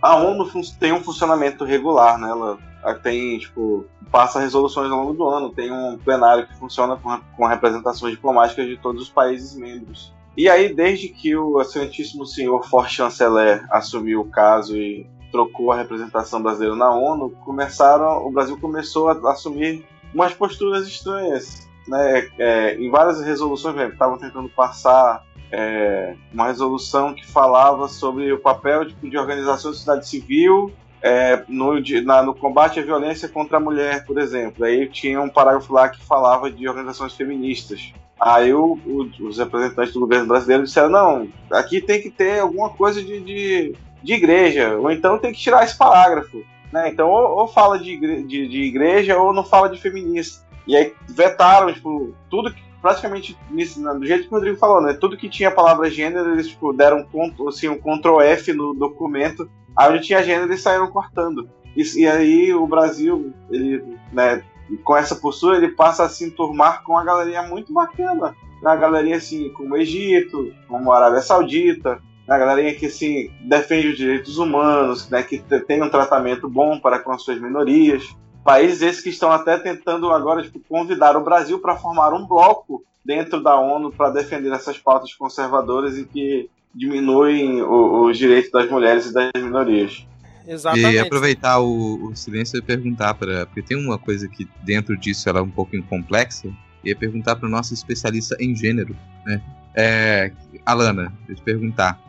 [0.02, 0.48] a ONU
[0.78, 2.28] tem um funcionamento regular, né?
[2.31, 2.59] Ela
[2.94, 6.97] tem, tipo, passa resoluções ao longo do ano, tem um plenário que funciona
[7.36, 10.12] com, representações diplomáticas de todos os países membros.
[10.36, 15.77] E aí, desde que o excelentíssimo senhor Forte Chanceler assumiu o caso e trocou a
[15.77, 19.85] representação brasileira na ONU, começaram, o Brasil começou a assumir
[20.15, 21.69] umas posturas estranhas.
[21.86, 22.28] Né?
[22.39, 28.85] É, em várias resoluções, estavam tentando passar é, uma resolução que falava sobre o papel
[28.85, 33.61] de, de organização da sociedade civil é, no, na, no combate à violência contra a
[33.61, 34.65] mulher, por exemplo.
[34.65, 37.93] Aí tinha um parágrafo lá que falava de organizações feministas.
[38.20, 42.70] Aí o, o, os representantes do governo brasileiro disseram: não, aqui tem que ter alguma
[42.70, 46.43] coisa de, de, de igreja, ou então tem que tirar esse parágrafo.
[46.73, 46.91] Né?
[46.91, 47.97] Então, ou, ou fala de,
[48.27, 50.47] de, de, igreja ou não fala de feminista.
[50.66, 54.94] E aí vetaram tipo, tudo que, praticamente do jeito que o Rodrigo falou, né?
[54.94, 58.74] Tudo que tinha a palavra gênero, eles tipo, deram um, assim, um Ctrl F no
[58.74, 61.48] documento, aí onde tinha gênero eles saíram cortando.
[61.76, 64.42] E, e aí o Brasil, ele, né,
[64.84, 68.34] com essa postura, ele passa a se enturmar com uma galeria muito bacana.
[68.60, 73.88] Uma galeria assim, como o Egito, como a Arábia Saudita, uma galerinha que assim, defende
[73.88, 78.05] os direitos humanos, né, que tem um tratamento bom para com as suas minorias.
[78.49, 82.83] Países esses que estão até tentando agora tipo, convidar o Brasil para formar um bloco
[83.05, 89.05] dentro da ONU para defender essas pautas conservadoras e que diminuem os direitos das mulheres
[89.05, 90.07] e das minorias.
[90.47, 90.95] Exatamente.
[90.95, 93.45] E aproveitar o, o silêncio e perguntar para.
[93.45, 96.49] Porque tem uma coisa que dentro disso ela é um pouco complexa.
[96.83, 98.97] E é perguntar para o nosso especialista em gênero,
[99.27, 99.43] né?
[99.75, 100.33] É,
[100.65, 102.01] Alana, eu te perguntar.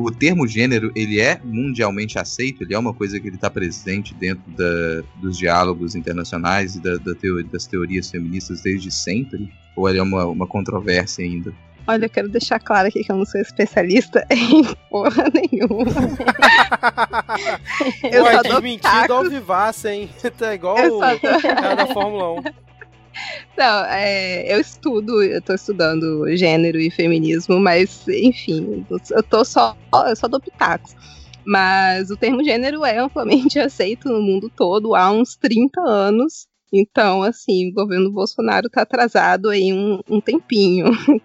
[0.00, 2.62] O termo gênero, ele é mundialmente aceito?
[2.62, 6.98] Ele é uma coisa que ele está presente dentro da, dos diálogos internacionais e da,
[6.98, 9.52] da teo, das teorias feministas desde sempre?
[9.74, 11.52] Ou ele é uma, uma controvérsia ainda?
[11.84, 15.90] Olha, eu quero deixar claro aqui que eu não sou especialista em porra nenhuma.
[18.04, 20.08] eu Ué, desmentido ao vivaço, hein?
[20.38, 22.67] Tá igual o cara da Fórmula 1.
[23.56, 29.76] Não, é, eu estudo, eu tô estudando gênero e feminismo, mas, enfim, eu tô só,
[30.06, 30.94] eu só dou pitacos.
[31.44, 36.47] Mas o termo gênero é amplamente aceito no mundo todo há uns 30 anos.
[36.72, 40.86] Então, assim, o governo Bolsonaro está atrasado aí um, um, tempinho.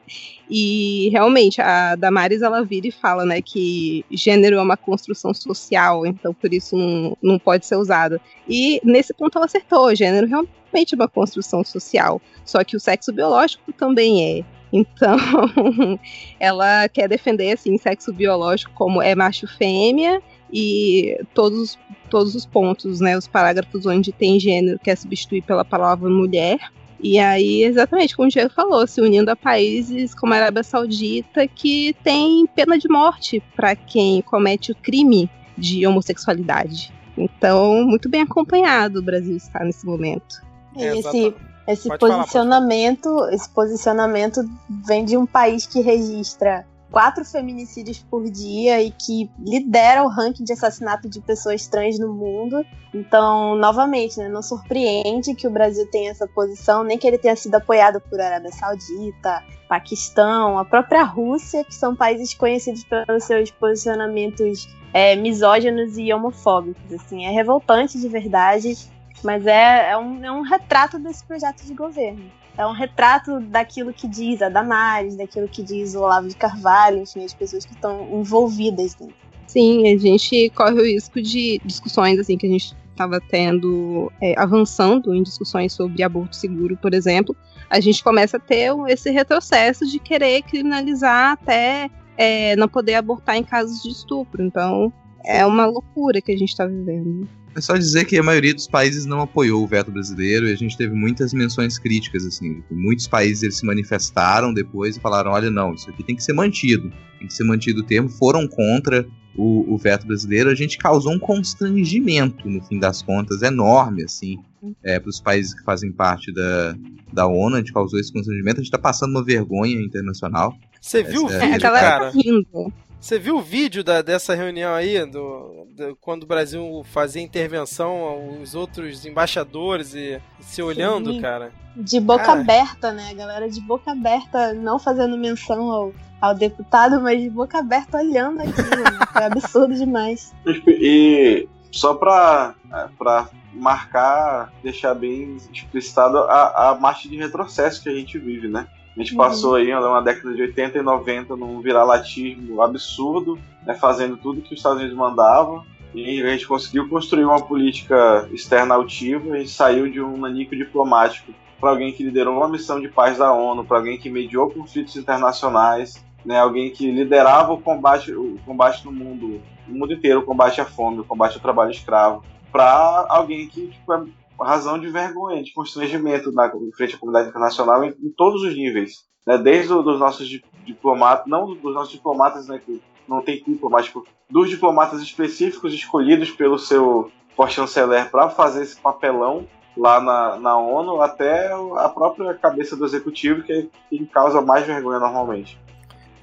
[0.55, 6.05] E realmente, a Damares ela vira e fala, né, que gênero é uma construção social,
[6.05, 8.21] então por isso não, não pode ser usado.
[8.47, 12.21] E nesse ponto ela acertou, gênero realmente é uma construção social.
[12.45, 14.45] Só que o sexo biológico também é.
[14.71, 15.17] Então,
[16.39, 20.21] ela quer defender assim sexo biológico como é macho fêmea
[20.51, 21.79] e todos
[22.13, 26.59] todos os pontos, né, os parágrafos onde tem gênero quer substituir pela palavra mulher.
[27.01, 31.47] E aí, exatamente como o Diego falou, se unindo a países como a Arábia Saudita
[31.47, 35.27] que tem pena de morte para quem comete o crime
[35.57, 36.93] de homossexualidade.
[37.17, 40.39] Então, muito bem acompanhado o Brasil está nesse momento.
[40.77, 41.33] É, esse,
[41.67, 44.47] esse posicionamento, falar, esse posicionamento
[44.85, 50.43] vem de um país que registra quatro feminicídios por dia e que lidera o ranking
[50.43, 52.63] de assassinato de pessoas trans no mundo.
[52.93, 57.35] Então, novamente, né, não surpreende que o Brasil tenha essa posição, nem que ele tenha
[57.35, 63.49] sido apoiado por Arábia Saudita, Paquistão, a própria Rússia, que são países conhecidos pelos seus
[63.49, 66.93] posicionamentos é, misóginos e homofóbicos.
[66.93, 68.77] Assim, é revoltante de verdade,
[69.23, 72.42] mas é, é, um, é um retrato desse projeto de governo.
[72.57, 76.99] É um retrato daquilo que diz a Damares, daquilo que diz o Olavo de Carvalho,
[76.99, 79.15] enfim, as pessoas que estão envolvidas dentro.
[79.47, 84.39] Sim, a gente corre o risco de discussões assim que a gente estava tendo, é,
[84.39, 87.35] avançando em discussões sobre aborto seguro, por exemplo,
[87.69, 93.35] a gente começa a ter esse retrocesso de querer criminalizar até é, não poder abortar
[93.35, 94.43] em casos de estupro.
[94.43, 94.93] Então,
[95.25, 97.27] é uma loucura que a gente está vivendo.
[97.55, 100.55] É só dizer que a maioria dos países não apoiou o veto brasileiro e a
[100.55, 102.55] gente teve muitas menções críticas, assim.
[102.55, 106.23] Tipo, muitos países eles se manifestaram depois e falaram: olha, não, isso aqui tem que
[106.23, 106.91] ser mantido.
[107.19, 109.05] Tem que ser mantido o termo, foram contra
[109.35, 110.49] o, o veto brasileiro.
[110.49, 114.39] A gente causou um constrangimento, no fim das contas, enorme, assim,
[114.83, 116.75] é, para os países que fazem parte da,
[117.13, 117.55] da ONU.
[117.55, 118.57] A gente causou esse constrangimento.
[118.57, 120.55] A gente está passando uma vergonha internacional.
[120.81, 122.11] Você viu o É, vídeo, a galera cara?
[122.11, 122.73] tá rindo.
[123.03, 128.39] Você viu o vídeo da, dessa reunião aí, do, do- quando o Brasil fazia intervenção,
[128.41, 131.19] os outros embaixadores e, se olhando, Sim.
[131.19, 131.51] cara?
[131.75, 132.39] De boca Cara.
[132.39, 133.09] aberta, né?
[133.11, 137.97] A galera de boca aberta, não fazendo menção ao, ao deputado, mas de boca aberta
[137.97, 138.69] olhando aquilo.
[138.69, 138.99] né?
[139.11, 140.33] Foi absurdo demais.
[140.65, 142.55] E só pra,
[142.97, 148.65] pra marcar, deixar bem explicitado a, a marcha de retrocesso que a gente vive, né?
[148.95, 149.17] A gente Uhum.
[149.17, 154.53] passou aí uma década de 80 e 90 num viralatismo absurdo, né, fazendo tudo que
[154.53, 155.63] os Estados Unidos mandavam,
[155.93, 161.31] e a gente conseguiu construir uma política externa altiva e saiu de um nanico diplomático
[161.59, 164.95] para alguém que liderou uma missão de paz da ONU, para alguém que mediou conflitos
[164.95, 170.23] internacionais, né, alguém que liderava o combate, o combate no mundo, no mundo inteiro, o
[170.23, 174.03] combate à fome, o combate ao trabalho escravo, para alguém que tipo, é
[174.39, 179.05] razão de vergonha, de constrangimento na frente à comunidade internacional em, em todos os níveis,
[179.25, 183.69] né, desde os nossos di- diplomatas, não dos nossos diplomatas, né, que não tem culpa,
[183.69, 187.11] mas tipo, dos diplomatas específicos escolhidos pelo seu
[187.49, 189.45] chanceler para fazer esse papelão
[189.75, 194.65] lá na, na ONU, até a própria cabeça do executivo, que é quem causa mais
[194.65, 195.59] vergonha normalmente.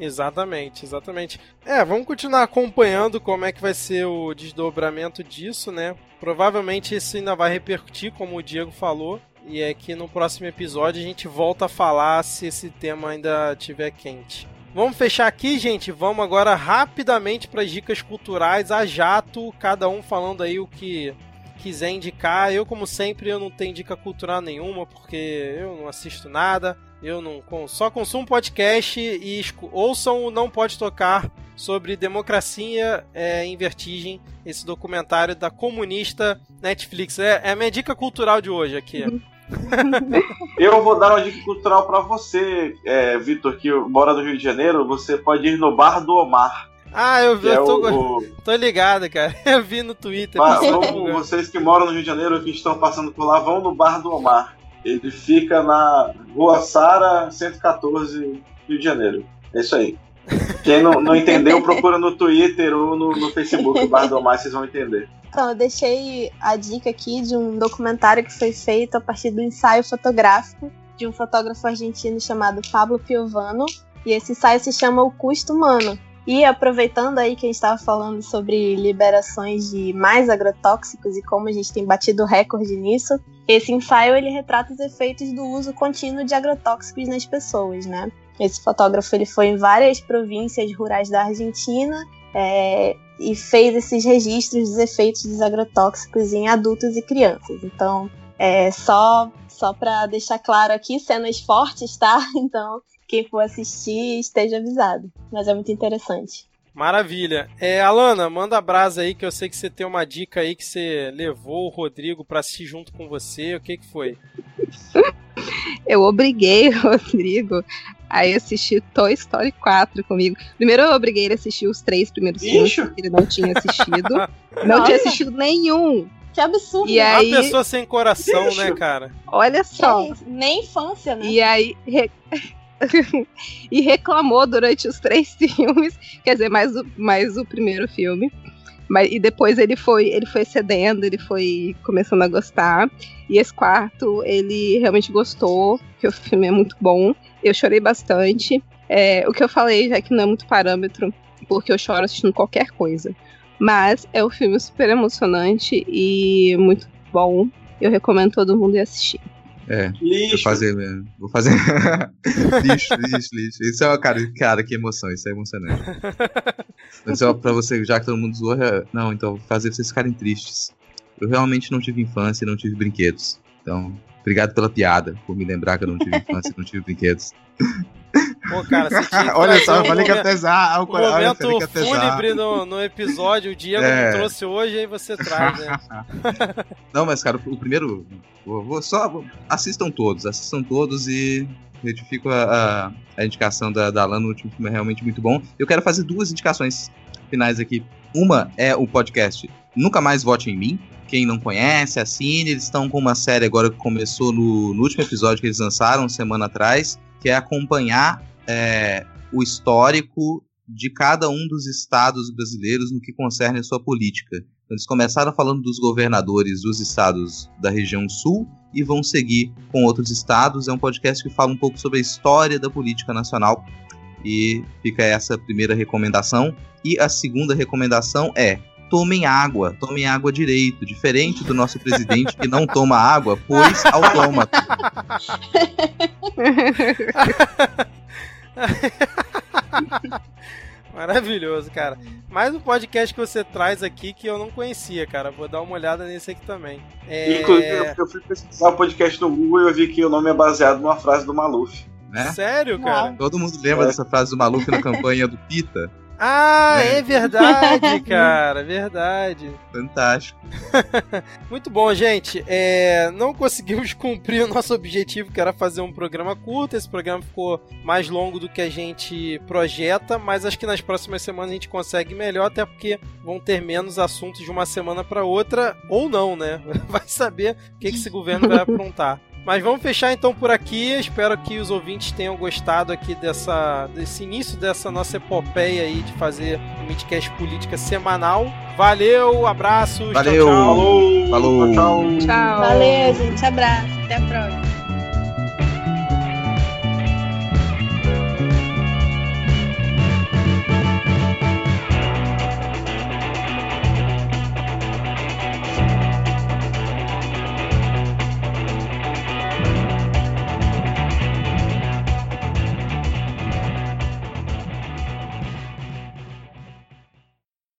[0.00, 1.38] Exatamente, exatamente.
[1.64, 5.94] É, vamos continuar acompanhando como é que vai ser o desdobramento disso, né?
[6.18, 9.20] Provavelmente isso ainda vai repercutir, como o Diego falou.
[9.46, 13.52] E é que no próximo episódio a gente volta a falar se esse tema ainda
[13.52, 14.48] estiver quente.
[14.74, 15.90] Vamos fechar aqui, gente.
[15.90, 21.14] Vamos agora rapidamente para as dicas culturais a jato, cada um falando aí o que
[21.58, 22.52] quiser indicar.
[22.52, 26.78] Eu, como sempre, eu não tenho dica cultural nenhuma, porque eu não assisto nada.
[27.02, 33.56] Eu não só consumo podcast e ouçam o Não Pode Tocar sobre democracia é, em
[33.56, 37.18] vertigem, esse documentário da comunista Netflix.
[37.18, 39.04] É, é a minha dica cultural de hoje aqui.
[40.58, 44.44] Eu vou dar uma dica cultural para você, é, Vitor, que mora no Rio de
[44.44, 44.86] Janeiro.
[44.86, 46.68] Você pode ir no Bar do Omar.
[46.92, 49.32] Ah, eu, vi, Que é eu tô, o, tô ligado, cara.
[49.46, 50.42] Eu vi no Twitter.
[50.60, 51.12] Divulgando.
[51.12, 54.02] vocês que moram no Rio de Janeiro, que estão passando por lá, vão no Bar
[54.02, 54.56] do Omar.
[54.84, 59.24] Ele fica na Rua Sara 114, Rio de Janeiro.
[59.54, 59.98] É isso aí.
[60.62, 64.54] Quem não, não entendeu, procura no Twitter ou no, no Facebook, Bar do Omar, vocês
[64.54, 65.08] vão entender.
[65.28, 69.40] Então, eu deixei a dica aqui de um documentário que foi feito a partir do
[69.40, 73.64] ensaio fotográfico de um fotógrafo argentino chamado Pablo Piovano.
[74.04, 75.98] E esse ensaio se chama O Custo Humano.
[76.30, 81.48] E aproveitando aí que a gente estava falando sobre liberações de mais agrotóxicos e como
[81.48, 86.24] a gente tem batido recorde nisso, esse ensaio ele retrata os efeitos do uso contínuo
[86.24, 88.12] de agrotóxicos nas pessoas, né?
[88.38, 92.00] Esse fotógrafo ele foi em várias províncias rurais da Argentina
[92.32, 97.60] é, e fez esses registros dos efeitos dos agrotóxicos em adultos e crianças.
[97.64, 98.08] Então,
[98.38, 102.24] é só só para deixar claro aqui, cenas fortes, tá?
[102.36, 102.80] Então,
[103.10, 105.10] quem for assistir esteja avisado.
[105.32, 106.48] Mas é muito interessante.
[106.72, 107.48] Maravilha.
[107.60, 110.54] É, Alana, manda a brasa aí que eu sei que você tem uma dica aí
[110.54, 113.56] que você levou o Rodrigo pra assistir junto com você.
[113.56, 114.16] O que que foi?
[115.86, 117.64] Eu obriguei o Rodrigo
[118.08, 120.36] a ir assistir Toy Story 4 comigo.
[120.56, 124.08] Primeiro eu obriguei ele a assistir os três primeiros filmes, que ele não tinha assistido.
[124.64, 124.84] não Olha.
[124.84, 126.08] tinha assistido nenhum.
[126.32, 126.90] Que absurdo!
[126.90, 128.60] E aí- Uma pessoa sem coração, Bicho.
[128.60, 129.12] né, cara?
[129.26, 130.04] Olha só.
[130.12, 130.24] isso?
[130.26, 131.26] Nem infância, né?
[131.26, 131.76] E aí.
[133.70, 138.32] e reclamou durante os três filmes, quer dizer, mais o, mais o primeiro filme.
[138.88, 142.90] Mas, e depois ele foi, ele foi cedendo, ele foi começando a gostar.
[143.28, 147.14] E esse quarto, ele realmente gostou, que o filme é muito bom.
[147.42, 148.60] Eu chorei bastante.
[148.88, 151.14] É, o que eu falei já que não é muito parâmetro,
[151.46, 153.14] porque eu choro assistindo qualquer coisa.
[153.60, 157.46] Mas é um filme super emocionante e muito bom.
[157.80, 159.20] Eu recomendo todo mundo ir assistir.
[159.72, 160.30] É, Lixo.
[160.34, 161.06] vou fazer mesmo.
[161.18, 161.50] Vou fazer.
[162.64, 163.62] lixo, lixo, lixo.
[163.62, 165.80] Isso é uma cara, cara, que emoção, isso é emocionante.
[167.06, 169.88] Mas ó, pra você, já que todo mundo zoou, é- não, então vou fazer vocês
[169.88, 170.72] ficarem tristes.
[171.20, 173.38] Eu realmente não tive infância e não tive brinquedos.
[173.62, 177.32] Então, obrigado pela piada, por me lembrar que eu não tive infância não tive brinquedos.
[178.48, 178.88] Pô, cara,
[179.36, 180.80] Olha só, eu falei que ia pesar.
[180.80, 181.86] um o olha, momento pesar.
[181.86, 184.10] fúnebre no, no episódio, o Diego É.
[184.10, 185.78] não trouxe hoje, aí você traz, né?
[186.92, 188.04] Não, mas cara, o primeiro.
[188.44, 189.08] Vou, vou só.
[189.08, 191.48] vou- assistam todos, assistam todos e
[191.84, 195.40] retifico a, a, a indicação da, da Alan no último filme, é realmente muito bom.
[195.58, 196.90] Eu quero fazer duas indicações
[197.30, 197.84] finais aqui.
[198.14, 200.78] Uma é o podcast Nunca Mais Vote em Mim.
[201.08, 202.50] Quem não conhece, assine.
[202.50, 206.08] Eles estão com uma série agora que começou no, no último episódio que eles lançaram,
[206.08, 213.00] semana atrás, que é acompanhar é, o histórico de cada um dos estados brasileiros no
[213.00, 214.36] que concerne a sua política.
[214.70, 220.10] Eles começaram falando dos governadores dos estados da região sul e vão seguir com outros
[220.10, 220.68] estados.
[220.68, 223.64] É um podcast que fala um pouco sobre a história da política nacional.
[224.24, 226.54] E fica essa primeira recomendação.
[226.84, 228.60] E a segunda recomendação é:
[228.90, 234.58] tomem água, tomem água direito, diferente do nosso presidente que não toma água, pois autômato.
[240.92, 241.96] Maravilhoso, cara.
[242.28, 245.30] Mais um podcast que você traz aqui que eu não conhecia, cara.
[245.30, 246.82] Vou dar uma olhada nesse aqui também.
[247.08, 247.40] É...
[247.40, 250.30] Inclusive, eu- eu fui pesquisar o podcast no Google e eu vi que o nome
[250.30, 251.88] é baseado numa frase do Maluf.
[252.10, 252.32] Né?
[252.32, 253.14] Sério, cara?
[253.16, 253.86] Todo mundo lembra É.
[253.86, 255.88] dessa frase do maluco na campanha do Pita?
[256.22, 256.98] Ah, É.
[256.98, 258.62] é verdade, cara.
[258.62, 259.50] Verdade.
[259.72, 260.38] Fantástico.
[261.48, 262.44] Muito bom, gente.
[262.46, 266.76] É, não conseguimos cumprir o nosso objetivo, que era fazer um programa curto.
[266.76, 271.22] Esse programa ficou mais longo do que a gente projeta, mas acho que nas próximas
[271.22, 275.24] semanas a gente consegue melhor, até porque vão ter menos assuntos de uma semana para
[275.24, 276.60] outra, ou não, né?
[276.88, 279.18] Vai saber o que que esse governo vai aprontar.
[279.44, 280.92] Mas vamos fechar então por aqui.
[280.92, 286.12] Espero que os ouvintes tenham gostado aqui dessa, desse início dessa nossa epopeia aí de
[286.14, 288.52] fazer um Midcast Política semanal.
[288.76, 290.46] Valeu, abraços, Valeu.
[290.46, 290.76] tchau, tchau.
[290.76, 291.30] Falou!
[291.30, 291.72] Falou.
[291.72, 292.18] Tchau!
[292.26, 292.60] Tchau.
[292.60, 293.44] Valeu, gente.
[293.44, 294.00] Abraço.
[294.04, 294.79] Até a próxima.